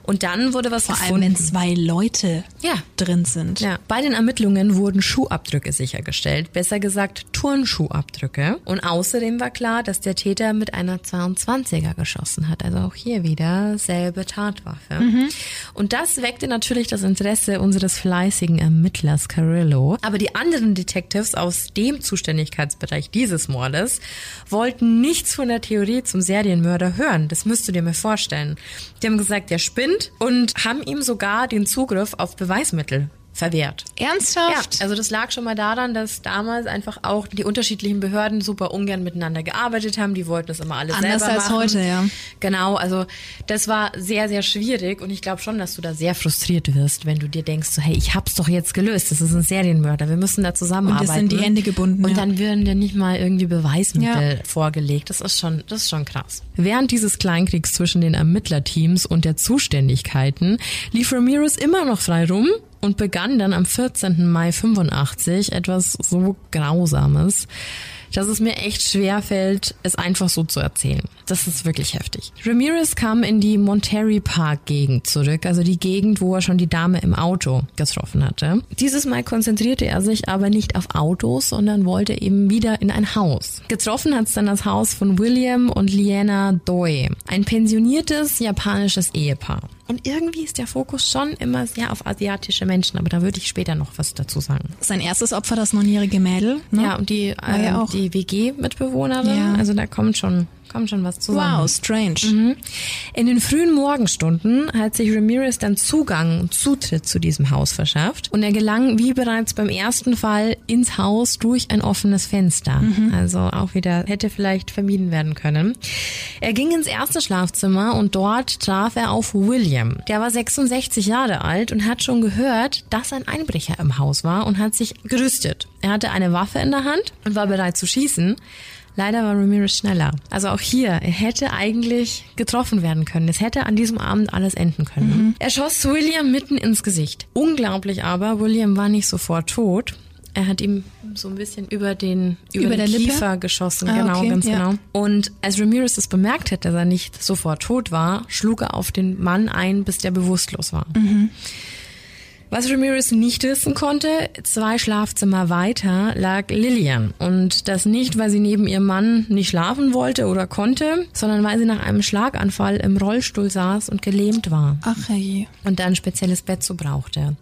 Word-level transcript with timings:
Und 0.08 0.22
dann 0.22 0.54
wurde 0.54 0.70
was 0.70 0.86
Vor 0.86 0.94
gefunden. 0.94 1.22
allem, 1.22 1.34
wenn 1.34 1.36
zwei 1.36 1.74
Leute 1.74 2.42
Ja. 2.62 2.76
drin 2.96 3.26
sind. 3.26 3.60
Ja, 3.60 3.78
bei 3.88 4.00
den 4.00 4.14
Ermittlungen 4.14 4.74
wurden 4.76 5.02
Schuhabdrücke 5.02 5.70
sichergestellt, 5.70 6.54
besser 6.54 6.80
gesagt 6.80 7.26
Turnschuhabdrücke. 7.34 8.58
Und 8.64 8.80
außerdem 8.80 9.38
war 9.38 9.50
klar, 9.50 9.82
dass 9.82 10.00
der 10.00 10.14
Täter 10.14 10.54
mit 10.54 10.72
einer 10.72 10.96
22er 11.02 11.94
geschossen 11.94 12.48
hat. 12.48 12.64
Also 12.64 12.78
auch 12.78 12.94
hier 12.94 13.22
wieder 13.22 13.76
selbe 13.76 14.24
Tatwaffe. 14.24 15.28
Und 15.74 15.92
das 15.92 16.22
weckte 16.22 16.48
natürlich 16.48 16.86
das 16.86 17.02
Interesse 17.02 17.60
unseres 17.60 17.98
fleißigen 17.98 18.58
Ermittlers 18.58 19.28
Carillo. 19.28 19.98
Aber 20.00 20.16
die 20.16 20.34
anderen 20.34 20.74
Detectives 20.74 21.34
aus 21.34 21.66
dem 21.76 22.00
Zuständigkeitsbereich 22.00 23.10
dieses 23.10 23.48
Mordes 23.48 24.00
wollten 24.48 25.02
nichts 25.02 25.34
von 25.34 25.48
der 25.48 25.60
Theorie 25.60 26.02
zum 26.02 26.22
Serienmörder 26.22 26.96
hören. 26.96 27.28
Das 27.28 27.44
müsst 27.44 27.68
du 27.68 27.72
dir 27.72 27.82
mal 27.82 27.92
vorstellen. 27.92 28.56
Die 29.02 29.06
haben 29.06 29.18
gesagt, 29.18 29.50
der 29.50 29.58
spinnt 29.58 29.97
und 30.18 30.54
haben 30.64 30.82
ihm 30.82 31.02
sogar 31.02 31.48
den 31.48 31.66
Zugriff 31.66 32.14
auf 32.18 32.36
Beweismittel 32.36 33.10
verwehrt. 33.38 33.84
Ja, 33.98 34.08
Ernsthaft? 34.08 34.82
also 34.82 34.94
das 34.94 35.10
lag 35.10 35.30
schon 35.30 35.44
mal 35.44 35.54
daran, 35.54 35.94
dass 35.94 36.22
damals 36.22 36.66
einfach 36.66 36.98
auch 37.02 37.26
die 37.28 37.44
unterschiedlichen 37.44 38.00
Behörden 38.00 38.40
super 38.40 38.72
ungern 38.72 39.02
miteinander 39.04 39.42
gearbeitet 39.42 39.96
haben. 39.96 40.14
Die 40.14 40.26
wollten 40.26 40.48
das 40.48 40.60
immer 40.60 40.74
alles 40.76 40.96
Anders 40.96 41.20
selber 41.22 41.34
als 41.34 41.44
machen. 41.44 41.56
heute, 41.56 41.80
ja. 41.80 42.04
Genau, 42.40 42.74
also 42.74 43.06
das 43.46 43.68
war 43.68 43.92
sehr, 43.96 44.28
sehr 44.28 44.42
schwierig 44.42 45.00
und 45.00 45.10
ich 45.10 45.22
glaube 45.22 45.40
schon, 45.40 45.58
dass 45.58 45.74
du 45.76 45.82
da 45.82 45.94
sehr 45.94 46.14
frustriert 46.14 46.74
wirst, 46.74 47.06
wenn 47.06 47.18
du 47.18 47.28
dir 47.28 47.42
denkst, 47.42 47.68
so, 47.70 47.80
hey, 47.80 47.96
ich 47.96 48.14
hab's 48.14 48.34
doch 48.34 48.48
jetzt 48.48 48.74
gelöst, 48.74 49.10
das 49.12 49.20
ist 49.20 49.32
ein 49.32 49.42
Serienmörder, 49.42 50.08
wir 50.08 50.16
müssen 50.16 50.42
da 50.42 50.54
zusammenarbeiten. 50.54 51.08
Und 51.10 51.14
es 51.14 51.20
sind 51.20 51.32
die 51.32 51.38
Hände 51.44 51.62
gebunden, 51.62 52.04
Und 52.04 52.10
ja. 52.10 52.16
dann 52.16 52.38
werden 52.38 52.64
dir 52.64 52.74
nicht 52.74 52.94
mal 52.96 53.16
irgendwie 53.16 53.46
Beweismittel 53.46 54.38
Ja. 54.38 54.44
vorgelegt. 54.44 55.10
Das 55.10 55.20
ist 55.20 55.38
schon, 55.38 55.62
das 55.68 55.82
ist 55.82 55.90
schon 55.90 56.04
krass. 56.04 56.42
Während 56.56 56.90
dieses 56.90 57.18
Kleinkriegs 57.18 57.72
zwischen 57.72 58.00
den 58.00 58.14
Ermittlerteams 58.14 59.06
und 59.06 59.24
der 59.24 59.36
Zuständigkeiten 59.36 60.58
lief 60.92 61.12
Ramirez 61.12 61.56
immer 61.56 61.84
noch 61.84 62.00
frei 62.00 62.26
rum 62.26 62.48
und 62.80 62.96
begann 62.96 63.38
dann 63.38 63.52
am 63.52 63.66
14. 63.66 64.28
Mai 64.30 64.52
85 64.52 65.52
etwas 65.52 65.92
so 65.92 66.36
Grausames, 66.50 67.46
dass 68.12 68.26
es 68.26 68.40
mir 68.40 68.56
echt 68.56 68.82
schwer 68.82 69.22
fällt, 69.22 69.74
es 69.82 69.94
einfach 69.94 70.28
so 70.28 70.44
zu 70.44 70.60
erzählen. 70.60 71.02
Das 71.26 71.46
ist 71.46 71.64
wirklich 71.66 71.94
heftig. 71.94 72.32
Ramirez 72.44 72.94
kam 72.94 73.22
in 73.22 73.40
die 73.40 73.58
Monterey 73.58 74.20
Park 74.20 74.64
Gegend 74.66 75.06
zurück, 75.06 75.44
also 75.44 75.62
die 75.62 75.78
Gegend, 75.78 76.20
wo 76.20 76.34
er 76.34 76.40
schon 76.40 76.58
die 76.58 76.68
Dame 76.68 77.00
im 77.00 77.14
Auto 77.14 77.62
getroffen 77.76 78.24
hatte. 78.24 78.62
Dieses 78.78 79.04
Mal 79.04 79.22
konzentrierte 79.22 79.86
er 79.86 80.00
sich 80.00 80.28
aber 80.28 80.48
nicht 80.48 80.74
auf 80.74 80.94
Autos, 80.94 81.50
sondern 81.50 81.84
wollte 81.84 82.20
eben 82.20 82.48
wieder 82.50 82.80
in 82.80 82.90
ein 82.90 83.14
Haus. 83.14 83.62
Getroffen 83.68 84.14
hat 84.14 84.26
es 84.26 84.32
dann 84.32 84.46
das 84.46 84.64
Haus 84.64 84.94
von 84.94 85.18
William 85.18 85.68
und 85.70 85.92
Liana 85.92 86.52
Doi, 86.64 87.08
ein 87.26 87.44
pensioniertes 87.44 88.38
japanisches 88.38 89.12
Ehepaar. 89.14 89.60
Und 89.88 90.06
irgendwie 90.06 90.42
ist 90.44 90.58
der 90.58 90.66
Fokus 90.66 91.10
schon 91.10 91.30
immer 91.32 91.66
sehr 91.66 91.90
auf 91.92 92.06
asiatische 92.06 92.66
Menschen, 92.66 92.98
aber 92.98 93.08
da 93.08 93.22
würde 93.22 93.38
ich 93.38 93.48
später 93.48 93.74
noch 93.74 93.92
was 93.96 94.12
dazu 94.12 94.38
sagen. 94.40 94.68
Sein 94.80 95.00
erstes 95.00 95.32
Opfer, 95.32 95.56
das 95.56 95.72
neunjährige 95.72 96.20
Mädel. 96.20 96.60
Ne? 96.70 96.82
Ja, 96.82 96.96
und 96.96 97.08
die, 97.08 97.34
War 97.40 97.58
ja 97.58 97.80
ähm, 97.80 97.86
die 97.92 98.12
WG-Mitbewohnerin, 98.12 99.36
Ja. 99.36 99.54
also 99.54 99.72
da 99.74 99.86
kommt 99.86 100.18
schon, 100.18 100.46
kommt 100.68 100.90
schon 100.90 101.04
was 101.04 101.18
zusammen. 101.18 101.62
Wow, 101.62 101.70
strange. 101.70 102.20
Mhm. 102.24 102.56
In 103.14 103.26
den 103.26 103.40
frühen 103.40 103.72
Morgenstunden 103.74 104.70
hat 104.72 104.94
sich 104.96 105.14
Ramirez 105.14 105.58
dann 105.58 105.76
Zugang 105.76 106.40
und 106.40 106.54
Zutritt 106.54 107.06
zu 107.06 107.18
diesem 107.18 107.50
Haus 107.50 107.72
verschafft 107.72 108.32
und 108.32 108.42
er 108.42 108.52
gelang 108.52 108.98
wie 108.98 109.12
bereits 109.12 109.54
beim 109.54 109.68
ersten 109.68 110.16
Fall 110.16 110.56
ins 110.66 110.98
Haus 110.98 111.38
durch 111.38 111.70
ein 111.70 111.80
offenes 111.80 112.26
Fenster. 112.26 112.82
Also 113.12 113.38
auch 113.38 113.74
wieder 113.74 114.04
hätte 114.06 114.30
vielleicht 114.30 114.70
vermieden 114.70 115.10
werden 115.10 115.34
können. 115.34 115.76
Er 116.40 116.52
ging 116.52 116.72
ins 116.72 116.86
erste 116.86 117.20
Schlafzimmer 117.20 117.94
und 117.94 118.14
dort 118.14 118.60
traf 118.60 118.96
er 118.96 119.10
auf 119.10 119.34
William. 119.34 119.98
Der 120.08 120.20
war 120.20 120.30
66 120.30 121.06
Jahre 121.06 121.44
alt 121.44 121.72
und 121.72 121.86
hat 121.86 122.02
schon 122.02 122.20
gehört, 122.20 122.84
dass 122.90 123.12
ein 123.12 123.26
Einbrecher 123.26 123.78
im 123.78 123.98
Haus 123.98 124.24
war 124.24 124.46
und 124.46 124.58
hat 124.58 124.74
sich 124.74 124.94
gerüstet. 125.04 125.68
Er 125.80 125.90
hatte 125.90 126.10
eine 126.10 126.32
Waffe 126.32 126.58
in 126.58 126.70
der 126.70 126.84
Hand 126.84 127.12
und 127.24 127.34
war 127.34 127.46
bereit 127.46 127.76
zu 127.76 127.86
schießen. 127.86 128.36
Leider 128.98 129.22
war 129.22 129.36
Ramirez 129.36 129.76
schneller. 129.76 130.10
Also 130.28 130.48
auch 130.48 130.58
hier, 130.58 130.88
er 130.88 131.12
hätte 131.12 131.52
eigentlich 131.52 132.24
getroffen 132.34 132.82
werden 132.82 133.04
können. 133.04 133.28
Es 133.28 133.40
hätte 133.40 133.64
an 133.64 133.76
diesem 133.76 133.96
Abend 133.96 134.34
alles 134.34 134.54
enden 134.54 134.86
können. 134.86 135.36
Er 135.38 135.50
schoss 135.50 135.84
William 135.84 136.32
mitten 136.32 136.58
ins 136.58 136.82
Gesicht. 136.82 137.28
Unglaublich 137.32 138.02
aber, 138.02 138.40
William 138.40 138.76
war 138.76 138.88
nicht 138.88 139.06
sofort 139.06 139.50
tot. 139.50 139.94
Er 140.34 140.48
hat 140.48 140.60
ihm 140.60 140.82
so 141.14 141.28
ein 141.28 141.36
bisschen 141.36 141.68
über 141.68 141.94
den, 141.94 142.38
über, 142.52 142.66
Über 142.66 142.76
den 142.76 142.90
der 142.90 142.98
Lippe? 142.98 143.12
Kiefer 143.12 143.36
geschossen. 143.36 143.88
Ah, 143.88 144.02
genau, 144.02 144.18
okay, 144.18 144.28
ganz 144.30 144.46
ja. 144.46 144.58
genau. 144.58 144.78
Und 144.90 145.30
als 145.42 145.60
Ramirez 145.60 145.96
es 145.96 146.08
bemerkt 146.08 146.50
hat, 146.50 146.64
dass 146.64 146.74
er 146.74 146.84
nicht 146.84 147.22
sofort 147.22 147.62
tot 147.62 147.92
war, 147.92 148.24
schlug 148.26 148.62
er 148.62 148.74
auf 148.74 148.90
den 148.90 149.22
Mann 149.22 149.48
ein, 149.48 149.84
bis 149.84 149.98
der 149.98 150.10
bewusstlos 150.10 150.72
war. 150.72 150.86
Was 152.50 152.70
Ramirez 152.70 153.12
nicht 153.12 153.42
wissen 153.42 153.74
konnte, 153.74 154.08
zwei 154.42 154.78
Schlafzimmer 154.78 155.50
weiter 155.50 156.14
lag 156.16 156.48
Lillian. 156.48 157.12
Und 157.18 157.68
das 157.68 157.84
nicht, 157.84 158.16
weil 158.16 158.30
sie 158.30 158.40
neben 158.40 158.66
ihrem 158.66 158.86
Mann 158.86 159.26
nicht 159.28 159.50
schlafen 159.50 159.92
wollte 159.92 160.26
oder 160.26 160.46
konnte, 160.46 161.06
sondern 161.12 161.44
weil 161.44 161.58
sie 161.58 161.66
nach 161.66 161.84
einem 161.84 162.00
Schlaganfall 162.02 162.76
im 162.76 162.96
Rollstuhl 162.96 163.50
saß 163.50 163.90
und 163.90 164.00
gelähmt 164.00 164.50
war 164.50 164.78
Ach 164.82 165.10
je. 165.10 165.46
und 165.64 165.78
da 165.78 165.84
ein 165.84 165.96
spezielles 165.96 166.40
Bett 166.40 166.62
so 166.62 166.74
brauchte. 166.74 167.36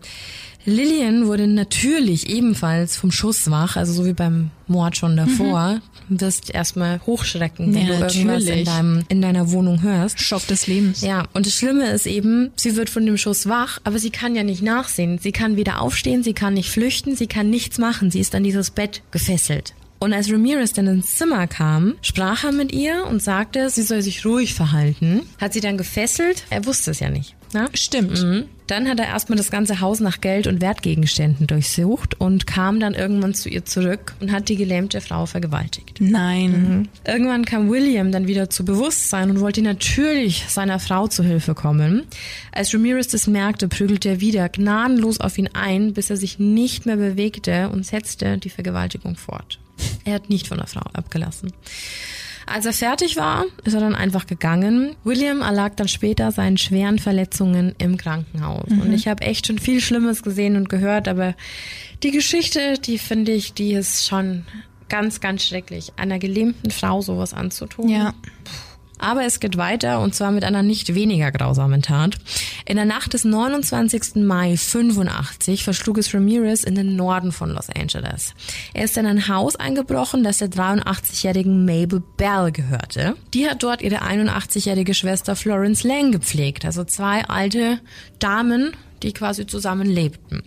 Lillian 0.66 1.26
wurde 1.26 1.46
natürlich 1.46 2.28
ebenfalls 2.28 2.96
vom 2.96 3.10
Schuss 3.12 3.50
wach, 3.50 3.76
also 3.76 3.92
so 3.92 4.04
wie 4.04 4.12
beim 4.12 4.50
Mord 4.66 4.96
schon 4.96 5.16
davor. 5.16 5.80
Du 6.08 6.20
wirst 6.20 6.50
erstmal 6.52 7.00
hochschrecken, 7.06 7.72
wenn 7.74 7.84
Mhm. 7.84 7.88
Ja, 7.88 8.06
du 8.06 8.18
irgendwas 8.18 8.44
in, 8.44 8.64
deinem, 8.64 9.04
in 9.08 9.22
deiner 9.22 9.50
Wohnung 9.52 9.82
hörst. 9.82 10.20
Schock 10.20 10.46
des 10.48 10.66
Lebens. 10.66 11.00
Ja, 11.02 11.24
und 11.34 11.46
das 11.46 11.54
Schlimme 11.54 11.88
ist 11.90 12.06
eben, 12.06 12.50
sie 12.56 12.76
wird 12.76 12.90
von 12.90 13.06
dem 13.06 13.16
Schuss 13.16 13.48
wach, 13.48 13.80
aber 13.84 13.98
sie 13.98 14.10
kann 14.10 14.34
ja 14.36 14.42
nicht 14.42 14.62
nachsehen. 14.62 15.18
Sie 15.18 15.32
kann 15.32 15.56
weder 15.56 15.80
aufstehen, 15.80 16.22
sie 16.22 16.34
kann 16.34 16.54
nicht 16.54 16.68
flüchten, 16.70 17.16
sie 17.16 17.26
kann 17.28 17.48
nichts 17.48 17.78
machen. 17.78 18.10
Sie 18.10 18.20
ist 18.20 18.34
an 18.34 18.42
dieses 18.42 18.70
Bett 18.70 19.02
gefesselt. 19.12 19.74
Und 19.98 20.12
als 20.12 20.30
Ramirez 20.30 20.72
dann 20.74 20.88
ins 20.88 21.16
Zimmer 21.16 21.46
kam, 21.46 21.94
sprach 22.02 22.44
er 22.44 22.52
mit 22.52 22.72
ihr 22.72 23.06
und 23.08 23.22
sagte, 23.22 23.70
sie 23.70 23.82
soll 23.82 24.02
sich 24.02 24.26
ruhig 24.26 24.52
verhalten. 24.52 25.22
Hat 25.40 25.54
sie 25.54 25.60
dann 25.60 25.78
gefesselt? 25.78 26.44
Er 26.50 26.66
wusste 26.66 26.90
es 26.90 27.00
ja 27.00 27.08
nicht. 27.08 27.34
Ne? 27.54 27.66
Stimmt. 27.72 28.22
Mhm. 28.22 28.44
Dann 28.66 28.88
hat 28.88 28.98
er 28.98 29.06
erstmal 29.06 29.36
das 29.36 29.50
ganze 29.50 29.80
Haus 29.80 30.00
nach 30.00 30.20
Geld 30.20 30.46
und 30.46 30.60
Wertgegenständen 30.60 31.46
durchsucht 31.46 32.20
und 32.20 32.46
kam 32.46 32.80
dann 32.80 32.94
irgendwann 32.94 33.34
zu 33.34 33.48
ihr 33.48 33.64
zurück 33.64 34.14
und 34.20 34.32
hat 34.32 34.48
die 34.48 34.56
gelähmte 34.56 35.00
Frau 35.00 35.26
vergewaltigt. 35.26 36.00
Nein. 36.00 36.88
Irgendwann 37.06 37.44
kam 37.44 37.70
William 37.70 38.10
dann 38.10 38.26
wieder 38.26 38.50
zu 38.50 38.64
Bewusstsein 38.64 39.30
und 39.30 39.40
wollte 39.40 39.62
natürlich 39.62 40.44
seiner 40.48 40.80
Frau 40.80 41.06
zu 41.06 41.22
Hilfe 41.22 41.54
kommen. 41.54 42.04
Als 42.52 42.74
Ramirez 42.74 43.08
das 43.08 43.26
merkte, 43.26 43.68
prügelte 43.68 44.08
er 44.08 44.20
wieder 44.20 44.48
gnadenlos 44.48 45.20
auf 45.20 45.38
ihn 45.38 45.48
ein, 45.52 45.92
bis 45.94 46.10
er 46.10 46.16
sich 46.16 46.38
nicht 46.38 46.86
mehr 46.86 46.96
bewegte 46.96 47.68
und 47.68 47.86
setzte 47.86 48.38
die 48.38 48.50
Vergewaltigung 48.50 49.16
fort. 49.16 49.58
Er 50.04 50.14
hat 50.14 50.30
nicht 50.30 50.48
von 50.48 50.58
der 50.58 50.66
Frau 50.66 50.88
abgelassen. 50.92 51.52
Als 52.46 52.64
er 52.64 52.72
fertig 52.72 53.16
war, 53.16 53.44
ist 53.64 53.74
er 53.74 53.80
dann 53.80 53.96
einfach 53.96 54.26
gegangen. 54.26 54.94
William 55.02 55.40
erlag 55.40 55.74
dann 55.74 55.88
später 55.88 56.30
seinen 56.30 56.56
schweren 56.56 57.00
Verletzungen 57.00 57.74
im 57.78 57.96
Krankenhaus. 57.96 58.70
Und 58.70 58.92
ich 58.92 59.08
habe 59.08 59.24
echt 59.24 59.48
schon 59.48 59.58
viel 59.58 59.80
Schlimmes 59.80 60.22
gesehen 60.22 60.56
und 60.56 60.68
gehört, 60.68 61.08
aber 61.08 61.34
die 62.04 62.12
Geschichte, 62.12 62.78
die 62.78 62.98
finde 62.98 63.32
ich, 63.32 63.52
die 63.52 63.72
ist 63.72 64.06
schon 64.06 64.44
ganz, 64.88 65.20
ganz 65.20 65.44
schrecklich, 65.44 65.92
einer 65.96 66.20
gelähmten 66.20 66.70
Frau 66.70 67.00
sowas 67.00 67.34
anzutun. 67.34 67.88
Ja. 67.88 68.14
Aber 68.98 69.24
es 69.24 69.40
geht 69.40 69.56
weiter 69.56 70.00
und 70.00 70.14
zwar 70.14 70.32
mit 70.32 70.44
einer 70.44 70.62
nicht 70.62 70.94
weniger 70.94 71.30
grausamen 71.32 71.82
Tat. 71.82 72.16
In 72.64 72.76
der 72.76 72.84
Nacht 72.84 73.14
des 73.14 73.24
29. 73.24 74.16
Mai 74.16 74.56
85 74.56 75.64
verschlug 75.64 75.98
es 75.98 76.14
Ramirez 76.14 76.64
in 76.64 76.74
den 76.74 76.96
Norden 76.96 77.32
von 77.32 77.50
Los 77.50 77.68
Angeles. 77.70 78.34
Er 78.74 78.84
ist 78.84 78.96
in 78.96 79.06
ein 79.06 79.28
Haus 79.28 79.56
eingebrochen, 79.56 80.24
das 80.24 80.38
der 80.38 80.48
83-jährigen 80.48 81.64
Mabel 81.64 82.02
Bell 82.16 82.52
gehörte. 82.52 83.16
Die 83.34 83.48
hat 83.48 83.62
dort 83.62 83.82
ihre 83.82 84.02
81-jährige 84.02 84.94
Schwester 84.94 85.36
Florence 85.36 85.84
Lang 85.84 86.12
gepflegt, 86.12 86.64
also 86.64 86.84
zwei 86.84 87.24
alte 87.24 87.80
Damen, 88.18 88.72
die 89.02 89.12
quasi 89.12 89.46
zusammen 89.46 89.86
lebten. 89.86 90.42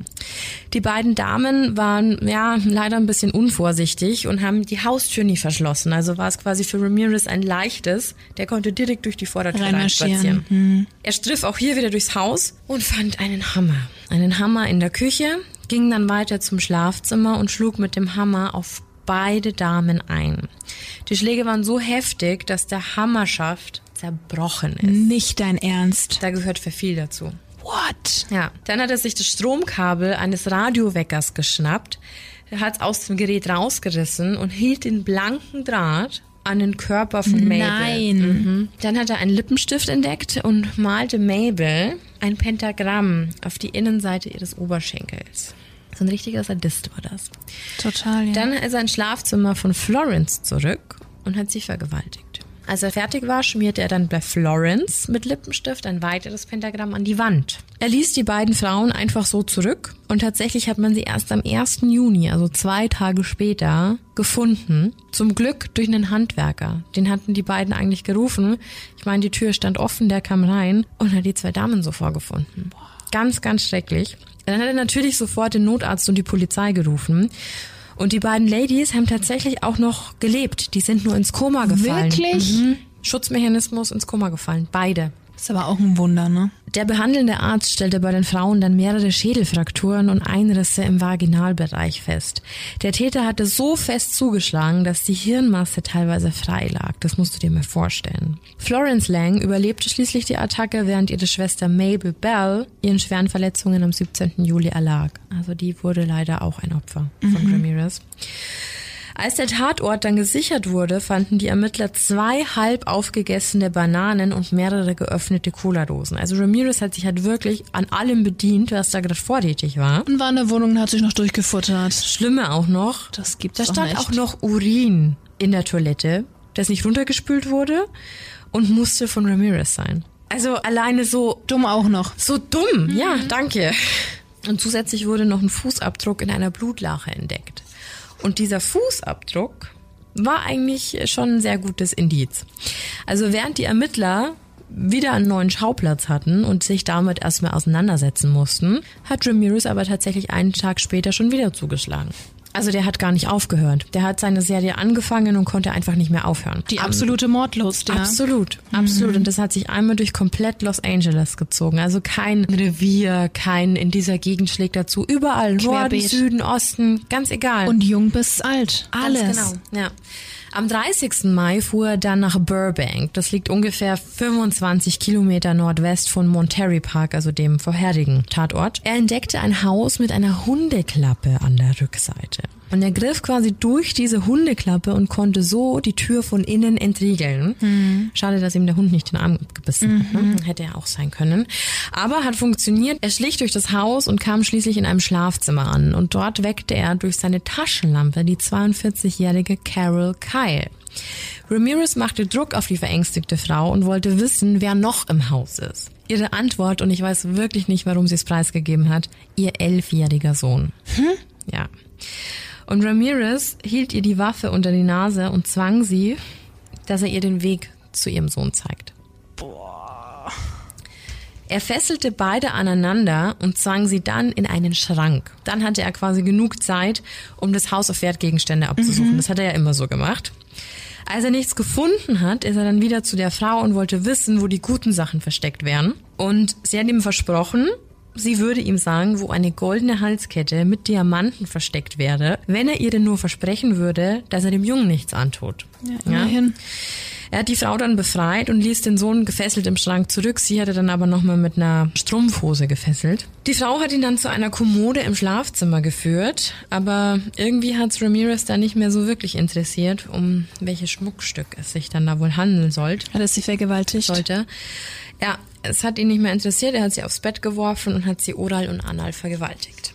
Die 0.73 0.81
beiden 0.81 1.15
Damen 1.15 1.77
waren 1.77 2.27
ja 2.27 2.57
leider 2.63 2.97
ein 2.97 3.05
bisschen 3.05 3.31
unvorsichtig 3.31 4.27
und 4.27 4.41
haben 4.41 4.65
die 4.65 4.83
Haustür 4.83 5.23
nie 5.23 5.37
verschlossen. 5.37 5.93
Also 5.93 6.17
war 6.17 6.27
es 6.27 6.37
quasi 6.37 6.63
für 6.63 6.81
Ramirez 6.81 7.27
ein 7.27 7.41
leichtes. 7.41 8.15
Der 8.37 8.45
konnte 8.45 8.73
direkt 8.73 9.05
durch 9.05 9.17
die 9.17 9.25
Vordertür 9.25 9.65
reinspazieren. 9.65 10.87
Er 11.03 11.11
striff 11.11 11.43
auch 11.43 11.57
hier 11.57 11.75
wieder 11.75 11.89
durchs 11.89 12.15
Haus 12.15 12.55
und 12.67 12.83
fand 12.83 13.19
einen 13.19 13.55
Hammer. 13.55 13.89
Einen 14.09 14.39
Hammer 14.39 14.67
in 14.67 14.79
der 14.79 14.89
Küche, 14.89 15.37
ging 15.67 15.89
dann 15.89 16.09
weiter 16.09 16.39
zum 16.39 16.59
Schlafzimmer 16.59 17.39
und 17.39 17.51
schlug 17.51 17.79
mit 17.79 17.95
dem 17.95 18.15
Hammer 18.15 18.55
auf 18.55 18.81
beide 19.05 19.53
Damen 19.53 20.01
ein. 20.07 20.49
Die 21.07 21.15
Schläge 21.15 21.45
waren 21.45 21.63
so 21.63 21.79
heftig, 21.79 22.45
dass 22.45 22.67
der 22.67 22.95
Hammerschaft 22.95 23.81
zerbrochen 23.93 24.73
ist. 24.73 24.89
Nicht 24.89 25.39
dein 25.39 25.57
Ernst. 25.57 26.19
Da 26.21 26.31
gehört 26.31 26.59
für 26.59 26.71
viel 26.71 26.95
dazu. 26.95 27.31
What? 27.69 28.25
Ja, 28.31 28.51
dann 28.65 28.81
hat 28.81 28.89
er 28.89 28.97
sich 28.97 29.13
das 29.13 29.27
Stromkabel 29.27 30.15
eines 30.15 30.49
Radioweckers 30.49 31.35
geschnappt, 31.35 31.99
hat 32.55 32.75
es 32.77 32.81
aus 32.81 33.05
dem 33.05 33.15
Gerät 33.15 33.47
rausgerissen 33.47 34.37
und 34.37 34.49
hielt 34.49 34.85
den 34.85 35.03
blanken 35.03 35.63
Draht 35.63 36.23
an 36.43 36.59
den 36.59 36.77
Körper 36.77 37.21
von 37.21 37.43
Mabel. 37.47 37.59
Nein. 37.59 38.17
Mhm. 38.17 38.69
Dann 38.81 38.97
hat 38.97 39.11
er 39.11 39.17
einen 39.17 39.29
Lippenstift 39.29 39.87
entdeckt 39.87 40.39
und 40.43 40.79
malte 40.79 41.19
Mabel 41.19 41.97
ein 42.21 42.37
Pentagramm 42.37 43.29
auf 43.45 43.59
die 43.59 43.69
Innenseite 43.69 44.29
ihres 44.29 44.57
Oberschenkels. 44.57 45.53
So 45.95 46.05
ein 46.05 46.09
richtiger 46.09 46.43
Sadist 46.43 46.89
war 46.91 47.01
das. 47.11 47.29
Total, 47.77 48.25
ja. 48.27 48.33
Dann 48.33 48.53
ist 48.53 48.73
er 48.73 48.81
ins 48.81 48.93
Schlafzimmer 48.93 49.55
von 49.55 49.75
Florence 49.75 50.41
zurück 50.41 50.95
und 51.23 51.37
hat 51.37 51.51
sie 51.51 51.61
vergewaltigt. 51.61 52.28
Als 52.69 52.83
er 52.83 52.91
fertig 52.91 53.25
war, 53.25 53.41
schmierte 53.41 53.81
er 53.81 53.87
dann 53.87 54.09
bei 54.09 54.21
Florence 54.21 55.07
mit 55.07 55.25
Lippenstift 55.25 55.87
ein 55.87 56.03
weiteres 56.03 56.45
Pentagramm 56.45 56.93
an 56.93 57.03
die 57.03 57.17
Wand. 57.17 57.61
Er 57.79 57.89
ließ 57.89 58.13
die 58.13 58.21
beiden 58.21 58.53
Frauen 58.53 58.91
einfach 58.91 59.25
so 59.25 59.41
zurück 59.41 59.95
und 60.07 60.19
tatsächlich 60.19 60.69
hat 60.69 60.77
man 60.77 60.93
sie 60.93 61.01
erst 61.01 61.31
am 61.31 61.41
1. 61.43 61.79
Juni, 61.81 62.29
also 62.29 62.47
zwei 62.47 62.87
Tage 62.87 63.23
später, 63.23 63.97
gefunden. 64.13 64.93
Zum 65.11 65.33
Glück 65.33 65.73
durch 65.73 65.87
einen 65.87 66.11
Handwerker. 66.11 66.83
Den 66.95 67.09
hatten 67.09 67.33
die 67.33 67.41
beiden 67.41 67.73
eigentlich 67.73 68.03
gerufen. 68.03 68.57
Ich 68.99 69.05
meine, 69.07 69.21
die 69.21 69.31
Tür 69.31 69.51
stand 69.53 69.79
offen, 69.79 70.07
der 70.07 70.21
kam 70.21 70.43
rein 70.43 70.85
und 70.99 71.11
hat 71.11 71.25
die 71.25 71.33
zwei 71.33 71.51
Damen 71.51 71.81
so 71.81 71.91
vorgefunden. 71.91 72.69
Ganz, 73.11 73.41
ganz 73.41 73.67
schrecklich. 73.67 74.15
Dann 74.45 74.61
hat 74.61 74.67
er 74.67 74.73
natürlich 74.73 75.17
sofort 75.17 75.55
den 75.55 75.65
Notarzt 75.65 76.07
und 76.07 76.19
die 76.19 76.23
Polizei 76.23 76.71
gerufen. 76.73 77.31
Und 77.99 78.13
die 78.13 78.19
beiden 78.21 78.47
Ladies 78.47 78.93
haben 78.93 79.07
tatsächlich 79.07 79.61
auch 79.61 79.77
noch 79.77 80.17
gelebt. 80.19 80.73
Die 80.73 80.79
sind 80.79 81.03
nur 81.03 81.15
ins 81.17 81.33
Koma 81.33 81.65
gefallen. 81.65 82.09
Wirklich? 82.11 82.53
Mhm. 82.53 82.77
Schutzmechanismus 83.01 83.91
ins 83.91 84.07
Koma 84.07 84.29
gefallen. 84.29 84.69
Beide. 84.71 85.11
Ist 85.39 85.49
aber 85.49 85.67
auch 85.67 85.79
ein 85.79 85.97
Wunder, 85.97 86.27
ne? 86.27 86.51
Der 86.75 86.83
behandelnde 86.83 87.39
Arzt 87.39 87.71
stellte 87.71 88.01
bei 88.01 88.11
den 88.11 88.25
Frauen 88.25 88.59
dann 88.59 88.75
mehrere 88.75 89.11
Schädelfrakturen 89.11 90.09
und 90.09 90.21
Einrisse 90.21 90.83
im 90.83 90.99
Vaginalbereich 90.99 92.01
fest. 92.01 92.43
Der 92.81 92.91
Täter 92.91 93.25
hatte 93.25 93.45
so 93.45 93.75
fest 93.75 94.15
zugeschlagen, 94.15 94.83
dass 94.83 95.03
die 95.03 95.13
Hirnmasse 95.13 95.81
teilweise 95.81 96.31
frei 96.31 96.67
lag. 96.67 96.91
Das 96.99 97.17
musst 97.17 97.35
du 97.35 97.39
dir 97.39 97.51
mal 97.51 97.63
vorstellen. 97.63 98.37
Florence 98.57 99.07
Lang 99.07 99.41
überlebte 99.41 99.89
schließlich 99.89 100.25
die 100.25 100.37
Attacke, 100.37 100.85
während 100.85 101.09
ihre 101.09 101.25
Schwester 101.25 101.69
Mabel 101.69 102.13
Bell 102.13 102.67
ihren 102.81 102.99
schweren 102.99 103.29
Verletzungen 103.29 103.81
am 103.81 103.93
17. 103.93 104.33
Juli 104.37 104.67
erlag. 104.67 105.11
Also 105.35 105.55
die 105.55 105.81
wurde 105.81 106.03
leider 106.03 106.41
auch 106.41 106.59
ein 106.59 106.73
Opfer 106.73 107.09
von 107.21 107.51
Ramirez. 107.51 108.01
Als 109.21 109.35
der 109.35 109.47
Tatort 109.47 110.05
dann 110.05 110.15
gesichert 110.15 110.69
wurde, 110.69 111.01
fanden 111.01 111.37
die 111.39 111.47
Ermittler 111.47 111.91
zwei 111.93 112.43
halb 112.43 112.87
aufgegessene 112.87 113.69
Bananen 113.69 114.31
und 114.33 114.51
mehrere 114.53 114.95
geöffnete 114.95 115.51
Cola-Dosen. 115.51 116.17
Also 116.17 116.37
Ramirez 116.37 116.81
hat 116.81 116.93
sich 116.95 117.05
halt 117.05 117.23
wirklich 117.23 117.63
an 117.73 117.85
allem 117.89 118.23
bedient, 118.23 118.71
was 118.71 118.91
da 118.91 119.01
gerade 119.01 119.15
vorrätig 119.15 119.77
war. 119.77 120.07
Und 120.07 120.19
war 120.19 120.29
in 120.29 120.37
der 120.37 120.49
Wohnung 120.49 120.71
und 120.71 120.79
hat 120.79 120.89
sich 120.89 121.01
noch 121.01 121.13
durchgefuttert. 121.13 121.93
Schlimme 121.93 122.51
auch 122.51 122.67
noch, 122.67 123.11
Das 123.11 123.37
gibt's 123.37 123.57
da 123.57 123.65
stand 123.65 123.89
nicht. 123.89 123.99
auch 123.99 124.11
noch 124.11 124.41
Urin 124.41 125.17
in 125.37 125.51
der 125.51 125.65
Toilette, 125.65 126.23
das 126.53 126.69
nicht 126.69 126.85
runtergespült 126.85 127.49
wurde 127.49 127.85
und 128.51 128.69
musste 128.69 129.07
von 129.07 129.25
Ramirez 129.25 129.75
sein. 129.75 130.05
Also 130.29 130.55
alleine 130.55 131.05
so 131.05 131.41
Dumm 131.47 131.65
auch 131.65 131.87
noch. 131.89 132.13
so 132.17 132.37
dumm. 132.37 132.89
Ja, 132.95 133.17
danke. 133.27 133.71
Und 134.47 134.61
zusätzlich 134.61 135.07
wurde 135.07 135.25
noch 135.25 135.41
ein 135.41 135.49
Fußabdruck 135.49 136.21
in 136.21 136.29
einer 136.31 136.51
Blutlache 136.51 137.11
entdeckt. 137.11 137.63
Und 138.21 138.39
dieser 138.39 138.59
Fußabdruck 138.59 139.71
war 140.15 140.45
eigentlich 140.45 140.99
schon 141.05 141.35
ein 141.35 141.41
sehr 141.41 141.57
gutes 141.57 141.93
Indiz. 141.93 142.45
Also 143.05 143.31
während 143.31 143.57
die 143.57 143.63
Ermittler 143.63 144.35
wieder 144.69 145.13
einen 145.13 145.27
neuen 145.27 145.49
Schauplatz 145.49 146.09
hatten 146.09 146.43
und 146.43 146.63
sich 146.63 146.83
damit 146.83 147.23
erstmal 147.23 147.51
auseinandersetzen 147.51 148.29
mussten, 148.29 148.81
hat 149.03 149.25
Ramirez 149.25 149.65
aber 149.65 149.83
tatsächlich 149.83 150.29
einen 150.29 150.53
Tag 150.53 150.79
später 150.79 151.11
schon 151.11 151.31
wieder 151.31 151.53
zugeschlagen. 151.53 152.09
Also 152.53 152.71
der 152.71 152.85
hat 152.85 152.97
gar 152.99 153.11
nicht 153.11 153.27
aufgehört. 153.27 153.85
Der 153.93 154.01
hat 154.01 154.19
seine 154.19 154.41
Serie 154.41 154.77
angefangen 154.77 155.37
und 155.37 155.45
konnte 155.45 155.71
einfach 155.71 155.95
nicht 155.95 156.09
mehr 156.09 156.27
aufhören. 156.27 156.63
Die 156.69 156.79
absolute 156.79 157.27
Mordlust, 157.27 157.89
ja. 157.89 157.95
Absolut, 157.95 158.57
absolut. 158.71 159.15
Und 159.15 159.27
das 159.27 159.37
hat 159.37 159.53
sich 159.53 159.69
einmal 159.69 159.95
durch 159.95 160.13
komplett 160.13 160.61
Los 160.61 160.79
Angeles 160.79 161.37
gezogen. 161.37 161.79
Also 161.79 162.01
kein 162.01 162.45
Revier, 162.45 163.29
kein 163.33 163.75
in 163.75 163.91
dieser 163.91 164.17
Gegend 164.17 164.49
schlägt 164.49 164.75
dazu. 164.75 165.05
Überall, 165.05 165.55
Norden, 165.55 165.69
Querbeet. 165.69 166.09
Süden, 166.09 166.41
Osten, 166.41 167.01
ganz 167.09 167.29
egal. 167.29 167.67
Und 167.67 167.83
jung 167.83 168.09
bis 168.09 168.41
alt. 168.41 168.89
Ganz 168.91 169.05
Alles. 169.05 169.37
genau, 169.37 169.83
ja. 169.83 169.91
Am 170.51 170.67
30. 170.67 171.25
Mai 171.25 171.61
fuhr 171.61 171.89
er 171.89 171.97
dann 171.97 172.19
nach 172.19 172.39
Burbank. 172.39 173.13
Das 173.13 173.31
liegt 173.31 173.49
ungefähr 173.49 173.97
25 173.97 174.99
Kilometer 174.99 175.53
nordwest 175.53 176.09
von 176.09 176.27
Monterey 176.27 176.79
Park, 176.79 177.13
also 177.13 177.31
dem 177.31 177.59
vorherigen 177.59 178.23
Tatort. 178.29 178.81
Er 178.83 178.95
entdeckte 178.95 179.39
ein 179.39 179.63
Haus 179.63 179.99
mit 179.99 180.11
einer 180.11 180.45
Hundeklappe 180.45 181.37
an 181.41 181.55
der 181.55 181.79
Rückseite. 181.79 182.43
Und 182.71 182.81
er 182.81 182.91
griff 182.91 183.21
quasi 183.21 183.51
durch 183.51 183.93
diese 183.93 184.25
Hundeklappe 184.25 184.93
und 184.93 185.09
konnte 185.09 185.43
so 185.43 185.79
die 185.79 185.93
Tür 185.93 186.23
von 186.23 186.43
innen 186.43 186.77
entriegeln. 186.77 188.11
Schade, 188.13 188.39
dass 188.39 188.55
ihm 188.55 188.65
der 188.65 188.75
Hund 188.75 188.91
nicht 188.91 189.11
den 189.11 189.19
Arm 189.19 189.39
gebissen 189.53 190.05
hat. 190.13 190.21
Ne? 190.21 190.35
Hätte 190.43 190.63
er 190.63 190.77
auch 190.77 190.85
sein 190.85 191.11
können. 191.11 191.47
Aber 191.91 192.23
hat 192.23 192.35
funktioniert. 192.35 192.99
Er 193.01 193.09
schlich 193.09 193.37
durch 193.37 193.51
das 193.51 193.71
Haus 193.71 194.07
und 194.07 194.19
kam 194.19 194.43
schließlich 194.43 194.77
in 194.77 194.85
einem 194.85 194.99
Schlafzimmer 194.99 195.67
an. 195.67 195.95
Und 195.95 196.13
dort 196.13 196.43
weckte 196.43 196.75
er 196.75 196.95
durch 196.95 197.17
seine 197.17 197.43
Taschenlampe 197.43 198.23
die 198.23 198.37
42-jährige 198.37 199.57
Carol 199.57 200.15
Kyle. 200.19 200.69
Ramirez 201.49 201.95
machte 201.95 202.27
Druck 202.27 202.53
auf 202.53 202.67
die 202.67 202.77
verängstigte 202.77 203.37
Frau 203.37 203.71
und 203.71 203.85
wollte 203.85 204.19
wissen, 204.19 204.61
wer 204.61 204.75
noch 204.75 205.07
im 205.07 205.29
Haus 205.29 205.59
ist. 205.59 205.91
Ihre 206.07 206.33
Antwort, 206.33 206.81
und 206.81 206.89
ich 206.91 207.01
weiß 207.01 207.35
wirklich 207.35 207.67
nicht, 207.67 207.85
warum 207.85 208.07
sie 208.07 208.15
es 208.15 208.23
preisgegeben 208.23 208.89
hat, 208.89 209.09
ihr 209.35 209.53
elfjähriger 209.59 210.33
Sohn. 210.33 210.71
Ja. 211.51 211.67
Und 212.69 212.85
Ramirez 212.85 213.57
hielt 213.65 213.93
ihr 213.93 214.03
die 214.03 214.19
Waffe 214.19 214.51
unter 214.51 214.71
die 214.71 214.83
Nase 214.83 215.31
und 215.31 215.47
zwang 215.47 215.83
sie, 215.83 216.17
dass 216.85 217.01
er 217.01 217.07
ihr 217.07 217.19
den 217.19 217.41
Weg 217.41 217.71
zu 217.93 218.11
ihrem 218.11 218.29
Sohn 218.29 218.53
zeigt. 218.53 218.93
Er 221.47 221.61
fesselte 221.61 222.11
beide 222.11 222.51
aneinander 222.51 223.35
und 223.41 223.57
zwang 223.57 223.87
sie 223.87 224.01
dann 224.01 224.31
in 224.31 224.45
einen 224.45 224.75
Schrank. 224.75 225.31
Dann 225.45 225.63
hatte 225.63 225.81
er 225.81 225.91
quasi 225.91 226.21
genug 226.21 226.61
Zeit, 226.61 227.01
um 227.37 227.53
das 227.53 227.71
Haus 227.71 227.89
auf 227.89 228.03
Wertgegenstände 228.03 228.69
abzusuchen. 228.69 229.17
Das 229.17 229.29
hat 229.29 229.39
er 229.39 229.45
ja 229.45 229.51
immer 229.51 229.73
so 229.73 229.87
gemacht. 229.87 230.31
Als 231.11 231.23
er 231.23 231.31
nichts 231.31 231.55
gefunden 231.55 232.19
hat, 232.19 232.43
ist 232.43 232.55
er 232.55 232.65
dann 232.65 232.83
wieder 232.83 233.01
zu 233.01 233.15
der 233.15 233.31
Frau 233.31 233.61
und 233.61 233.73
wollte 233.73 234.05
wissen, 234.05 234.41
wo 234.41 234.47
die 234.47 234.61
guten 234.61 234.93
Sachen 234.93 235.21
versteckt 235.21 235.65
wären. 235.65 235.95
Und 236.17 236.55
sie 236.61 236.77
hat 236.77 236.87
ihm 236.87 237.01
versprochen, 237.01 237.67
sie 238.19 238.39
würde 238.39 238.61
ihm 238.61 238.77
sagen, 238.77 239.19
wo 239.19 239.29
eine 239.29 239.51
goldene 239.51 239.99
Halskette 239.99 240.65
mit 240.65 240.87
Diamanten 240.87 241.47
versteckt 241.47 241.97
wäre, 241.97 242.39
wenn 242.47 242.67
er 242.67 242.79
ihr 242.79 242.89
denn 242.89 243.03
nur 243.03 243.17
versprechen 243.17 243.77
würde, 243.77 244.23
dass 244.29 244.45
er 244.45 244.51
dem 244.51 244.63
Jungen 244.63 244.87
nichts 244.87 245.13
antut. 245.13 245.65
Ja, 245.83 245.95
immerhin. 246.05 246.53
Er 247.31 247.39
hat 247.39 247.47
die 247.47 247.55
Frau 247.55 247.77
dann 247.77 247.95
befreit 247.95 248.49
und 248.49 248.59
ließ 248.59 248.81
den 248.81 248.97
Sohn 248.97 249.23
gefesselt 249.23 249.67
im 249.67 249.77
Schrank 249.77 250.09
zurück. 250.09 250.39
Sie 250.39 250.59
hatte 250.59 250.73
dann 250.73 250.89
aber 250.89 251.05
nochmal 251.05 251.37
mit 251.37 251.57
einer 251.57 251.91
Strumpfhose 251.93 252.67
gefesselt. 252.67 253.27
Die 253.45 253.53
Frau 253.53 253.79
hat 253.79 253.91
ihn 253.91 254.01
dann 254.01 254.17
zu 254.17 254.29
einer 254.29 254.49
Kommode 254.49 255.01
im 255.01 255.15
Schlafzimmer 255.15 255.81
geführt, 255.81 256.53
aber 256.71 257.19
irgendwie 257.37 257.77
hat 257.77 258.01
Ramirez 258.01 258.45
da 258.45 258.57
nicht 258.57 258.75
mehr 258.75 258.89
so 258.89 259.05
wirklich 259.05 259.35
interessiert, 259.35 260.07
um 260.11 260.45
welches 260.59 260.89
Schmuckstück 260.89 261.47
es 261.59 261.71
sich 261.71 261.89
dann 261.89 262.07
da 262.07 262.19
wohl 262.19 262.35
handeln 262.35 262.71
sollte. 262.71 263.11
Hat 263.13 263.21
er 263.21 263.27
sie 263.27 263.41
vergewaltigt? 263.41 264.07
sollte. 264.07 264.47
Ja, 265.21 265.37
es 265.63 265.83
hat 265.83 265.99
ihn 265.99 266.07
nicht 266.07 266.21
mehr 266.21 266.33
interessiert. 266.33 266.75
Er 266.75 266.83
hat 266.83 266.93
sie 266.93 267.03
aufs 267.03 267.19
Bett 267.19 267.41
geworfen 267.41 267.95
und 267.95 268.05
hat 268.05 268.21
sie 268.21 268.35
oral 268.35 268.69
und 268.69 268.81
anal 268.81 269.13
vergewaltigt. 269.13 269.93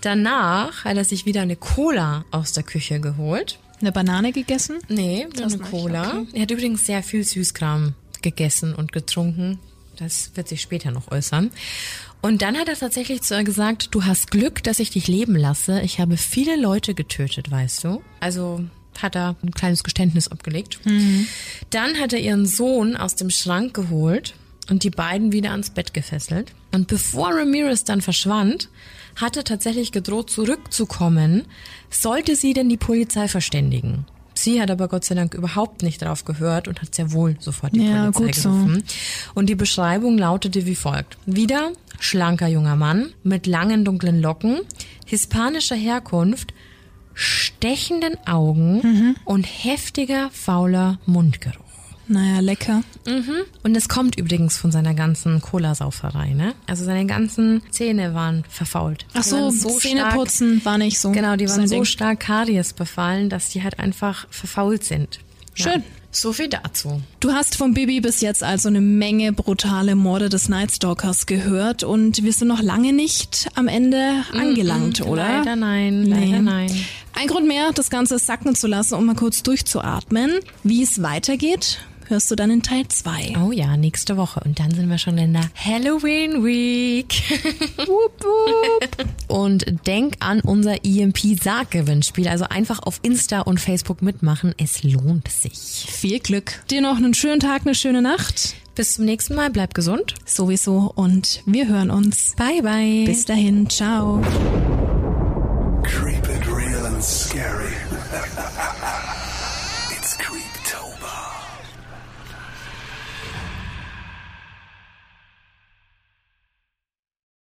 Danach 0.00 0.84
hat 0.84 0.96
er 0.96 1.04
sich 1.04 1.26
wieder 1.26 1.42
eine 1.42 1.56
Cola 1.56 2.24
aus 2.30 2.52
der 2.52 2.64
Küche 2.64 3.00
geholt. 3.00 3.58
Eine 3.80 3.92
Banane 3.92 4.32
gegessen? 4.32 4.78
Nee, 4.88 5.26
nur 5.36 5.46
eine 5.46 5.58
Cola. 5.58 6.08
okay. 6.08 6.26
Er 6.34 6.42
hat 6.42 6.50
übrigens 6.50 6.86
sehr 6.86 7.02
viel 7.02 7.24
Süßkram 7.24 7.94
gegessen 8.20 8.74
und 8.74 8.92
getrunken. 8.92 9.58
Das 9.96 10.32
wird 10.34 10.48
sich 10.48 10.62
später 10.62 10.90
noch 10.90 11.10
äußern. 11.10 11.50
Und 12.20 12.42
dann 12.42 12.56
hat 12.56 12.68
er 12.68 12.76
tatsächlich 12.76 13.22
zu 13.22 13.34
ihr 13.34 13.44
gesagt, 13.44 13.88
du 13.92 14.04
hast 14.04 14.30
Glück, 14.30 14.62
dass 14.62 14.78
ich 14.78 14.90
dich 14.90 15.08
leben 15.08 15.36
lasse. 15.36 15.80
Ich 15.82 16.00
habe 16.00 16.16
viele 16.16 16.56
Leute 16.56 16.94
getötet, 16.94 17.50
weißt 17.50 17.84
du. 17.84 18.02
Also 18.20 18.64
hat 19.00 19.16
er 19.16 19.36
ein 19.42 19.50
kleines 19.52 19.82
Geständnis 19.82 20.28
abgelegt. 20.28 20.78
Dann 21.70 21.98
hat 21.98 22.12
er 22.12 22.20
ihren 22.20 22.46
Sohn 22.46 22.96
aus 22.96 23.16
dem 23.16 23.30
Schrank 23.30 23.74
geholt 23.74 24.34
und 24.70 24.84
die 24.84 24.90
beiden 24.90 25.32
wieder 25.32 25.50
ans 25.52 25.70
Bett 25.70 25.92
gefesselt. 25.94 26.52
Und 26.72 26.86
bevor 26.88 27.30
Ramirez 27.34 27.84
dann 27.84 28.00
verschwand, 28.00 28.68
hat 29.16 29.36
er 29.36 29.44
tatsächlich 29.44 29.92
gedroht, 29.92 30.30
zurückzukommen, 30.30 31.44
sollte 31.90 32.36
sie 32.36 32.54
denn 32.54 32.68
die 32.68 32.76
Polizei 32.78 33.28
verständigen. 33.28 34.06
Sie 34.34 34.62
hat 34.62 34.70
aber 34.70 34.88
Gott 34.88 35.04
sei 35.04 35.14
Dank 35.14 35.34
überhaupt 35.34 35.82
nicht 35.82 36.00
darauf 36.00 36.24
gehört 36.24 36.66
und 36.66 36.80
hat 36.80 36.94
sehr 36.94 37.12
wohl 37.12 37.36
sofort 37.38 37.74
die 37.76 37.84
Ja, 37.86 38.10
Polizei 38.10 38.24
gut 38.24 38.34
so. 38.34 38.48
gerufen. 38.50 38.82
Und 39.34 39.46
die 39.50 39.54
Beschreibung 39.54 40.16
lautete 40.16 40.64
wie 40.64 40.74
folgt. 40.74 41.18
Wieder 41.26 41.72
schlanker 42.00 42.48
junger 42.48 42.74
Mann 42.76 43.12
mit 43.22 43.46
langen 43.46 43.84
dunklen 43.84 44.20
Locken, 44.22 44.60
hispanischer 45.04 45.76
Herkunft, 45.76 46.54
stechenden 47.12 48.16
Augen 48.26 48.80
Mhm. 48.82 49.16
und 49.26 49.44
heftiger, 49.44 50.30
fauler 50.32 50.98
Mundgeruch. 51.04 51.61
Naja, 52.12 52.40
lecker. 52.40 52.82
Und 53.62 53.74
es 53.74 53.88
kommt 53.88 54.18
übrigens 54.18 54.58
von 54.58 54.70
seiner 54.70 54.92
ganzen 54.92 55.40
Cola-Sauferei, 55.40 56.34
ne? 56.34 56.54
Also 56.66 56.84
seine 56.84 57.06
ganzen 57.06 57.62
Zähne 57.70 58.12
waren 58.12 58.44
verfault. 58.48 59.06
Ach 59.14 59.22
so, 59.22 59.36
waren 59.36 59.52
Zähne 59.80 60.00
stark- 60.00 60.14
putzen 60.14 60.60
war 60.64 60.76
nicht 60.76 60.98
so. 60.98 61.10
Genau, 61.12 61.36
die 61.36 61.48
waren 61.48 61.66
so 61.66 61.74
Ding. 61.76 61.84
stark 61.86 62.20
Karies 62.20 62.74
befallen, 62.74 63.30
dass 63.30 63.48
die 63.48 63.62
halt 63.62 63.78
einfach 63.78 64.26
verfault 64.30 64.84
sind. 64.84 65.20
Schön. 65.54 65.80
Ja. 65.80 65.82
So 66.14 66.34
viel 66.34 66.48
dazu. 66.48 67.00
Du 67.20 67.32
hast 67.32 67.56
von 67.56 67.72
Bibi 67.72 68.02
bis 68.02 68.20
jetzt 68.20 68.42
also 68.42 68.68
eine 68.68 68.82
Menge 68.82 69.32
brutale 69.32 69.94
Morde 69.94 70.28
des 70.28 70.50
Nightstalkers 70.50 71.24
gehört 71.24 71.84
und 71.84 72.22
wir 72.22 72.34
sind 72.34 72.48
noch 72.48 72.60
lange 72.60 72.92
nicht 72.92 73.48
am 73.54 73.66
Ende 73.66 74.22
angelangt, 74.38 75.00
mm 75.00 75.04
-mm, 75.04 75.06
oder? 75.06 75.38
Leider 75.38 75.56
nein, 75.56 76.04
leider 76.04 76.26
nee. 76.26 76.38
nein. 76.40 76.70
Ein 77.14 77.28
Grund 77.28 77.48
mehr, 77.48 77.70
das 77.74 77.88
Ganze 77.88 78.18
sacken 78.18 78.54
zu 78.54 78.66
lassen, 78.66 78.94
um 78.96 79.06
mal 79.06 79.14
kurz 79.14 79.42
durchzuatmen. 79.42 80.32
Wie 80.62 80.82
es 80.82 81.02
weitergeht, 81.02 81.78
hörst 82.12 82.30
du 82.30 82.36
dann 82.36 82.50
in 82.50 82.62
Teil 82.62 82.86
2. 82.86 83.38
Oh 83.42 83.52
ja, 83.52 83.76
nächste 83.76 84.16
Woche. 84.18 84.40
Und 84.44 84.60
dann 84.60 84.70
sind 84.70 84.88
wir 84.90 84.98
schon 84.98 85.16
in 85.16 85.32
der 85.32 85.50
Halloween 85.56 86.44
Week. 86.44 87.08
wupp, 87.78 88.22
wupp. 88.22 89.06
Und 89.28 89.64
denk 89.86 90.16
an 90.20 90.40
unser 90.40 90.84
EMP-Sarggewinnspiel. 90.84 92.28
Also 92.28 92.44
einfach 92.44 92.80
auf 92.82 93.00
Insta 93.02 93.40
und 93.40 93.60
Facebook 93.60 94.02
mitmachen. 94.02 94.54
Es 94.58 94.82
lohnt 94.82 95.28
sich. 95.28 95.86
Viel 95.88 96.20
Glück. 96.20 96.62
Dir 96.70 96.82
noch 96.82 96.98
einen 96.98 97.14
schönen 97.14 97.40
Tag, 97.40 97.62
eine 97.62 97.74
schöne 97.74 98.02
Nacht. 98.02 98.56
Bis 98.74 98.94
zum 98.94 99.06
nächsten 99.06 99.34
Mal. 99.34 99.50
Bleib 99.50 99.72
gesund. 99.72 100.14
Sowieso. 100.26 100.92
Und 100.94 101.42
wir 101.46 101.66
hören 101.66 101.90
uns. 101.90 102.34
Bye, 102.36 102.62
bye. 102.62 103.04
Bis 103.06 103.24
dahin. 103.24 103.70
Ciao. 103.70 104.20
Creep 105.82 106.21